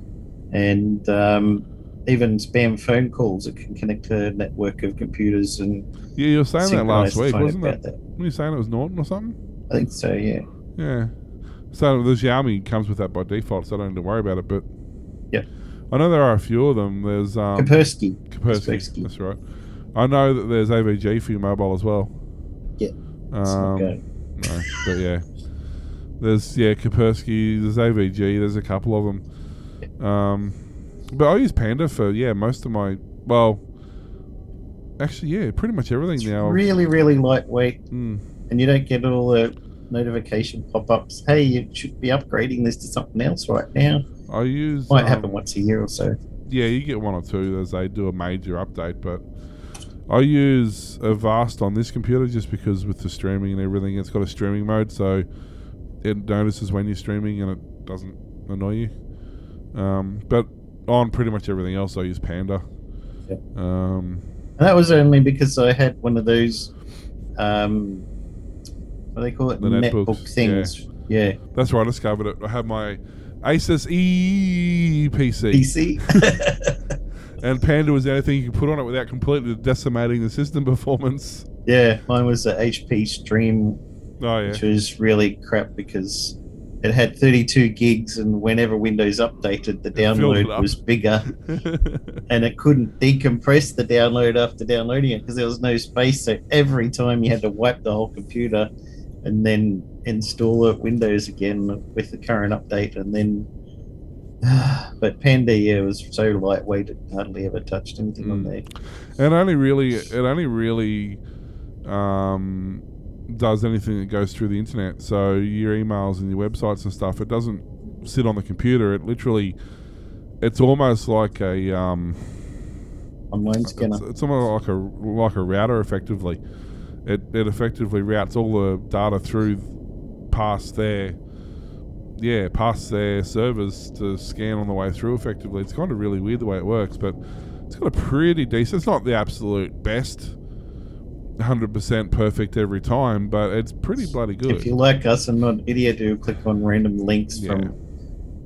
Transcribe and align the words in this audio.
and 0.52 1.08
um, 1.08 1.64
even 2.06 2.36
spam 2.36 2.78
phone 2.78 3.10
calls. 3.10 3.46
It 3.46 3.56
can 3.56 3.74
connect 3.74 4.04
to 4.06 4.26
a 4.26 4.30
network 4.32 4.82
of 4.82 4.96
computers 4.98 5.60
and 5.60 5.82
Yeah, 6.16 6.26
you 6.26 6.38
were 6.38 6.44
saying 6.44 6.76
that 6.76 6.84
last 6.84 7.16
week, 7.16 7.34
wasn't 7.34 7.64
about 7.64 7.74
it? 7.76 7.82
that. 7.84 7.98
Were 8.18 8.26
you 8.26 8.30
saying 8.30 8.52
it 8.52 8.58
was 8.58 8.68
Norton 8.68 8.98
or 8.98 9.04
something? 9.06 9.34
I 9.70 9.74
think 9.76 9.92
so. 9.92 10.12
Yeah. 10.12 10.40
Yeah. 10.76 11.06
So 11.72 12.02
the 12.02 12.10
Xiaomi 12.10 12.66
comes 12.66 12.88
with 12.88 12.98
that 12.98 13.14
by 13.14 13.22
default, 13.22 13.66
so 13.66 13.76
I 13.76 13.78
don't 13.78 13.88
need 13.90 13.94
to 13.94 14.02
worry 14.02 14.20
about 14.20 14.36
it. 14.38 14.46
But 14.48 14.62
Yeah. 15.32 15.44
I 15.92 15.98
know 15.98 16.08
there 16.10 16.22
are 16.22 16.34
a 16.34 16.38
few 16.38 16.68
of 16.68 16.76
them. 16.76 17.02
There's 17.02 17.36
um, 17.36 17.58
Kaspersky. 17.66 18.16
Kaspersky. 18.28 18.76
Kaspersky. 18.76 19.02
That's 19.02 19.18
right. 19.18 19.36
I 19.96 20.06
know 20.06 20.32
that 20.34 20.46
there's 20.48 20.70
AVG 20.70 21.20
for 21.22 21.32
your 21.32 21.40
mobile 21.40 21.74
as 21.74 21.82
well. 21.82 22.10
Yeah. 22.78 22.90
Um, 23.32 23.78
good. 23.78 24.48
no, 24.48 24.60
but 24.86 24.92
yeah, 24.98 25.20
there's 26.20 26.56
yeah 26.56 26.74
Kaspersky. 26.74 27.60
There's 27.60 27.76
AVG. 27.76 28.16
There's 28.38 28.56
a 28.56 28.62
couple 28.62 28.96
of 28.96 29.04
them. 29.04 30.04
Um, 30.06 30.52
but 31.12 31.26
I 31.28 31.36
use 31.36 31.50
Panda 31.52 31.88
for 31.88 32.10
yeah 32.12 32.32
most 32.32 32.64
of 32.64 32.70
my 32.70 32.96
well, 33.26 33.60
actually 35.00 35.28
yeah 35.30 35.50
pretty 35.50 35.74
much 35.74 35.90
everything 35.92 36.14
It's 36.16 36.24
now. 36.24 36.48
really, 36.48 36.86
really 36.86 37.16
lightweight, 37.16 37.86
Mm, 37.86 38.20
and 38.50 38.60
you 38.60 38.66
don't 38.66 38.86
get 38.86 39.04
all 39.04 39.28
the 39.30 39.56
notification 39.90 40.62
pop-ups. 40.72 41.24
Hey, 41.26 41.42
you 41.42 41.68
should 41.74 42.00
be 42.00 42.08
upgrading 42.08 42.64
this 42.64 42.76
to 42.76 42.86
something 42.86 43.20
else 43.20 43.48
right 43.48 43.72
now. 43.74 44.02
I 44.32 44.42
use 44.42 44.88
Might 44.88 45.02
um, 45.02 45.08
happen 45.08 45.30
once 45.32 45.56
a 45.56 45.60
year 45.60 45.82
or 45.82 45.88
so. 45.88 46.14
Yeah, 46.48 46.66
you 46.66 46.82
get 46.82 47.00
one 47.00 47.14
or 47.14 47.22
two 47.22 47.60
as 47.60 47.70
they 47.70 47.88
do 47.88 48.08
a 48.08 48.12
major 48.12 48.54
update, 48.54 49.00
but 49.00 49.20
I 50.12 50.20
use 50.20 50.98
Avast 51.02 51.62
on 51.62 51.74
this 51.74 51.90
computer 51.90 52.26
just 52.26 52.50
because 52.50 52.84
with 52.84 53.00
the 53.00 53.08
streaming 53.08 53.52
and 53.52 53.60
everything, 53.60 53.98
it's 53.98 54.10
got 54.10 54.22
a 54.22 54.26
streaming 54.26 54.66
mode, 54.66 54.90
so 54.90 55.22
it 56.02 56.16
notices 56.28 56.72
when 56.72 56.86
you're 56.86 56.96
streaming 56.96 57.42
and 57.42 57.52
it 57.52 57.86
doesn't 57.86 58.16
annoy 58.48 58.70
you. 58.70 58.90
Um, 59.80 60.20
but 60.28 60.46
on 60.88 61.10
pretty 61.10 61.30
much 61.30 61.48
everything 61.48 61.76
else, 61.76 61.96
I 61.96 62.02
use 62.02 62.18
Panda. 62.18 62.62
Yeah. 63.28 63.36
Um, 63.56 64.20
And 64.58 64.66
that 64.66 64.74
was 64.74 64.90
only 64.90 65.20
because 65.20 65.56
I 65.58 65.72
had 65.72 66.00
one 66.02 66.16
of 66.16 66.24
those, 66.24 66.74
um, 67.38 68.02
what 69.12 69.16
do 69.16 69.22
they 69.22 69.30
call 69.30 69.52
it? 69.52 69.60
The 69.60 69.68
netbooks, 69.68 70.06
Netbook 70.06 70.34
things. 70.34 70.88
Yeah. 71.08 71.32
that's 71.54 71.72
where 71.72 71.82
I 71.82 71.84
discovered 71.84 72.26
it. 72.26 72.36
I 72.42 72.48
have 72.48 72.66
my 72.66 72.98
Asus 73.42 73.90
E 73.90 75.08
PC, 75.12 75.54
PC. 75.54 77.00
and 77.42 77.60
Panda 77.62 77.92
was 77.92 78.04
the 78.04 78.10
only 78.10 78.22
thing 78.22 78.42
you 78.42 78.50
could 78.50 78.58
put 78.60 78.68
on 78.68 78.78
it 78.78 78.82
without 78.84 79.08
completely 79.08 79.54
decimating 79.54 80.22
the 80.22 80.30
system 80.30 80.64
performance. 80.72 81.44
yeah, 81.66 82.00
mine 82.08 82.26
was 82.26 82.44
the 82.44 82.52
HP 82.54 83.06
Stream, 83.08 83.78
Oh 84.22 84.38
yeah. 84.38 84.48
which 84.48 84.62
was 84.62 85.00
really 85.00 85.38
crap 85.48 85.74
because 85.74 86.36
it 86.82 86.92
had 86.92 87.18
32 87.18 87.68
gigs, 87.70 88.16
and 88.18 88.40
whenever 88.40 88.76
Windows 88.76 89.20
updated, 89.20 89.82
the 89.82 89.90
download 89.90 90.60
was 90.60 90.74
bigger, 90.74 91.22
and 92.30 92.42
it 92.44 92.56
couldn't 92.56 92.98
decompress 93.00 93.76
the 93.76 93.84
download 93.84 94.36
after 94.42 94.64
downloading 94.64 95.10
it 95.10 95.20
because 95.20 95.36
there 95.36 95.44
was 95.46 95.60
no 95.60 95.76
space. 95.76 96.24
So 96.24 96.38
every 96.50 96.88
time 96.88 97.22
you 97.22 97.30
had 97.30 97.42
to 97.42 97.50
wipe 97.50 97.82
the 97.82 97.92
whole 97.92 98.08
computer 98.12 98.70
and 99.24 99.44
then 99.44 99.82
install 100.04 100.72
Windows 100.74 101.28
again 101.28 101.82
with 101.94 102.10
the 102.10 102.18
current 102.18 102.52
update, 102.52 102.96
and 102.96 103.14
then. 103.14 103.46
But 105.00 105.18
Panda, 105.20 105.56
yeah, 105.56 105.80
was 105.80 106.04
so 106.14 106.30
lightweight 106.32 106.90
it 106.90 106.98
hardly 107.12 107.46
ever 107.46 107.60
touched 107.60 107.98
anything 107.98 108.30
on 108.30 108.44
Mm. 108.44 108.44
there. 109.16 109.26
It 109.26 109.32
only 109.32 109.54
really 109.54 109.94
it 109.94 110.12
only 110.14 110.46
really 110.46 111.18
um, 111.86 112.82
does 113.36 113.64
anything 113.64 113.98
that 114.00 114.06
goes 114.06 114.32
through 114.34 114.48
the 114.48 114.58
internet. 114.58 115.00
So 115.02 115.34
your 115.34 115.74
emails 115.74 116.20
and 116.20 116.30
your 116.30 116.38
websites 116.48 116.84
and 116.84 116.92
stuff. 116.92 117.20
It 117.20 117.28
doesn't 117.28 117.62
sit 118.08 118.26
on 118.26 118.34
the 118.34 118.42
computer. 118.42 118.92
It 118.94 119.04
literally, 119.04 119.56
it's 120.42 120.60
almost 120.60 121.08
like 121.08 121.40
a 121.40 121.74
um, 121.76 122.14
Online 123.30 123.64
scanner. 123.64 123.96
it's, 123.96 124.04
it's 124.10 124.22
almost 124.22 124.66
like 124.66 124.68
a 124.68 124.74
like 124.74 125.36
a 125.36 125.42
router. 125.42 125.80
Effectively, 125.80 126.40
it 127.06 127.20
it 127.32 127.46
effectively 127.46 128.02
routes 128.02 128.36
all 128.36 128.52
the 128.52 128.88
data 128.88 129.18
through 129.18 129.56
past 130.30 130.76
their 130.76 131.14
yeah 132.18 132.48
past 132.48 132.90
their 132.90 133.24
servers 133.24 133.90
to 133.92 134.16
scan 134.18 134.58
on 134.58 134.66
the 134.66 134.74
way 134.74 134.90
through. 134.90 135.14
Effectively, 135.14 135.62
it's 135.62 135.72
kind 135.72 135.90
of 135.90 135.98
really 135.98 136.20
weird 136.20 136.40
the 136.40 136.46
way 136.46 136.58
it 136.58 136.64
works, 136.66 136.96
but 136.96 137.14
it's 137.66 137.76
got 137.76 137.86
a 137.86 137.90
pretty 137.98 138.44
decent. 138.44 138.78
It's 138.80 138.86
not 138.86 139.04
the 139.04 139.14
absolute 139.14 139.82
best. 139.82 140.36
100% 141.36 142.10
perfect 142.10 142.56
every 142.58 142.80
time, 142.82 143.28
but 143.28 143.50
it's 143.52 143.72
pretty 143.72 144.04
bloody 144.04 144.36
good. 144.36 144.56
If 144.56 144.66
you're 144.66 144.76
like 144.76 145.06
us 145.06 145.28
and 145.28 145.40
not 145.40 145.54
an 145.54 145.64
idiot 145.66 145.98
who 145.98 146.18
click 146.18 146.36
on 146.46 146.62
random 146.62 146.98
links 146.98 147.38
Yeah. 147.40 147.52
from 147.52 147.74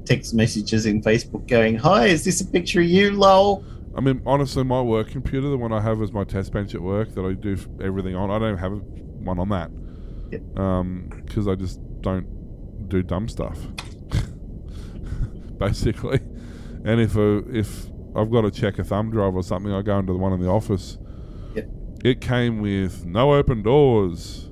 text 0.05 0.33
messages 0.35 0.87
in 0.87 1.03
Facebook 1.03 1.49
going, 1.49 1.77
Hi, 1.77 2.07
is 2.07 2.25
this 2.25 2.41
a 2.41 2.47
picture 2.47 2.81
of 2.81 2.87
you, 2.87 3.11
lol? 3.11 3.65
I 3.97 4.01
mean, 4.01 4.23
honestly, 4.27 4.63
my 4.63 4.81
work 4.81 5.09
computer, 5.09 5.49
the 5.49 5.57
one 5.57 5.73
I 5.73 5.81
have 5.81 6.01
as 6.03 6.13
my 6.13 6.23
test 6.25 6.53
bench 6.53 6.75
at 6.75 6.83
work 6.83 7.15
that 7.15 7.25
I 7.25 7.33
do 7.33 7.57
everything 7.83 8.15
on, 8.15 8.31
I 8.31 8.39
don't 8.39 8.59
have 8.59 8.73
one 8.73 9.39
on 9.41 9.49
that. 9.49 9.71
Because 10.39 11.49
I 11.49 11.55
just 11.55 11.81
don't 12.01 12.89
do 12.89 13.03
dumb 13.03 13.29
stuff, 13.29 13.59
basically. 15.59 16.21
And 16.85 17.01
if 17.01 17.17
a, 17.17 17.39
if 17.51 17.87
I've 18.15 18.31
got 18.31 18.43
to 18.43 18.51
check 18.51 18.79
a 18.79 18.85
thumb 18.85 19.11
drive 19.11 19.35
or 19.35 19.43
something, 19.43 19.73
I 19.73 19.83
go 19.83 19.99
into 19.99 20.13
the 20.13 20.19
one 20.19 20.33
in 20.33 20.41
the 20.41 20.49
office. 20.49 20.99
Yep. 21.55 21.69
It 22.05 22.21
came 22.21 22.61
with 22.61 23.05
no 23.05 23.35
open 23.35 23.63
doors, 23.63 24.51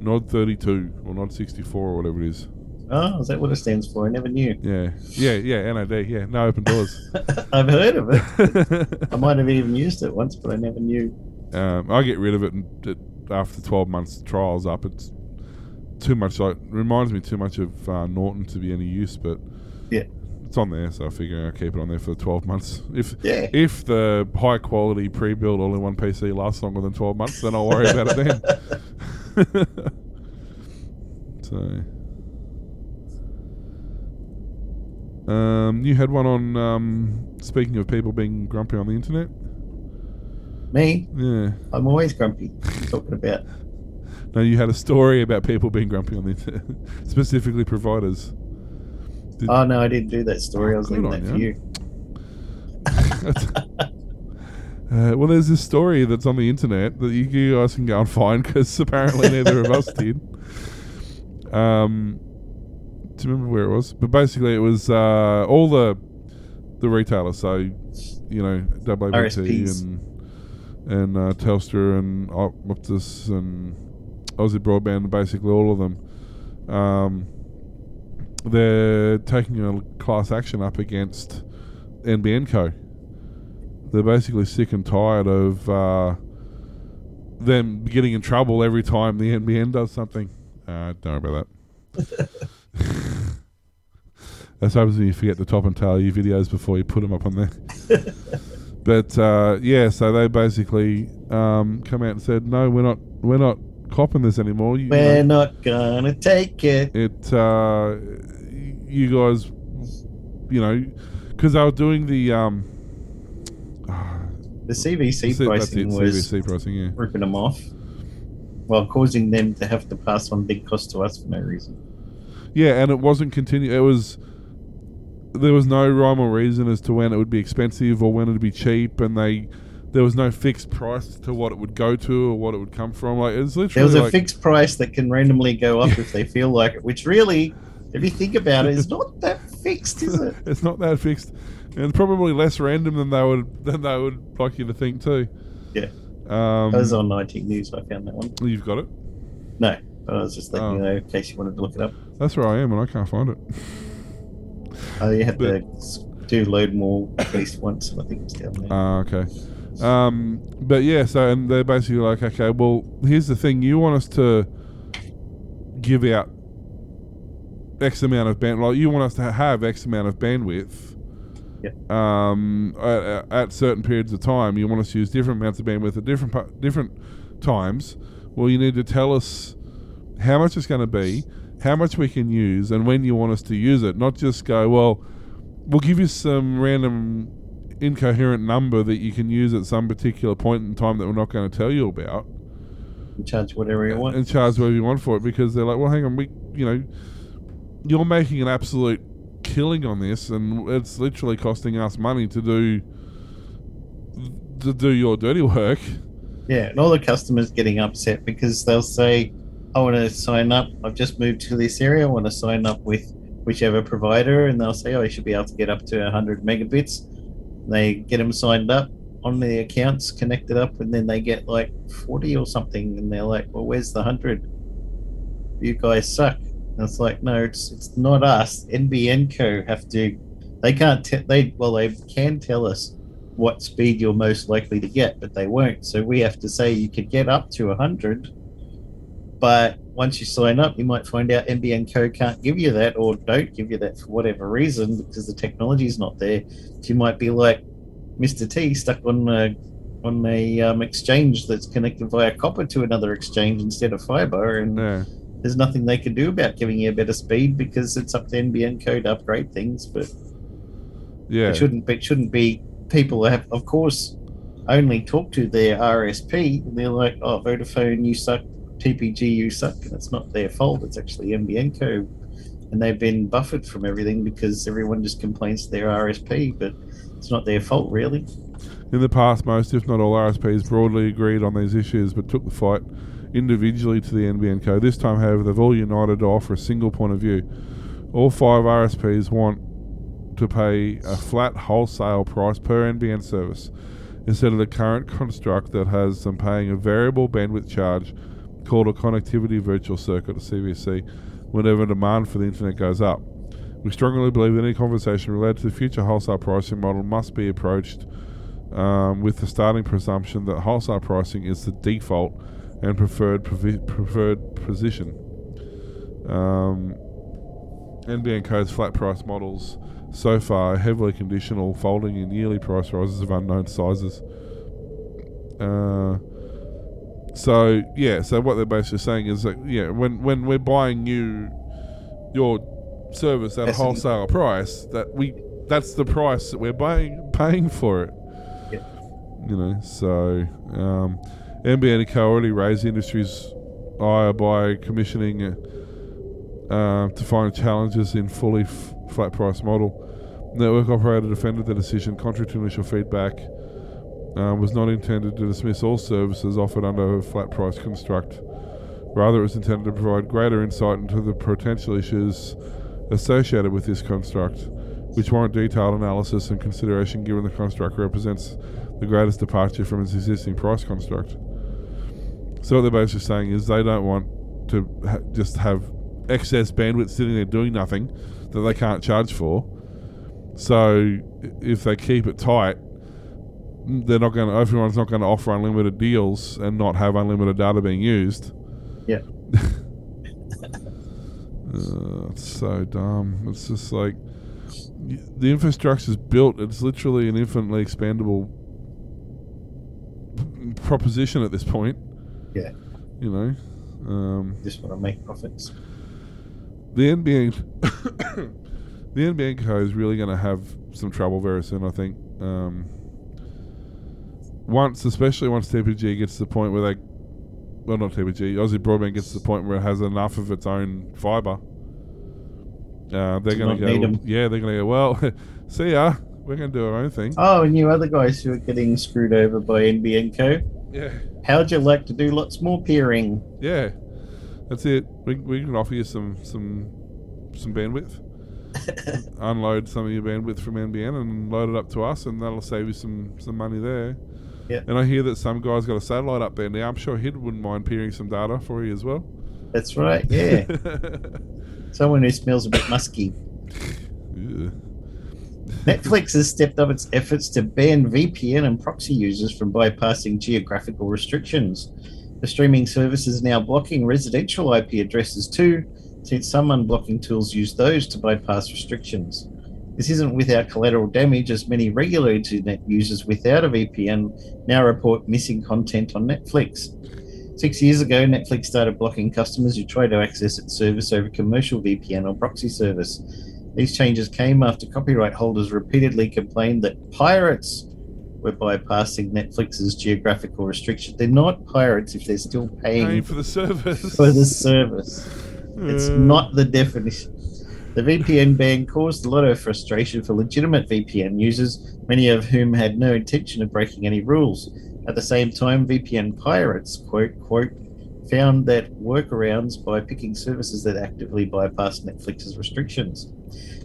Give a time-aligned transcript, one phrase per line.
[0.00, 2.48] Nod 32 or Nod 64 or whatever it is.
[2.90, 4.06] Oh, is that what it stands for?
[4.06, 4.58] I never knew.
[4.60, 7.10] Yeah, yeah, yeah, NOD, yeah, no open doors.
[7.52, 9.08] I've heard of it.
[9.12, 11.14] I might have even used it once, but I never knew.
[11.54, 12.98] Um, I get rid of it, and it,
[13.30, 15.12] after 12 months trials up, it's
[16.00, 16.38] too much.
[16.38, 19.38] Like reminds me too much of uh, Norton to be any use, but
[19.90, 20.04] Yeah.
[20.46, 22.82] it's on there, so I figure I'll keep it on there for 12 months.
[22.94, 23.48] If Yeah.
[23.52, 27.88] if the high quality pre-built all-in-one PC lasts longer than 12 months, then I'll worry
[27.88, 28.42] about it
[29.36, 29.82] then.
[31.42, 31.80] so.
[35.32, 36.56] Um, you had one on.
[36.56, 39.28] Um, speaking of people being grumpy on the internet,
[40.72, 41.50] Me, yeah.
[41.72, 42.50] I'm always grumpy.
[42.88, 43.42] Talking about.
[44.34, 46.62] No, you had a story about people being grumpy on the internet,
[47.08, 48.32] specifically providers.
[49.36, 50.74] Did- Oh, no, I didn't do that story.
[50.74, 51.48] I was leaving that for you.
[51.48, 51.72] you.
[54.90, 58.00] uh, well, there's this story that's on the internet that you, you guys can go
[58.00, 60.20] and find because apparently neither of us did.
[61.52, 62.18] Um,
[63.16, 63.92] do you remember where it was?
[63.92, 65.96] But basically, it was uh, all the
[66.78, 67.38] the retailers.
[67.38, 69.82] So, you know, WBT RSPs.
[69.82, 70.00] and
[70.86, 73.76] and uh, Telstra and Optus and
[74.36, 76.74] Aussie Broadband, basically all of them.
[76.74, 77.26] Um,
[78.44, 81.44] they're taking a class action up against
[82.02, 82.72] NBN Co.
[83.92, 86.16] They're basically sick and tired of uh,
[87.40, 90.30] them getting in trouble every time the NBN does something.
[90.66, 91.48] Uh, don't worry about
[91.94, 92.28] that.
[94.60, 97.12] That's happens when you forget to top and tail your videos before you put them
[97.12, 97.50] up on there.
[98.84, 102.98] but uh, yeah, so they basically um, come out and said, "No, we're not.
[102.98, 103.58] We're not
[103.90, 104.78] copping this anymore.
[104.78, 106.94] You, you know, We're not gonna take it.
[106.96, 107.96] it uh,
[108.86, 109.46] you guys
[110.50, 110.84] you know
[111.30, 112.64] because they were doing the um
[114.66, 117.60] The CVC it, pricing was CVC pricing yeah ripping them off
[118.66, 121.76] while causing them to have to pass on big costs to us for no reason.
[122.54, 124.18] yeah and it wasn't continue it was
[125.34, 128.28] there was no rhyme or reason as to when it would be expensive or when
[128.28, 129.48] it would be cheap, and they
[129.92, 132.72] there was no fixed price to what it would go to or what it would
[132.72, 133.18] come from.
[133.18, 136.12] Like it's literally There was a like, fixed price that can randomly go up if
[136.12, 137.54] they feel like it, which really,
[137.92, 140.34] if you think about it, is not that fixed, is it?
[140.46, 141.34] it's not that fixed,
[141.76, 145.28] and probably less random than they would than they would like you to think too.
[145.74, 145.86] Yeah.
[146.28, 147.74] Um, That was on 19 News.
[147.74, 148.32] I found that one.
[148.42, 148.86] you've got it.
[149.58, 149.76] No,
[150.06, 150.72] but I was just letting Oh.
[150.76, 151.92] you know in case you wanted to look it up.
[152.18, 153.38] That's where I am, and I can't find it.
[155.00, 157.94] Oh, you had But- to do load more at least once.
[157.98, 158.68] I think it's down there.
[158.70, 159.24] Ah, okay.
[159.80, 163.96] Um, but yeah, so and they're basically like, okay, well, here's the thing: you want
[163.96, 164.46] us to
[165.80, 166.30] give out
[167.80, 170.90] X amount of band, like you want us to have X amount of bandwidth.
[171.90, 175.66] Um, at, at certain periods of time, you want us to use different amounts of
[175.66, 176.92] bandwidth at different different
[177.40, 177.96] times.
[178.34, 179.54] Well, you need to tell us
[180.20, 181.24] how much it's going to be,
[181.62, 183.96] how much we can use, and when you want us to use it.
[183.96, 185.04] Not just go, well,
[185.66, 187.30] we'll give you some random
[187.80, 191.28] incoherent number that you can use at some particular point in time that we're not
[191.30, 192.26] going to tell you about
[193.18, 194.14] You charge whatever you want.
[194.14, 196.64] and charge whatever you want for it because they're like, well, hang on, we, you
[196.64, 196.84] know,
[197.84, 199.00] you're making an absolute
[199.42, 202.80] killing on this, and it's literally costing us money to do
[204.60, 205.80] to do your dirty work.
[206.48, 209.32] Yeah, and all the customers getting upset because they'll say,
[209.74, 210.68] I want to sign up.
[210.84, 212.06] I've just moved to this area.
[212.06, 213.14] I want to sign up with
[213.44, 214.48] whichever provider.
[214.48, 217.08] And they'll say, oh, you should be able to get up to 100 megabits.
[217.68, 218.90] They get them signed up
[219.24, 221.72] on the accounts, connected up, and then they get like
[222.04, 222.98] 40 or something.
[222.98, 224.46] And they're like, well, where's the 100?
[225.60, 226.36] You guys suck.
[226.38, 228.66] And it's like, no, it's it's not us.
[228.66, 229.62] NBN Co.
[229.66, 230.18] have to,
[230.60, 232.94] they can't, te- they, well, they can tell us
[233.36, 235.86] what speed you're most likely to get, but they won't.
[235.86, 238.28] So we have to say you could get up to 100,
[239.42, 242.96] but once you sign up, you might find out NBN Co can't give you that
[242.96, 246.44] or don't give you that for whatever reason because the technology is not there.
[246.80, 247.64] So you might be like
[248.20, 248.48] Mr.
[248.48, 249.56] T stuck on a
[250.04, 254.78] on a um, exchange that's connected via copper to another exchange instead of fiber, and
[254.78, 255.04] Yeah,
[255.40, 258.36] there's nothing they can do about giving you a better speed because it's up to
[258.36, 259.86] NBN Co to upgrade things.
[259.86, 260.08] But
[261.28, 264.16] yeah, it shouldn't be, it shouldn't be people have of course
[264.68, 268.42] only talk to their RSP and they're like, oh Vodafone you suck,
[268.84, 270.82] You suck, and it's not their fault.
[270.82, 272.06] It's actually NBN Co.
[272.70, 276.74] And they've been buffered from everything because everyone just complains to their RSP, but
[277.16, 278.26] it's not their fault really.
[278.92, 282.44] In the past, most, if not all, RSPs broadly agreed on these issues but took
[282.44, 282.82] the fight
[283.34, 284.78] individually to the NBN Co.
[284.78, 287.48] This time, however, they've all united to offer a single point of view.
[288.12, 289.60] All five RSPs want
[290.38, 293.70] to pay a flat wholesale price per NBN service
[294.26, 298.14] instead of the current construct that has them paying a variable bandwidth charge
[298.64, 301.08] called a connectivity virtual circuit, a CVC,
[301.50, 303.20] whenever demand for the internet goes up.
[303.82, 307.48] We strongly believe that any conversation related to the future wholesale pricing model must be
[307.48, 308.06] approached
[308.72, 312.32] um, with the starting presumption that wholesale pricing is the default
[312.82, 315.10] and preferred preferred position.
[316.28, 316.94] Um,
[318.06, 319.78] NBN Co's flat price models
[320.12, 324.20] so far heavily conditional, folding in yearly price rises of unknown sizes.
[325.60, 326.18] Uh,
[327.34, 331.50] so yeah, so what they're basically saying is that yeah, when when we're buying you
[332.34, 332.58] your
[333.12, 335.34] service at a wholesale price, that we
[335.68, 338.14] that's the price that we're paying paying for it.
[338.70, 338.86] Yeah.
[339.48, 341.18] You know, so um,
[341.64, 343.52] NBN Co already raised the industry's
[344.00, 349.98] ire by commissioning uh, uh, to find challenges in fully f- flat price model.
[350.54, 353.32] Network operator defended the decision, contrary to initial feedback.
[354.36, 358.40] Uh, was not intended to dismiss all services offered under a flat price construct.
[359.14, 362.56] Rather, it was intended to provide greater insight into the potential issues
[363.10, 364.68] associated with this construct,
[365.16, 368.56] which warrant detailed analysis and consideration given the construct represents
[369.00, 371.32] the greatest departure from its existing price construct.
[372.62, 375.90] So, what they're basically saying is they don't want to ha- just have
[376.30, 378.10] excess bandwidth sitting there doing nothing
[378.52, 379.68] that they can't charge for.
[380.54, 381.18] So,
[381.60, 382.78] if they keep it tight,
[383.86, 384.54] they're not going to.
[384.54, 388.52] Everyone's not going to offer unlimited deals and not have unlimited data being used.
[389.06, 389.20] Yeah.
[391.74, 393.46] Uh, it's so dumb.
[393.48, 394.14] It's just like
[395.38, 396.60] the infrastructure is built.
[396.60, 398.50] It's literally an infinitely expandable
[400.36, 401.96] p- proposition at this point.
[402.54, 402.72] Yeah.
[403.20, 403.54] You know,
[404.06, 405.72] um, Just want to make profits.
[406.94, 407.54] the NBN,
[409.14, 410.60] the NBN Co is really going to have
[410.92, 411.84] some trouble very soon.
[411.84, 412.16] I think.
[412.40, 412.84] Um,
[414.72, 417.00] once, especially once TPG gets to the point where they,
[417.84, 420.66] well, not TPG, Aussie Broadband gets to the point where it has enough of its
[420.66, 421.58] own fibre,
[423.12, 424.86] Uh, they're going to need Yeah, they're going to go.
[424.86, 425.32] Well,
[425.68, 426.14] see ya.
[426.44, 427.34] We're going to do our own thing.
[427.38, 430.60] Oh, and you other guys who are getting screwed over by NBN Co.
[430.92, 431.12] Yeah,
[431.44, 433.42] How'd you like to do lots more peering?
[433.60, 433.90] yeah.
[434.68, 435.04] That's it.
[435.26, 436.90] We, we can offer you some some
[437.54, 438.20] some bandwidth.
[439.40, 442.62] Unload some of your bandwidth from NBN and load it up to us, and that'll
[442.62, 444.16] save you some some money there.
[444.68, 444.80] Yeah.
[444.86, 446.88] And I hear that some guy's got a satellite up there now.
[446.88, 449.24] I'm sure he wouldn't mind peering some data for you as well.
[449.72, 450.66] That's right, yeah.
[451.92, 453.32] Someone who smells a bit musky.
[455.84, 461.08] Netflix has stepped up its efforts to ban VPN and proxy users from bypassing geographical
[461.08, 461.90] restrictions.
[462.40, 465.84] The streaming service is now blocking residential IP addresses too,
[466.22, 469.48] since some unblocking tools use those to bypass restrictions.
[469.96, 475.28] This isn't without collateral damage, as many regular internet users without a VPN now report
[475.28, 476.88] missing content on Netflix.
[477.58, 481.80] Six years ago, Netflix started blocking customers who tried to access its service over commercial
[481.82, 483.20] VPN or proxy service.
[483.74, 487.86] These changes came after copyright holders repeatedly complained that pirates
[488.40, 491.16] were bypassing Netflix's geographical restriction.
[491.16, 494.16] They're not pirates if they're still paying Paying for the service.
[494.16, 495.28] for the service.
[495.76, 497.31] It's Uh, not the definition.
[497.94, 502.72] The VPN ban caused a lot of frustration for legitimate VPN users, many of whom
[502.72, 504.70] had no intention of breaking any rules.
[505.06, 507.70] At the same time, VPN pirates, quote, quote,
[508.30, 513.30] found that workarounds by picking services that actively bypass Netflix's restrictions.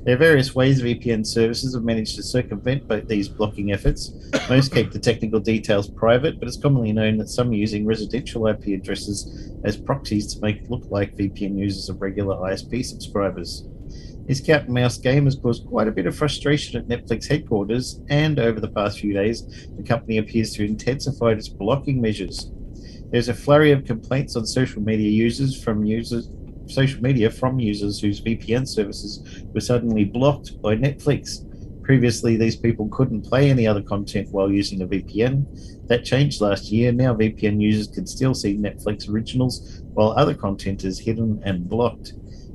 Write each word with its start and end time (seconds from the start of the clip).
There 0.06 0.16
are 0.16 0.18
various 0.18 0.56
ways 0.56 0.82
VPN 0.82 1.28
services 1.28 1.76
have 1.76 1.84
managed 1.84 2.16
to 2.16 2.24
circumvent 2.24 2.88
both 2.88 3.10
these 3.10 3.28
blocking 3.28 3.74
efforts. 3.74 4.14
Most 4.50 4.74
keep 4.74 4.94
the 4.94 5.00
technical 5.00 5.42
details 5.42 5.90
private, 5.90 6.40
but 6.40 6.48
it's 6.48 6.56
commonly 6.56 6.94
known 6.94 7.18
that 7.18 7.28
some 7.28 7.50
are 7.50 7.56
using 7.56 7.86
residential 7.86 8.48
IP 8.48 8.68
addresses 8.68 9.52
as 9.66 9.76
proxies 9.76 10.34
to 10.34 10.42
make 10.42 10.62
it 10.62 10.72
look 10.72 10.86
like 10.90 11.18
VPN 11.18 11.58
users 11.58 11.90
are 11.90 11.96
regular 11.96 12.38
ISP 12.38 12.86
subscribers. 12.86 13.68
This 14.28 14.42
cat 14.42 14.66
and 14.66 14.74
mouse 14.74 14.98
game 14.98 15.26
has 15.26 15.36
caused 15.36 15.66
quite 15.68 15.88
a 15.88 15.92
bit 15.92 16.06
of 16.06 16.16
frustration 16.16 16.78
at 16.78 16.88
Netflix 16.88 17.28
headquarters, 17.28 18.02
and 18.10 18.40
over 18.40 18.60
the 18.60 18.68
past 18.68 19.00
few 19.00 19.14
days, 19.14 19.68
the 19.78 19.84
company 19.84 20.18
appears 20.18 20.52
to 20.54 20.64
have 20.64 20.72
intensified 20.72 21.38
its 21.38 21.48
blocking 21.48 22.02
measures. 22.02 22.52
There's 23.10 23.30
a 23.30 23.34
flurry 23.34 23.72
of 23.72 23.86
complaints 23.86 24.36
on 24.36 24.46
social 24.46 24.82
media 24.82 25.10
users 25.10 25.62
from 25.64 25.86
users 25.86 26.30
social 26.70 27.02
media 27.02 27.30
from 27.30 27.60
users 27.60 28.00
whose 28.00 28.22
VPN 28.22 28.68
services 28.68 29.46
were 29.54 29.62
suddenly 29.62 30.04
blocked 30.06 30.62
by 30.62 30.76
Netflix. 30.76 31.44
Previously, 31.84 32.36
these 32.36 32.58
people 32.58 32.90
couldn't 32.90 33.22
play 33.22 33.50
any 33.50 33.66
other 33.66 33.82
content 33.82 34.28
while 34.32 34.52
using 34.52 34.82
a 34.82 34.88
VPN. 34.88 35.88
That 35.88 36.04
changed 36.04 36.42
last 36.42 36.70
year. 36.70 36.92
Now, 36.92 37.14
VPN 37.14 37.62
users 37.62 37.88
can 37.88 38.06
still 38.06 38.34
see 38.34 38.58
Netflix 38.58 39.10
originals 39.10 39.82
while 39.94 40.12
other 40.12 40.34
content 40.34 40.84
is 40.84 41.00
hidden 41.00 41.42
and 41.46 41.70
blocked. 41.70 42.14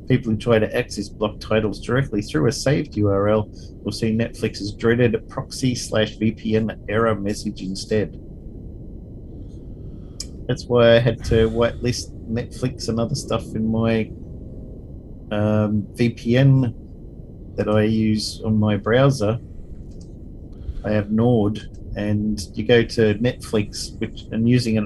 People 0.08 0.32
who 0.32 0.36
try 0.36 0.58
to 0.58 0.76
access 0.76 1.08
blocked 1.08 1.40
titles 1.40 1.80
directly 1.80 2.22
through 2.22 2.48
a 2.48 2.52
saved 2.52 2.94
URL 2.94 3.48
will 3.84 3.92
see 3.92 4.14
Netflix's 4.14 4.72
dreaded 4.72 5.28
proxy 5.28 5.74
slash 5.74 6.16
VPN 6.16 6.84
error 6.88 7.14
message 7.14 7.62
instead. 7.62 8.20
That's 10.48 10.64
why 10.66 10.96
I 10.96 10.98
had 10.98 11.24
to 11.26 11.48
whitelist 11.48 12.10
Netflix 12.28 12.88
and 12.88 12.98
other 12.98 13.14
stuff 13.14 13.44
in 13.54 13.70
my 13.70 14.10
um, 15.30 15.86
VPN 15.94 16.74
that 17.56 17.68
I 17.68 17.82
use 17.82 18.42
on 18.44 18.58
my 18.58 18.76
browser. 18.76 19.38
I 20.84 20.90
have 20.90 21.10
Nord, 21.10 21.60
and 21.96 22.40
you 22.54 22.64
go 22.64 22.82
to 22.82 23.14
Netflix, 23.14 23.98
which 24.00 24.22
and 24.32 24.48
using 24.48 24.76
it. 24.76 24.84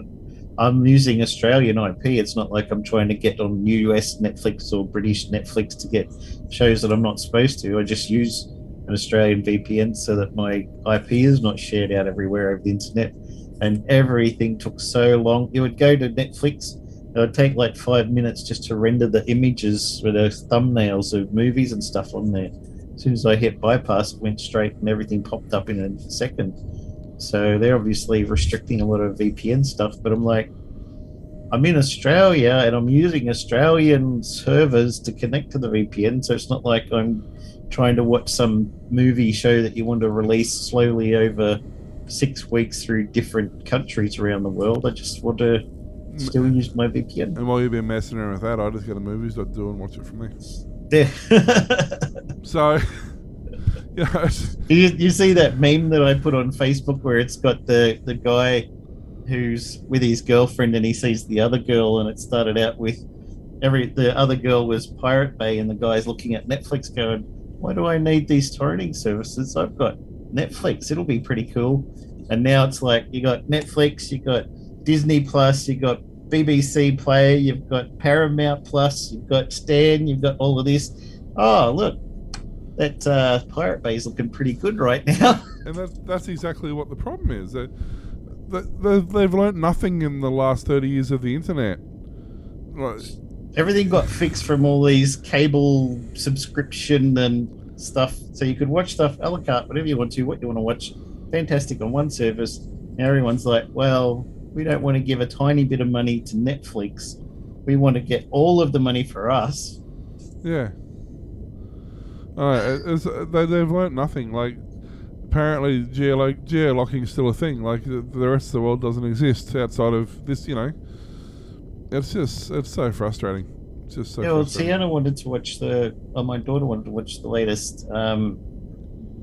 I'm 0.58 0.86
using 0.86 1.20
Australian 1.20 1.78
IP. 1.78 2.06
It's 2.06 2.34
not 2.34 2.50
like 2.50 2.70
I'm 2.70 2.82
trying 2.82 3.08
to 3.08 3.14
get 3.14 3.40
on 3.40 3.66
US 3.66 4.16
Netflix 4.20 4.72
or 4.72 4.86
British 4.86 5.28
Netflix 5.28 5.78
to 5.80 5.88
get 5.88 6.10
shows 6.50 6.82
that 6.82 6.92
I'm 6.92 7.02
not 7.02 7.18
supposed 7.18 7.60
to. 7.60 7.78
I 7.78 7.82
just 7.82 8.08
use 8.08 8.48
an 8.86 8.94
Australian 8.94 9.42
VPN 9.42 9.94
so 9.94 10.16
that 10.16 10.34
my 10.34 10.66
IP 10.94 11.12
is 11.12 11.42
not 11.42 11.58
shared 11.58 11.92
out 11.92 12.06
everywhere 12.06 12.50
over 12.50 12.62
the 12.62 12.70
internet. 12.70 13.12
And 13.60 13.84
everything 13.90 14.58
took 14.58 14.80
so 14.80 15.16
long. 15.16 15.50
You 15.52 15.62
would 15.62 15.78
go 15.78 15.96
to 15.96 16.08
Netflix, 16.08 16.76
it 17.16 17.18
would 17.18 17.32
take 17.34 17.54
like 17.54 17.76
five 17.76 18.10
minutes 18.10 18.42
just 18.42 18.64
to 18.64 18.76
render 18.76 19.08
the 19.08 19.28
images 19.30 20.02
with 20.04 20.14
the 20.14 20.28
thumbnails 20.50 21.18
of 21.18 21.32
movies 21.32 21.72
and 21.72 21.82
stuff 21.82 22.14
on 22.14 22.30
there. 22.30 22.50
As 22.94 23.02
soon 23.02 23.14
as 23.14 23.24
I 23.24 23.36
hit 23.36 23.60
bypass, 23.60 24.12
it 24.12 24.20
went 24.20 24.40
straight 24.40 24.74
and 24.76 24.88
everything 24.88 25.22
popped 25.22 25.54
up 25.54 25.70
in 25.70 25.80
a 25.80 26.10
second. 26.10 26.54
So 27.18 27.58
they're 27.58 27.76
obviously 27.76 28.24
restricting 28.24 28.80
a 28.80 28.84
lot 28.86 29.00
of 29.00 29.16
VPN 29.16 29.64
stuff, 29.64 29.94
but 30.02 30.12
I'm 30.12 30.24
like, 30.24 30.50
I'm 31.52 31.64
in 31.64 31.76
Australia 31.76 32.62
and 32.66 32.74
I'm 32.74 32.88
using 32.88 33.28
Australian 33.28 34.22
servers 34.22 34.98
to 35.00 35.12
connect 35.12 35.52
to 35.52 35.58
the 35.58 35.68
VPN, 35.68 36.24
so 36.24 36.34
it's 36.34 36.50
not 36.50 36.64
like 36.64 36.92
I'm 36.92 37.22
trying 37.70 37.96
to 37.96 38.04
watch 38.04 38.28
some 38.28 38.72
movie 38.90 39.32
show 39.32 39.62
that 39.62 39.76
you 39.76 39.84
want 39.84 40.00
to 40.00 40.10
release 40.10 40.52
slowly 40.52 41.14
over 41.14 41.60
six 42.06 42.50
weeks 42.50 42.84
through 42.84 43.08
different 43.08 43.64
countries 43.64 44.18
around 44.18 44.42
the 44.42 44.48
world. 44.48 44.86
I 44.86 44.90
just 44.90 45.22
want 45.22 45.38
to 45.38 45.60
still 46.16 46.48
use 46.48 46.74
my 46.74 46.88
VPN. 46.88 47.36
And 47.36 47.46
while 47.46 47.60
you've 47.60 47.72
been 47.72 47.86
messing 47.86 48.18
around 48.18 48.32
with 48.32 48.42
that, 48.42 48.60
I 48.60 48.70
just 48.70 48.86
go 48.86 48.94
to 48.94 49.00
movies.do 49.00 49.70
and 49.70 49.78
watch 49.78 49.96
it 49.96 50.06
from 50.06 50.18
there. 50.18 50.32
Yeah. 50.92 51.08
So, 52.42 52.78
you 54.68 54.88
you, 54.88 55.10
see 55.10 55.32
that 55.32 55.58
meme 55.58 55.88
that 55.88 56.02
I 56.02 56.12
put 56.12 56.34
on 56.34 56.52
Facebook 56.52 57.00
where 57.00 57.18
it's 57.18 57.36
got 57.36 57.64
the, 57.64 57.98
the 58.04 58.12
guy 58.12 58.68
who's 59.26 59.78
with 59.88 60.02
his 60.02 60.20
girlfriend 60.20 60.76
and 60.76 60.84
he 60.84 60.92
sees 60.92 61.26
the 61.26 61.40
other 61.40 61.58
girl 61.58 62.00
and 62.00 62.10
it 62.10 62.18
started 62.18 62.58
out 62.58 62.76
with 62.76 62.98
every 63.62 63.86
the 63.86 64.14
other 64.14 64.36
girl 64.36 64.66
was 64.66 64.86
Pirate 64.86 65.38
Bay 65.38 65.60
and 65.60 65.70
the 65.70 65.74
guy's 65.74 66.06
looking 66.06 66.34
at 66.34 66.46
Netflix 66.46 66.94
going, 66.94 67.22
Why 67.58 67.72
do 67.72 67.86
I 67.86 67.96
need 67.96 68.28
these 68.28 68.56
torrenting 68.56 68.94
services? 68.94 69.56
I've 69.56 69.78
got 69.78 69.96
Netflix, 70.30 70.90
it'll 70.90 71.04
be 71.04 71.20
pretty 71.20 71.44
cool. 71.44 71.82
And 72.28 72.42
now 72.42 72.64
it's 72.64 72.82
like 72.82 73.06
you 73.10 73.22
got 73.22 73.44
Netflix, 73.44 74.10
you 74.10 74.18
got 74.18 74.44
Disney 74.84 75.22
Plus, 75.22 75.66
you 75.68 75.76
got 75.76 76.02
BBC 76.28 76.98
Player, 76.98 77.36
you've 77.36 77.66
got 77.68 77.98
Paramount 77.98 78.66
Plus, 78.66 79.12
you've 79.12 79.28
got 79.28 79.54
Stan, 79.54 80.06
you've 80.06 80.20
got 80.20 80.36
all 80.38 80.58
of 80.58 80.66
this. 80.66 80.90
Oh, 81.36 81.72
look, 81.72 81.98
that 82.76 83.06
uh, 83.06 83.44
Pirate 83.48 83.82
Bay 83.82 83.96
is 83.96 84.06
looking 84.06 84.28
pretty 84.28 84.52
good 84.52 84.78
right 84.78 85.06
now. 85.06 85.42
and 85.66 85.74
that's, 85.74 85.98
that's 86.04 86.28
exactly 86.28 86.72
what 86.72 86.88
the 86.88 86.96
problem 86.96 87.30
is. 87.30 87.52
They, 87.52 87.66
they, 88.48 89.00
they've 89.00 89.34
learned 89.34 89.56
nothing 89.56 90.02
in 90.02 90.20
the 90.20 90.30
last 90.30 90.66
30 90.66 90.88
years 90.88 91.10
of 91.10 91.22
the 91.22 91.34
internet. 91.34 91.78
Like, 92.74 93.00
Everything 93.56 93.88
got 93.88 94.06
fixed 94.06 94.44
from 94.44 94.66
all 94.66 94.84
these 94.84 95.16
cable 95.16 95.98
subscription 96.12 97.16
and 97.16 97.80
stuff, 97.80 98.14
so 98.34 98.44
you 98.44 98.54
could 98.54 98.68
watch 98.68 98.92
stuff 98.92 99.16
a 99.20 99.30
la 99.30 99.38
carte, 99.38 99.66
whatever 99.66 99.88
you 99.88 99.96
want 99.96 100.12
to, 100.12 100.24
what 100.24 100.42
you 100.42 100.48
want 100.48 100.58
to 100.58 100.62
watch. 100.62 100.92
Fantastic 101.32 101.80
on 101.80 101.90
one 101.90 102.10
service. 102.10 102.60
Now 102.96 103.08
everyone's 103.08 103.46
like, 103.46 103.64
well, 103.70 104.26
we 104.52 104.62
don't 104.62 104.82
want 104.82 104.96
to 104.96 105.02
give 105.02 105.20
a 105.20 105.26
tiny 105.26 105.64
bit 105.64 105.80
of 105.80 105.88
money 105.88 106.20
to 106.20 106.36
Netflix. 106.36 107.16
We 107.64 107.76
want 107.76 107.94
to 107.94 108.00
get 108.00 108.26
all 108.30 108.60
of 108.60 108.72
the 108.72 108.78
money 108.78 109.04
for 109.04 109.30
us. 109.30 109.80
Yeah. 110.42 110.68
Uh, 112.36 112.78
it's, 112.86 113.04
they, 113.04 113.46
they've 113.46 113.70
learnt 113.70 113.94
nothing. 113.94 114.32
Like, 114.32 114.56
apparently, 115.24 115.84
geolo- 115.84 116.44
geolocking 116.46 117.04
is 117.04 117.10
still 117.10 117.28
a 117.28 117.34
thing. 117.34 117.62
Like, 117.62 117.84
the, 117.84 118.02
the 118.02 118.28
rest 118.28 118.48
of 118.48 118.52
the 118.52 118.60
world 118.60 118.82
doesn't 118.82 119.04
exist 119.04 119.54
outside 119.56 119.94
of 119.94 120.26
this, 120.26 120.46
you 120.46 120.54
know. 120.54 120.72
It's 121.92 122.12
just, 122.12 122.50
it's 122.50 122.70
so 122.70 122.92
frustrating. 122.92 123.46
It's 123.86 123.94
just 123.94 124.14
so 124.14 124.22
yeah, 124.22 124.32
well. 124.32 124.44
Tiana 124.44 124.88
wanted 124.88 125.16
to 125.18 125.28
watch 125.28 125.60
the. 125.60 125.94
Well, 125.96 126.24
my 126.24 126.38
daughter 126.38 126.66
wanted 126.66 126.86
to 126.86 126.90
watch 126.90 127.22
the 127.22 127.28
latest 127.28 127.86
um, 127.92 128.38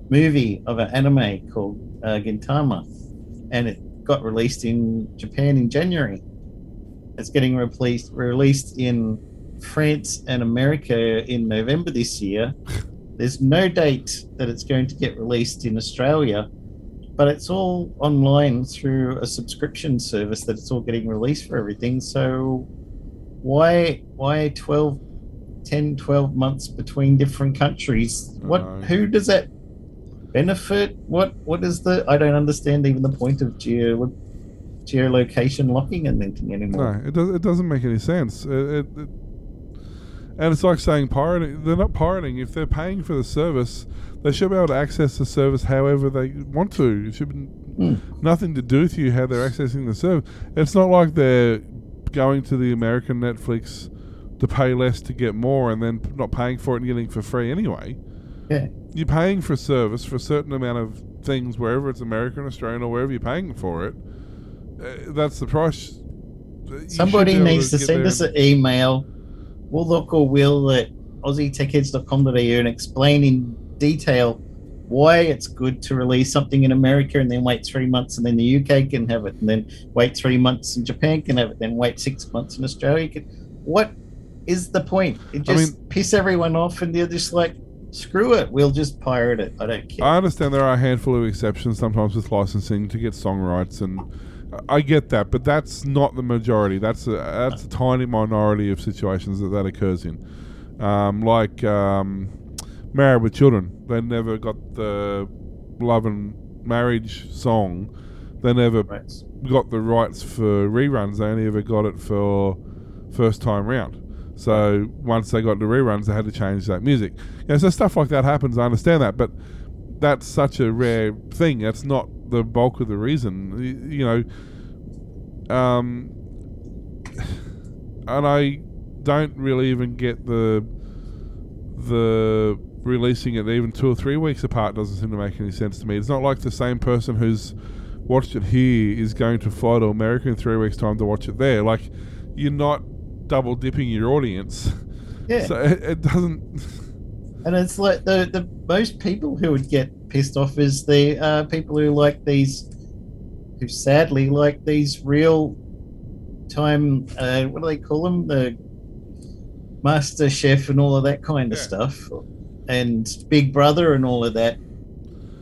movie 0.10 0.64
of 0.66 0.80
an 0.80 0.90
anime 0.94 1.50
called 1.52 2.02
uh, 2.04 2.20
Gintama, 2.20 2.86
and 3.52 3.68
it 3.68 4.04
got 4.06 4.24
released 4.24 4.64
in 4.64 5.10
Japan 5.18 5.58
in 5.58 5.70
January. 5.70 6.22
It's 7.18 7.30
getting 7.30 7.58
released 7.58 8.12
released 8.14 8.80
in 8.80 9.20
France 9.62 10.24
and 10.28 10.42
America 10.42 11.30
in 11.30 11.48
November 11.48 11.92
this 11.92 12.22
year. 12.22 12.54
There's 13.18 13.42
no 13.42 13.70
date 13.70 14.26
that 14.38 14.50
it's 14.50 14.64
going 14.64 14.88
to 14.88 14.96
get 14.96 15.18
released 15.18 15.66
in 15.66 15.78
Australia, 15.78 16.50
but 17.16 17.28
it's 17.28 17.50
all 17.50 17.94
online 18.00 18.66
through 18.66 19.20
a 19.20 19.26
subscription 19.26 20.00
service 20.00 20.46
that 20.46 20.54
it's 20.54 20.72
all 20.72 20.82
getting 20.82 21.08
released 21.08 21.48
for 21.48 21.58
everything. 21.58 22.02
So 22.02 22.68
why 23.42 24.02
why 24.16 24.50
12 24.56 25.00
10 25.64 25.96
12 25.96 26.36
months 26.36 26.68
between 26.68 27.18
different 27.18 27.58
countries? 27.58 28.32
What 28.42 28.62
know. 28.62 28.82
who 28.88 29.08
does 29.08 29.28
that 29.28 29.48
benefit? 30.34 30.96
What 31.08 31.36
what 31.46 31.64
is 31.64 31.84
the 31.84 32.04
I 32.08 32.18
don't 32.18 32.36
understand 32.36 32.88
even 32.88 33.04
the 33.04 33.12
point 33.12 33.42
of 33.42 33.58
geo 33.60 34.12
geolocation 34.86 35.70
locking 35.72 36.08
and 36.08 36.22
anything 36.22 36.54
anymore. 36.54 37.02
No, 37.02 37.08
it 37.08 37.14
does. 37.14 37.30
It 37.30 37.42
doesn't 37.42 37.68
make 37.68 37.84
any 37.84 38.00
sense. 38.00 38.46
It, 38.46 38.52
it, 38.52 38.86
it- 38.98 39.10
and 40.38 40.52
it's 40.54 40.64
like 40.64 40.80
saying 40.80 41.08
pirating. 41.10 41.64
They're 41.64 41.76
not 41.76 41.94
pirating. 41.94 42.38
If 42.40 42.54
they're 42.54 42.66
paying 42.68 43.04
for 43.04 43.14
the 43.16 43.24
service, 43.24 43.86
they 44.24 44.32
should 44.32 44.50
be 44.50 44.56
able 44.56 44.68
to 44.68 44.76
access 44.76 45.18
the 45.18 45.26
service 45.26 45.64
however 45.64 46.10
they 46.10 46.30
want 46.30 46.72
to. 46.74 47.06
It 47.08 47.16
should 47.16 47.30
be 47.30 47.36
Hmm. 47.74 47.96
nothing 48.22 48.54
to 48.54 48.62
do 48.62 48.82
with 48.82 48.98
you 49.00 49.12
how 49.12 49.26
they're 49.26 49.50
accessing 49.50 49.88
the 49.88 49.96
service. 49.96 50.30
It's 50.56 50.76
not 50.76 50.90
like 50.90 51.16
they're 51.16 51.58
going 52.12 52.44
to 52.44 52.58
the 52.58 52.72
American 52.72 53.20
Netflix 53.20 53.90
to 54.40 54.48
pay 54.48 54.74
less 54.76 55.02
to 55.02 55.14
get 55.14 55.34
more 55.34 55.72
and 55.72 55.82
then 55.82 56.00
not 56.16 56.32
paying 56.32 56.60
for 56.60 56.76
it 56.76 56.78
and 56.82 56.86
getting 56.86 57.06
it 57.06 57.12
for 57.12 57.22
free 57.24 57.50
anyway. 57.52 57.98
Yeah. 58.50 58.68
You're 58.94 59.08
paying 59.08 59.42
for 59.42 59.54
a 59.54 59.58
service 59.58 60.06
for 60.06 60.18
a 60.18 60.20
certain 60.20 60.54
amount 60.54 60.78
of 60.78 61.02
things 61.24 61.58
wherever 61.58 61.90
it's 61.90 62.02
American, 62.02 62.46
Australian, 62.46 62.84
or 62.84 62.92
wherever 62.92 63.12
you're 63.12 63.20
paying 63.20 63.54
for 63.56 63.86
it. 63.88 63.96
Uh, 64.80 65.12
that's 65.14 65.40
the 65.40 65.48
price. 65.48 66.00
You 66.70 66.90
Somebody 66.90 67.40
needs 67.40 67.72
to 67.72 67.78
get 67.78 67.88
send 67.88 68.06
us 68.06 68.22
an 68.22 68.38
email. 68.38 69.06
We'll 69.74 69.88
look 69.88 70.14
or 70.14 70.30
will 70.30 70.70
at 70.70 70.90
aussietechheads.com.au 71.22 72.60
and 72.60 72.68
explain 72.68 73.24
in 73.24 73.58
detail 73.80 74.36
why 74.88 75.18
it's 75.22 75.48
good 75.48 75.82
to 75.82 75.96
release 75.96 76.32
something 76.32 76.64
in 76.64 76.72
America 76.72 77.20
and 77.20 77.32
then 77.32 77.44
wait 77.44 77.66
three 77.66 77.88
months 77.88 78.18
and 78.18 78.26
then 78.26 78.38
the 78.38 78.58
UK 78.58 78.88
can 78.88 79.10
have 79.10 79.26
it 79.26 79.34
and 79.36 79.50
then 79.50 79.68
wait 79.96 80.16
three 80.16 80.38
months 80.38 80.76
and 80.76 80.86
Japan 80.86 81.24
can 81.24 81.38
have 81.38 81.50
it, 81.50 81.58
then 81.58 81.76
wait 81.76 82.00
six 82.00 82.32
months 82.32 82.60
in 82.60 82.64
Australia 82.64 83.10
can 83.10 83.24
what 83.64 83.92
is 84.46 84.70
the 84.70 84.82
point? 84.82 85.20
It 85.34 85.50
I 85.50 85.56
just 85.56 85.90
piss 85.90 86.14
everyone 86.14 86.56
off 86.56 86.84
and 86.84 86.94
they're 86.94 87.08
just 87.08 87.34
like, 87.34 87.56
screw 87.90 88.36
it, 88.36 88.52
we'll 88.52 88.70
just 88.70 89.00
pirate 89.00 89.40
it. 89.40 89.54
I 89.60 89.66
don't 89.66 89.90
care. 89.90 90.06
I 90.06 90.18
understand 90.18 90.54
there 90.54 90.64
are 90.64 90.74
a 90.74 90.78
handful 90.78 91.16
of 91.16 91.26
exceptions 91.26 91.80
sometimes 91.80 92.16
with 92.16 92.32
licensing 92.32 92.88
to 92.90 93.00
get 93.00 93.16
song 93.16 93.40
rights, 93.40 93.82
and 93.82 94.00
I 94.70 94.82
get 94.82 95.10
that, 95.10 95.32
but 95.32 95.44
that's 95.44 95.86
not 95.86 96.16
the 96.16 96.24
majority. 96.24 96.78
That's 96.78 97.08
a 97.08 97.12
that's 97.12 97.64
a 97.64 97.70
tiny 97.70 98.06
minority 98.06 98.72
of 98.72 98.82
situations 98.82 99.40
that 99.40 99.50
that 99.50 99.66
occurs 99.66 100.06
in. 100.06 100.26
Um, 100.80 101.22
like 101.22 101.64
um, 101.64 102.30
Married 102.94 103.22
with 103.22 103.34
Children, 103.34 103.86
they 103.88 104.02
never 104.02 104.38
got 104.38 104.76
the 104.76 105.28
love 105.80 106.06
and 106.06 106.34
marriage 106.66 107.32
song. 107.32 107.96
They 108.42 108.54
never 108.54 108.84
right. 108.84 109.12
got 109.50 109.70
the 109.70 109.80
rights 109.80 110.22
for 110.22 110.68
reruns. 110.70 111.18
They 111.18 111.26
only 111.26 111.48
ever 111.48 111.62
got 111.62 111.86
it 111.86 112.00
for 112.00 112.58
first 113.16 113.42
time 113.42 113.66
round. 113.66 114.00
So 114.36 114.90
once 114.98 115.32
they 115.32 115.42
got 115.42 115.60
the 115.60 115.66
reruns, 115.66 116.06
they 116.06 116.14
had 116.14 116.26
to 116.26 116.32
change 116.32 116.66
that 116.68 116.82
music. 116.82 117.14
Yeah, 117.48 117.58
so 117.58 117.70
stuff 117.70 117.96
like 117.96 118.10
that 118.10 118.26
happens. 118.26 118.58
I 118.58 118.66
understand 118.66 119.02
that, 119.02 119.16
but 119.16 119.32
that's 120.00 120.28
such 120.28 120.60
a 120.60 120.72
rare 120.72 121.14
thing. 121.32 121.60
That's 121.60 121.84
not 121.84 122.10
the 122.34 122.44
bulk 122.44 122.80
of 122.80 122.88
the 122.88 122.98
reason. 122.98 123.90
You 123.90 124.06
know, 124.06 125.56
um, 125.56 126.10
and 128.08 128.28
I 128.28 128.60
don't 129.04 129.36
really 129.38 129.70
even 129.70 129.96
get 129.96 130.26
the 130.26 130.66
the 131.78 132.58
releasing 132.84 133.36
it 133.36 133.48
even 133.48 133.72
two 133.72 133.90
or 133.90 133.96
three 133.96 134.18
weeks 134.18 134.44
apart 134.44 134.76
doesn't 134.76 134.98
seem 134.98 135.12
to 135.12 135.18
make 135.18 135.40
any 135.40 135.52
sense 135.52 135.80
to 135.80 135.86
me. 135.86 135.98
It's 135.98 136.10
not 136.10 136.22
like 136.22 136.40
the 136.40 136.52
same 136.52 136.80
person 136.80 137.16
who's 137.16 137.54
watched 138.00 138.36
it 138.36 138.44
here 138.44 138.98
is 138.98 139.14
going 139.14 139.40
to 139.40 139.52
fly 139.52 139.80
to 139.80 139.86
America 139.86 140.28
in 140.28 140.36
three 140.36 140.58
weeks' 140.58 140.76
time 140.76 140.98
to 140.98 141.06
watch 141.06 141.28
it 141.30 141.38
there. 141.38 141.64
Like, 141.64 141.90
you're 142.36 142.52
not 142.52 142.82
double 143.28 143.56
dipping 143.56 143.88
your 143.90 144.12
audience. 144.12 144.74
Yeah. 145.28 145.46
So 145.46 145.62
it, 145.62 145.84
it 145.84 146.02
doesn't. 146.02 146.42
And 147.46 147.56
it's 147.56 147.80
like 147.80 148.04
the 148.04 148.30
the 148.32 148.48
most 148.68 149.00
people 149.00 149.38
who 149.38 149.52
would 149.52 149.70
get 149.70 150.03
pissed 150.14 150.38
off 150.38 150.58
is 150.60 150.86
the 150.86 151.18
uh, 151.20 151.44
people 151.46 151.78
who 151.78 151.90
like 151.92 152.24
these, 152.24 152.70
who 153.60 153.68
sadly 153.68 154.30
like 154.30 154.64
these 154.64 155.04
real 155.04 155.58
time. 156.50 157.08
Uh, 157.18 157.46
what 157.46 157.64
do 157.64 157.68
they 157.68 157.78
call 157.78 158.04
them? 158.04 158.28
The 158.28 158.56
Master 159.84 160.30
Chef 160.30 160.70
and 160.70 160.80
all 160.80 160.96
of 160.96 161.04
that 161.06 161.24
kind 161.24 161.52
of 161.52 161.58
Yeah. 161.58 161.64
stuff, 161.64 162.10
and 162.68 163.08
Big 163.30 163.52
Brother 163.52 163.96
and 163.96 164.06
all 164.06 164.24
of 164.24 164.36
that. 164.36 164.58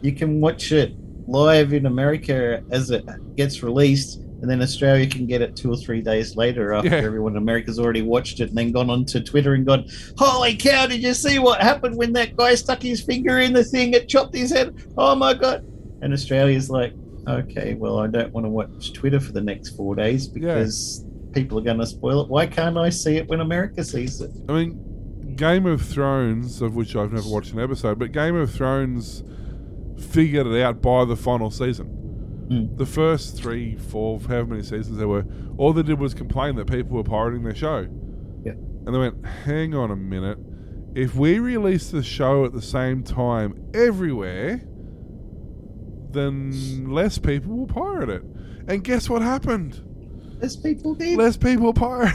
You 0.02 0.14
can 0.14 0.42
watch 0.42 0.72
it 0.72 0.96
live 1.28 1.74
in 1.74 1.86
America 1.86 2.64
as 2.72 2.90
it 2.90 3.04
gets 3.38 3.62
released, 3.62 4.20
and 4.42 4.50
then 4.50 4.62
Australia 4.62 5.06
can 5.08 5.26
get 5.28 5.42
it 5.42 5.56
two 5.56 5.72
or 5.72 5.78
three 5.78 6.02
days 6.02 6.36
later 6.36 6.74
after 6.74 6.90
Yeah. 6.90 6.96
everyone 6.98 7.34
in 7.34 7.38
America's 7.38 7.80
already 7.80 8.02
watched 8.02 8.40
it 8.40 8.50
and 8.50 8.58
then 8.58 8.72
gone 8.72 8.90
onto 8.90 9.20
Twitter 9.22 9.54
and 9.54 9.66
gone, 9.66 9.86
Holy 10.18 10.56
cow, 10.56 10.88
did 10.88 11.04
you 11.04 11.14
see 11.14 11.38
what 11.40 11.62
happened 11.62 11.96
when 11.98 12.14
that 12.14 12.36
guy 12.36 12.56
stuck 12.56 12.82
his 12.82 13.02
finger 13.02 13.40
in 13.40 13.54
the 13.54 13.64
thing? 13.64 13.94
It 13.94 14.10
chopped 14.10 14.36
his 14.36 14.52
head. 14.52 14.76
Oh 14.98 15.16
my 15.16 15.34
God. 15.34 15.64
And 16.02 16.12
Australia's 16.14 16.70
like, 16.70 16.94
okay, 17.28 17.76
well, 17.76 18.00
I 18.00 18.08
don't 18.08 18.34
want 18.34 18.46
to 18.46 18.50
watch 18.50 18.94
Twitter 18.94 19.20
for 19.20 19.32
the 19.32 19.42
next 19.42 19.70
four 19.76 19.94
days 19.96 20.28
because 20.28 21.06
people 21.34 21.60
are 21.60 21.62
going 21.62 21.78
to 21.78 21.86
spoil 21.86 22.22
it. 22.22 22.28
Why 22.30 22.48
can't 22.48 22.78
I 22.78 22.90
see 22.90 23.18
it 23.18 23.28
when 23.28 23.42
America 23.42 23.84
sees 23.84 24.20
it? 24.22 24.32
I 24.50 24.54
mean, 24.54 25.36
Game 25.36 25.68
of 25.68 25.82
Thrones, 25.84 26.62
of 26.64 26.76
which 26.76 26.96
I've 26.96 27.14
never 27.14 27.30
watched 27.30 27.54
an 27.54 27.60
episode, 27.60 28.00
but 28.00 28.12
Game 28.12 28.36
of 28.36 28.52
Thrones 28.52 29.24
figured 30.00 30.48
it 30.48 30.62
out 30.64 30.82
by 30.82 31.06
the 31.06 31.16
final 31.16 31.52
season. 31.52 32.01
Hmm. 32.52 32.76
The 32.76 32.86
first 32.86 33.38
three, 33.38 33.78
four, 33.78 34.20
however 34.20 34.48
many 34.48 34.64
seasons 34.64 34.98
there 34.98 35.08
were, 35.08 35.24
all 35.58 35.72
they 35.72 35.84
did 35.84 35.98
was 35.98 36.14
complain 36.14 36.58
that 36.58 36.70
people 36.70 36.98
were 36.98 37.04
pirating 37.04 37.44
their 37.44 37.56
show. 37.56 37.88
Yeah. 38.44 38.52
And 38.52 38.88
they 38.88 38.98
went, 38.98 39.26
hang 39.26 39.74
on 39.74 39.90
a 39.90 39.96
minute. 39.96 40.38
If 40.94 41.16
we 41.16 41.40
release 41.40 41.92
the 41.92 42.04
show 42.04 42.44
at 42.44 42.52
the 42.52 42.62
same 42.62 43.04
time 43.04 43.70
everywhere, 43.74 44.62
then 46.12 46.92
less 46.92 47.18
people 47.18 47.56
will 47.56 47.68
pirate 47.68 48.10
it. 48.10 48.24
And 48.68 48.84
guess 48.84 49.10
what 49.10 49.22
happened? 49.22 49.82
Less 50.42 50.58
people 50.58 50.94
did. 50.94 51.18
Less 51.18 51.38
people 51.38 51.74
pirate. 51.74 52.14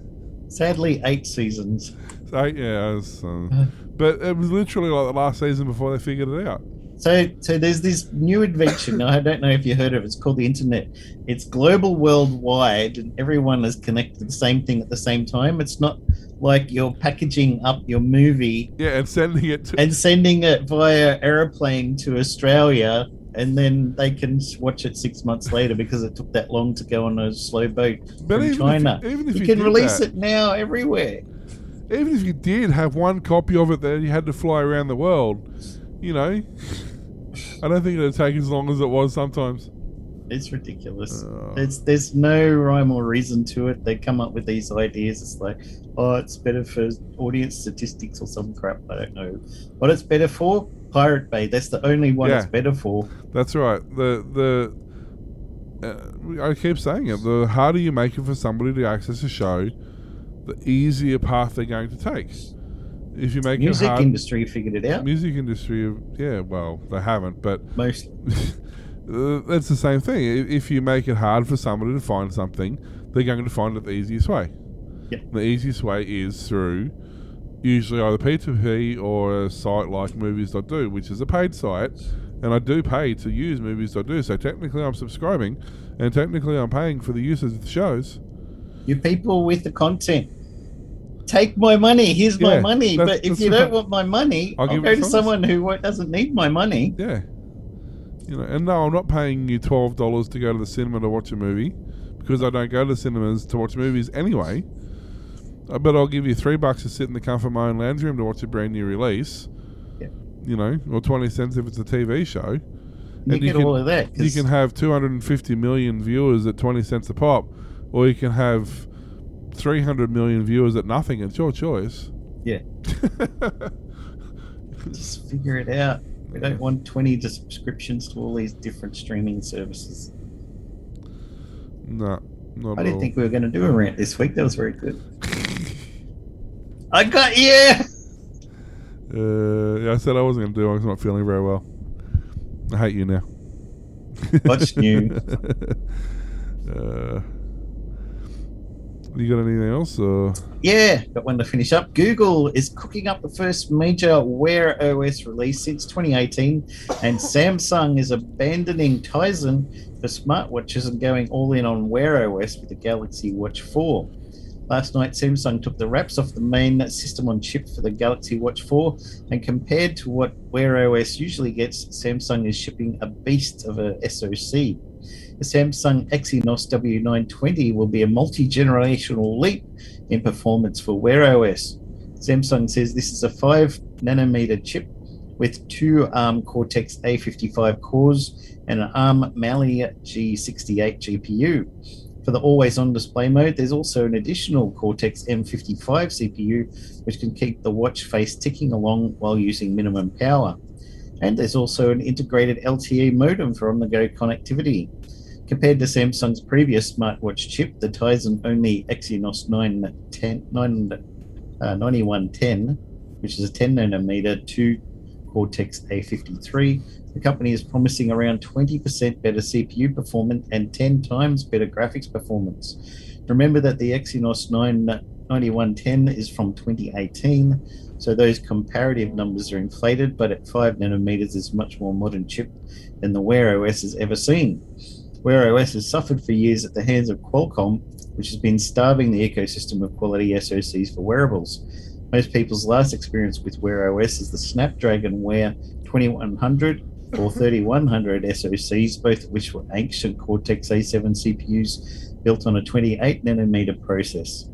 Sadly, 0.48 1.00
eight 1.06 1.26
seasons. 1.26 1.96
So 2.28 2.44
yeah, 2.44 2.92
was, 2.92 3.24
uh, 3.24 3.66
but 3.96 4.20
it 4.20 4.36
was 4.36 4.50
literally 4.50 4.90
like 4.90 5.14
the 5.14 5.18
last 5.18 5.40
season 5.40 5.66
before 5.66 5.96
they 5.96 6.04
figured 6.04 6.28
it 6.28 6.46
out. 6.46 6.60
So, 6.98 7.28
so 7.40 7.58
there's 7.58 7.80
this 7.80 8.12
new 8.12 8.42
invention. 8.42 8.98
Now, 8.98 9.08
I 9.08 9.20
don't 9.20 9.40
know 9.40 9.50
if 9.50 9.64
you 9.64 9.76
heard 9.76 9.94
of 9.94 10.02
it. 10.02 10.06
It's 10.06 10.16
called 10.16 10.36
the 10.36 10.46
internet. 10.46 10.88
It's 11.28 11.44
global, 11.44 11.94
worldwide, 11.94 12.98
and 12.98 13.18
everyone 13.20 13.64
is 13.64 13.76
connected 13.76 14.18
to 14.18 14.24
the 14.24 14.32
same 14.32 14.64
thing 14.66 14.82
at 14.82 14.88
the 14.88 14.96
same 14.96 15.24
time. 15.24 15.60
It's 15.60 15.80
not 15.80 15.98
like 16.40 16.70
you're 16.70 16.92
packaging 16.92 17.64
up 17.64 17.82
your 17.86 18.00
movie 18.00 18.72
Yeah, 18.78 18.98
and 18.98 19.08
sending 19.08 19.44
it 19.44 19.64
to 19.66 19.80
and 19.80 19.94
sending 19.94 20.44
it 20.44 20.68
via 20.68 21.18
aeroplane 21.22 21.96
to 21.98 22.18
Australia, 22.18 23.06
and 23.34 23.56
then 23.56 23.94
they 23.96 24.10
can 24.10 24.40
watch 24.58 24.84
it 24.84 24.96
six 24.96 25.24
months 25.24 25.52
later 25.52 25.74
because 25.74 26.02
it 26.02 26.16
took 26.16 26.32
that 26.32 26.50
long 26.50 26.74
to 26.74 26.84
go 26.84 27.06
on 27.06 27.18
a 27.18 27.32
slow 27.32 27.68
boat 27.68 27.98
but 28.22 28.40
from 28.40 28.56
China. 28.56 29.00
If, 29.02 29.12
even 29.12 29.28
if 29.28 29.34
you, 29.36 29.40
you, 29.42 29.46
can 29.46 29.62
release 29.62 29.98
that, 29.98 30.08
it 30.08 30.14
now 30.16 30.52
everywhere. 30.52 31.20
even 31.90 32.14
if 32.14 32.22
you 32.22 32.32
did 32.32 32.70
have 32.70 32.94
one 32.94 33.20
copy 33.20 33.56
of 33.56 33.70
it 33.70 33.80
that 33.82 34.00
you 34.00 34.08
had 34.08 34.26
to 34.26 34.32
fly 34.32 34.62
around 34.62 34.88
the 34.88 34.96
world, 34.96 35.48
you 36.00 36.12
know, 36.12 36.42
I 37.62 37.68
don't 37.68 37.82
think 37.82 37.98
it'd 37.98 38.14
take 38.14 38.36
as 38.36 38.48
long 38.48 38.70
as 38.70 38.80
it 38.80 38.86
was 38.86 39.12
sometimes. 39.14 39.70
It's 40.30 40.52
ridiculous. 40.52 41.24
Uh, 41.24 41.54
It's 41.56 41.78
there's 41.78 42.14
no 42.14 42.52
rhyme 42.52 42.90
or 42.92 43.06
reason 43.06 43.44
to 43.46 43.68
it. 43.68 43.82
They 43.84 43.96
come 43.96 44.20
up 44.20 44.32
with 44.32 44.44
these 44.44 44.70
ideas. 44.70 45.22
It's 45.22 45.40
like, 45.40 45.56
oh, 45.96 46.16
it's 46.16 46.36
better 46.36 46.64
for 46.64 46.90
audience 47.16 47.56
statistics 47.56 48.20
or 48.20 48.26
some 48.26 48.54
crap. 48.54 48.78
I 48.90 48.96
don't 48.96 49.14
know 49.14 49.40
what 49.78 49.90
it's 49.90 50.02
better 50.02 50.28
for. 50.28 50.68
Pirate 50.90 51.30
Bay. 51.30 51.46
That's 51.46 51.68
the 51.70 51.84
only 51.86 52.12
one 52.12 52.28
Yeah. 52.30 52.38
it's 52.38 52.46
better 52.46 52.74
for. 52.74 53.08
That's 53.32 53.54
right. 53.54 53.80
The 53.96 54.72
the 55.80 55.88
uh, 56.40 56.42
I 56.50 56.54
keep 56.54 56.78
saying 56.78 57.06
it. 57.06 57.22
The 57.22 57.46
harder 57.46 57.78
you 57.78 57.92
make 57.92 58.18
it 58.18 58.24
for 58.24 58.34
somebody 58.34 58.74
to 58.74 58.84
access 58.86 59.22
a 59.22 59.28
show, 59.28 59.70
the 60.46 60.56
easier 60.64 61.18
path 61.18 61.54
they're 61.54 61.64
going 61.64 61.88
to 61.90 61.96
take. 61.96 62.30
If 63.18 63.34
you 63.34 63.42
make 63.42 63.60
Music 63.60 63.84
it 63.84 63.88
hard, 63.88 63.98
music 64.00 64.06
industry 64.06 64.44
figured 64.44 64.74
it 64.76 64.84
out. 64.90 65.04
music 65.04 65.34
industry, 65.34 65.94
yeah, 66.16 66.40
well, 66.40 66.80
they 66.90 67.00
haven't, 67.00 67.42
but 67.42 67.76
Mostly. 67.76 68.12
uh, 69.12 69.40
that's 69.46 69.68
the 69.68 69.76
same 69.76 70.00
thing. 70.00 70.48
If 70.48 70.70
you 70.70 70.80
make 70.80 71.08
it 71.08 71.16
hard 71.16 71.48
for 71.48 71.56
somebody 71.56 71.94
to 71.94 72.00
find 72.00 72.32
something, 72.32 72.78
they're 73.12 73.24
going 73.24 73.44
to 73.44 73.50
find 73.50 73.76
it 73.76 73.84
the 73.84 73.90
easiest 73.90 74.28
way. 74.28 74.50
Yep. 75.10 75.32
The 75.32 75.40
easiest 75.40 75.82
way 75.82 76.02
is 76.02 76.48
through 76.48 76.90
usually 77.62 78.00
either 78.00 78.18
P2P 78.18 79.02
or 79.02 79.44
a 79.44 79.50
site 79.50 79.88
like 79.88 80.14
movies.do, 80.14 80.90
which 80.90 81.10
is 81.10 81.20
a 81.20 81.26
paid 81.26 81.54
site. 81.54 81.92
And 82.40 82.54
I 82.54 82.60
do 82.60 82.84
pay 82.84 83.14
to 83.14 83.30
use 83.30 83.60
movies.do, 83.60 84.22
so 84.22 84.36
technically 84.36 84.84
I'm 84.84 84.94
subscribing 84.94 85.60
and 85.98 86.14
technically 86.14 86.56
I'm 86.56 86.70
paying 86.70 87.00
for 87.00 87.12
the 87.12 87.20
uses 87.20 87.54
of 87.54 87.62
the 87.62 87.68
shows. 87.68 88.20
You 88.86 88.96
people 88.96 89.44
with 89.44 89.64
the 89.64 89.72
content. 89.72 90.30
Take 91.28 91.56
my 91.56 91.76
money. 91.76 92.12
Here's 92.14 92.40
my 92.40 92.60
money. 92.60 92.96
But 92.96 93.24
if 93.24 93.38
you 93.38 93.50
don't 93.50 93.70
want 93.70 93.88
my 93.88 94.02
money, 94.02 94.54
I'll 94.58 94.68
I'll, 94.70 94.80
go 94.80 94.94
to 94.94 95.04
someone 95.04 95.42
who 95.42 95.76
doesn't 95.78 96.10
need 96.10 96.34
my 96.34 96.48
money. 96.48 96.94
Yeah. 96.98 97.20
You 98.26 98.36
know, 98.36 98.42
and 98.42 98.66
no, 98.66 98.84
I'm 98.84 98.92
not 98.92 99.08
paying 99.08 99.48
you 99.48 99.58
twelve 99.58 99.96
dollars 99.96 100.28
to 100.30 100.38
go 100.38 100.52
to 100.52 100.58
the 100.58 100.66
cinema 100.66 101.00
to 101.00 101.08
watch 101.08 101.32
a 101.32 101.36
movie 101.36 101.72
because 102.18 102.42
I 102.42 102.50
don't 102.50 102.70
go 102.70 102.84
to 102.84 102.90
the 102.94 102.96
cinemas 102.96 103.46
to 103.46 103.56
watch 103.58 103.76
movies 103.76 104.10
anyway. 104.12 104.64
Uh, 105.70 105.78
But 105.78 105.96
I'll 105.96 106.06
give 106.06 106.26
you 106.26 106.34
three 106.34 106.56
bucks 106.56 106.82
to 106.82 106.88
sit 106.88 107.08
in 107.08 107.14
the 107.14 107.20
comfort 107.20 107.48
of 107.48 107.52
my 107.54 107.68
own 107.68 107.78
lounge 107.78 108.02
room 108.02 108.16
to 108.18 108.24
watch 108.24 108.42
a 108.42 108.46
brand 108.46 108.72
new 108.72 108.84
release. 108.84 109.48
Yeah. 110.00 110.08
You 110.44 110.56
know, 110.56 110.78
or 110.90 111.00
twenty 111.00 111.30
cents 111.30 111.56
if 111.56 111.66
it's 111.66 111.78
a 111.78 111.84
TV 111.84 112.26
show. 112.26 112.52
You, 113.26 113.32
And 113.34 113.42
you 113.42 113.48
get 113.52 113.56
can- 113.56 113.64
all 113.64 113.76
of 113.76 113.86
that. 113.86 114.16
You 114.16 114.30
can 114.30 114.46
have 114.46 114.72
250 114.72 115.54
million 115.54 116.02
viewers 116.02 116.46
at 116.46 116.56
20 116.56 116.82
cents 116.82 117.10
a 117.10 117.14
pop, 117.14 117.46
or 117.92 118.06
you 118.08 118.14
can 118.14 118.32
have 118.32 118.86
300 119.58 120.10
million 120.10 120.44
viewers 120.44 120.76
at 120.76 120.86
nothing. 120.86 121.22
It's 121.22 121.36
your 121.36 121.52
choice. 121.52 122.10
Yeah. 122.44 122.60
just 124.92 125.28
figure 125.30 125.56
it 125.56 125.68
out. 125.68 126.00
We 126.30 126.40
don't 126.40 126.58
want 126.58 126.86
20 126.86 127.20
subscriptions 127.20 128.12
to 128.12 128.20
all 128.20 128.34
these 128.34 128.52
different 128.52 128.96
streaming 128.96 129.42
services. 129.42 130.12
no, 131.86 132.20
not 132.56 132.78
I 132.78 132.82
didn't 132.82 132.96
all. 132.96 133.00
think 133.00 133.16
we 133.16 133.22
were 133.22 133.28
going 133.28 133.42
to 133.42 133.48
do 133.48 133.64
a 133.64 133.70
rant 133.70 133.96
this 133.96 134.18
week. 134.18 134.34
That 134.34 134.44
was 134.44 134.54
very 134.54 134.72
good. 134.72 135.00
I 136.92 137.04
got 137.04 137.36
you. 137.36 137.72
Uh, 139.14 139.78
yeah, 139.80 139.92
I 139.92 139.96
said 139.96 140.16
I 140.16 140.20
wasn't 140.20 140.44
going 140.44 140.54
to 140.54 140.60
do 140.60 140.66
it. 140.66 140.70
I 140.70 140.74
was 140.74 140.84
not 140.84 141.00
feeling 141.00 141.24
very 141.24 141.42
well. 141.42 141.64
I 142.72 142.76
hate 142.76 142.94
you 142.94 143.06
now. 143.06 143.20
What's 144.42 144.76
new? 144.76 145.16
uh, 146.70 147.20
you 149.24 149.34
got 149.34 149.42
anything 149.42 149.68
else? 149.68 149.98
Or? 149.98 150.32
Yeah, 150.62 151.04
got 151.06 151.24
one 151.24 151.38
to 151.38 151.44
finish 151.44 151.72
up. 151.72 151.92
Google 151.94 152.48
is 152.48 152.68
cooking 152.76 153.08
up 153.08 153.20
the 153.20 153.28
first 153.28 153.70
major 153.70 154.22
Wear 154.22 154.80
OS 154.82 155.26
release 155.26 155.62
since 155.62 155.84
2018, 155.86 156.66
and 157.02 157.18
Samsung 157.18 157.98
is 157.98 158.10
abandoning 158.10 159.00
Tizen 159.02 160.00
for 160.00 160.06
smartwatches 160.06 160.86
and 160.86 161.00
going 161.00 161.28
all 161.30 161.52
in 161.52 161.66
on 161.66 161.88
Wear 161.88 162.30
OS 162.30 162.58
with 162.58 162.68
the 162.68 162.74
Galaxy 162.74 163.32
Watch 163.32 163.62
4. 163.62 164.08
Last 164.68 164.94
night, 164.94 165.12
Samsung 165.12 165.62
took 165.62 165.78
the 165.78 165.88
wraps 165.88 166.18
off 166.18 166.34
the 166.34 166.42
main 166.42 166.86
system 166.90 167.28
on 167.28 167.40
chip 167.40 167.66
for 167.74 167.80
the 167.80 167.90
Galaxy 167.90 168.38
Watch 168.38 168.62
4, 168.62 168.98
and 169.30 169.42
compared 169.42 169.96
to 169.96 170.10
what 170.10 170.36
Wear 170.50 170.94
OS 170.94 171.16
usually 171.18 171.52
gets, 171.52 171.86
Samsung 171.86 172.46
is 172.46 172.54
shipping 172.54 172.98
a 173.00 173.06
beast 173.06 173.66
of 173.66 173.78
a 173.78 173.98
SoC. 174.08 174.76
The 175.38 175.44
Samsung 175.44 176.10
Exynos 176.10 176.66
W920 176.68 177.72
will 177.72 177.86
be 177.86 178.02
a 178.02 178.08
multi 178.08 178.48
generational 178.48 179.38
leap 179.38 179.64
in 180.10 180.20
performance 180.20 180.80
for 180.80 181.00
Wear 181.00 181.22
OS. 181.22 181.78
Samsung 182.14 182.68
says 182.68 182.92
this 182.92 183.12
is 183.12 183.22
a 183.22 183.30
5 183.30 183.78
nanometer 184.02 184.64
chip 184.64 184.88
with 185.38 185.68
two 185.68 186.08
ARM 186.12 186.42
Cortex 186.42 186.96
A55 187.04 187.80
cores 187.80 188.56
and 188.66 188.80
an 188.80 188.90
ARM 188.96 189.32
Mali 189.36 189.84
G68 190.02 190.98
GPU. 190.98 192.24
For 192.24 192.32
the 192.32 192.40
always 192.40 192.76
on 192.76 192.92
display 192.92 193.28
mode, 193.28 193.56
there's 193.56 193.70
also 193.70 194.06
an 194.06 194.16
additional 194.16 194.72
Cortex 194.72 195.22
M55 195.28 195.86
CPU, 195.86 197.06
which 197.06 197.20
can 197.20 197.32
keep 197.32 197.62
the 197.62 197.70
watch 197.70 198.06
face 198.06 198.34
ticking 198.34 198.72
along 198.72 199.14
while 199.20 199.38
using 199.38 199.76
minimum 199.76 200.10
power. 200.10 200.56
And 201.22 201.36
there's 201.36 201.54
also 201.54 201.90
an 201.90 202.00
integrated 202.00 202.58
LTE 202.64 203.14
modem 203.14 203.54
for 203.54 203.70
on 203.70 203.78
the 203.78 203.86
go 203.86 204.08
connectivity. 204.08 204.88
Compared 205.48 205.78
to 205.78 205.86
Samsung's 205.86 206.42
previous 206.42 206.92
smartwatch 206.92 207.48
chip, 207.48 207.80
the 207.80 207.88
Tizen 207.88 208.38
only 208.44 208.84
Exynos 208.90 209.48
910, 209.48 210.46
9, 210.52 210.92
uh, 211.62 211.74
9110, 211.74 212.76
which 213.20 213.38
is 213.38 213.48
a 213.48 213.52
10 213.52 213.76
nanometer 213.76 214.46
2 214.46 214.78
Cortex 215.32 215.80
A53, 215.90 217.14
the 217.14 217.20
company 217.20 217.52
is 217.52 217.64
promising 217.64 218.12
around 218.12 218.40
20% 218.40 219.22
better 219.22 219.38
CPU 219.38 219.94
performance 219.94 220.46
and 220.52 220.74
10 220.74 221.00
times 221.00 221.44
better 221.44 221.66
graphics 221.66 222.12
performance. 222.12 222.76
Remember 223.26 223.60
that 223.60 223.78
the 223.78 223.92
Exynos 223.92 224.50
9 224.50 224.84
9110 225.30 226.08
is 226.08 226.28
from 226.28 226.54
2018, 226.54 227.96
so 227.98 228.14
those 228.14 228.38
comparative 228.38 229.14
numbers 229.14 229.50
are 229.52 229.58
inflated, 229.58 230.16
but 230.16 230.30
at 230.30 230.46
5 230.46 230.76
nanometers 230.76 231.34
is 231.34 231.54
much 231.54 231.80
more 231.80 231.94
modern 231.94 232.28
chip 232.28 232.50
than 233.00 233.14
the 233.14 233.20
Wear 233.20 233.64
OS 233.64 233.82
has 233.82 233.96
ever 233.96 234.14
seen. 234.14 234.62
Wear 235.22 235.52
OS 235.56 235.72
has 235.72 235.90
suffered 235.90 236.22
for 236.22 236.30
years 236.30 236.64
at 236.64 236.74
the 236.74 236.82
hands 236.82 237.10
of 237.10 237.18
Qualcomm, 237.18 237.80
which 238.16 238.28
has 238.28 238.36
been 238.36 238.58
starving 238.58 239.10
the 239.10 239.28
ecosystem 239.28 239.82
of 239.82 239.96
quality 239.96 240.30
SoCs 240.30 240.94
for 240.94 241.00
wearables. 241.00 241.64
Most 242.12 242.32
people's 242.32 242.64
last 242.64 242.94
experience 242.94 243.40
with 243.40 243.58
Wear 243.58 243.92
OS 243.92 244.20
is 244.20 244.30
the 244.30 244.38
Snapdragon 244.38 245.20
Wear 245.22 245.56
2100 245.84 246.82
or 247.18 247.32
3100 247.32 248.22
SoCs, 248.22 249.02
both 249.02 249.24
of 249.24 249.30
which 249.30 249.52
were 249.52 249.64
ancient 249.74 250.18
Cortex 250.18 250.68
A7 250.68 251.02
CPUs 251.02 252.22
built 252.22 252.46
on 252.46 252.56
a 252.56 252.62
28 252.62 253.24
nanometer 253.24 253.80
process. 253.84 254.48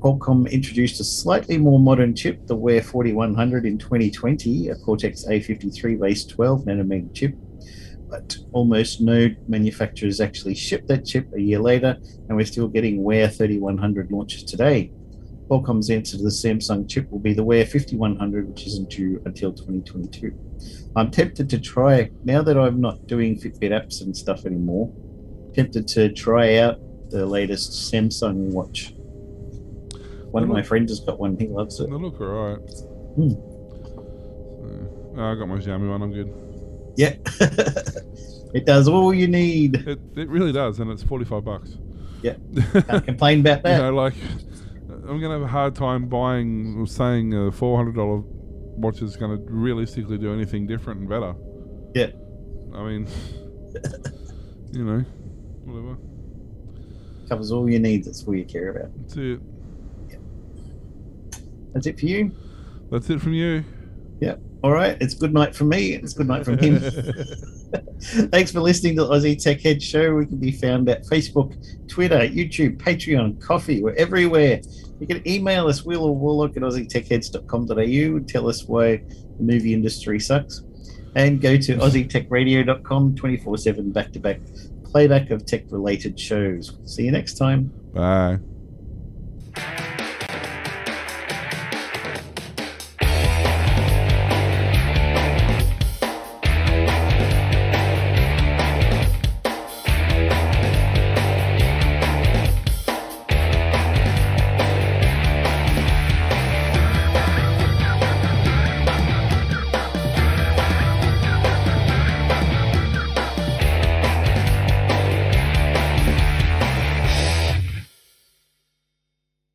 Qualcomm 0.00 0.50
introduced 0.50 1.00
a 1.00 1.04
slightly 1.04 1.56
more 1.56 1.80
modern 1.80 2.14
chip, 2.14 2.46
the 2.46 2.54
Wear 2.54 2.82
4100 2.82 3.64
in 3.64 3.78
2020, 3.78 4.68
a 4.68 4.76
Cortex 4.76 5.24
A53 5.24 5.98
based 5.98 6.28
12 6.28 6.66
nanometer 6.66 7.12
chip, 7.14 7.34
but 8.16 8.36
almost 8.52 9.00
no 9.00 9.28
manufacturers 9.46 10.20
actually 10.20 10.54
ship 10.54 10.86
that 10.86 11.04
chip 11.04 11.28
a 11.34 11.40
year 11.40 11.58
later, 11.58 11.96
and 12.28 12.36
we're 12.36 12.46
still 12.46 12.68
getting 12.68 13.02
Wear 13.02 13.28
3100 13.28 14.10
launches 14.10 14.44
today. 14.44 14.90
Qualcomm's 15.50 15.90
answer 15.90 16.16
to 16.16 16.22
the 16.22 16.30
Samsung 16.30 16.88
chip 16.88 17.10
will 17.10 17.18
be 17.18 17.34
the 17.34 17.44
Wear 17.44 17.64
5100, 17.66 18.48
which 18.48 18.66
isn't 18.66 18.90
due 18.90 19.22
until 19.26 19.52
2022. 19.52 20.32
I'm 20.96 21.10
tempted 21.10 21.48
to 21.50 21.60
try, 21.60 22.10
now 22.24 22.42
that 22.42 22.56
I'm 22.56 22.80
not 22.80 23.06
doing 23.06 23.38
Fitbit 23.38 23.70
apps 23.70 24.00
and 24.00 24.16
stuff 24.16 24.46
anymore, 24.46 24.92
tempted 25.54 25.86
to 25.88 26.12
try 26.12 26.56
out 26.56 26.80
the 27.10 27.26
latest 27.26 27.92
Samsung 27.92 28.50
watch. 28.50 28.94
One 30.30 30.42
of 30.42 30.48
my 30.48 30.62
friends 30.62 30.90
has 30.90 31.00
got 31.00 31.20
one, 31.20 31.36
he 31.38 31.48
loves 31.48 31.80
it. 31.80 31.90
They 31.90 31.96
look 31.96 32.20
alright. 32.20 32.58
Hmm. 33.14 33.30
So, 35.14 35.22
I 35.22 35.34
got 35.34 35.46
my 35.46 35.56
Xiaomi 35.56 35.90
one. 35.90 36.02
I'm 36.02 36.12
good. 36.12 36.45
Yeah. 36.96 37.14
it 38.54 38.64
does 38.64 38.88
all 38.88 39.12
you 39.12 39.28
need. 39.28 39.76
It, 39.86 40.00
it 40.16 40.28
really 40.28 40.52
does, 40.52 40.80
and 40.80 40.90
it's 40.90 41.02
45 41.02 41.44
bucks. 41.44 41.76
Yeah. 42.22 42.34
Can't 42.72 43.04
complain 43.04 43.40
about 43.40 43.62
that. 43.62 43.76
you 43.76 43.82
know, 43.82 43.94
like 43.94 44.14
I'm 45.08 45.20
gonna 45.20 45.34
have 45.34 45.42
a 45.42 45.46
hard 45.46 45.74
time 45.74 46.08
buying 46.08 46.76
or 46.78 46.86
saying 46.86 47.34
a 47.34 47.52
four 47.52 47.76
hundred 47.76 47.94
dollar 47.94 48.22
watch 48.76 49.02
is 49.02 49.16
gonna 49.16 49.36
realistically 49.36 50.18
do 50.18 50.32
anything 50.32 50.66
different 50.66 51.00
and 51.00 51.08
better. 51.08 51.34
Yeah. 51.94 52.10
I 52.74 52.82
mean, 52.82 53.06
you 54.72 54.84
know, 54.84 55.04
whatever. 55.64 55.98
Covers 57.28 57.52
all 57.52 57.70
your 57.70 57.80
needs. 57.80 58.06
That's 58.06 58.24
all 58.26 58.34
you 58.34 58.44
care 58.44 58.70
about. 58.70 58.90
That's 59.02 59.16
it. 59.16 59.40
That's 61.72 61.86
it 61.86 62.00
for 62.00 62.06
you. 62.06 62.32
That's 62.90 63.10
it 63.10 63.20
from 63.20 63.34
you. 63.34 63.64
All 64.66 64.72
right. 64.72 64.96
It's 65.00 65.14
good 65.14 65.32
night 65.32 65.54
from 65.54 65.68
me. 65.68 65.92
It's 65.92 66.12
good 66.12 66.26
night 66.26 66.44
from 66.44 66.58
him. 66.58 66.80
Thanks 68.32 68.50
for 68.50 68.58
listening 68.58 68.96
to 68.96 69.04
the 69.04 69.10
Aussie 69.10 69.40
Tech 69.40 69.60
Head 69.60 69.80
Show. 69.80 70.16
We 70.16 70.26
can 70.26 70.38
be 70.38 70.50
found 70.50 70.88
at 70.88 71.04
Facebook, 71.04 71.54
Twitter, 71.86 72.18
YouTube, 72.18 72.76
Patreon, 72.78 73.40
Ko-fi. 73.40 73.80
We're 73.80 73.94
everywhere. 73.94 74.60
You 74.98 75.06
can 75.06 75.22
email 75.24 75.68
us, 75.68 75.84
wheel 75.84 76.02
or 76.02 76.16
warlock 76.16 76.56
at 76.56 76.64
aussietechheads.com.au 76.64 78.16
and 78.16 78.28
tell 78.28 78.48
us 78.48 78.64
why 78.64 78.96
the 78.96 79.42
movie 79.42 79.72
industry 79.72 80.18
sucks. 80.18 80.64
And 81.14 81.40
go 81.40 81.56
to 81.56 81.76
aussietechradio.com 81.76 83.14
24 83.14 83.58
7 83.58 83.92
back 83.92 84.12
to 84.14 84.18
back 84.18 84.40
playback 84.82 85.30
of 85.30 85.46
tech 85.46 85.62
related 85.70 86.18
shows. 86.18 86.76
See 86.86 87.04
you 87.04 87.12
next 87.12 87.34
time. 87.34 87.72
Bye. 87.94 88.40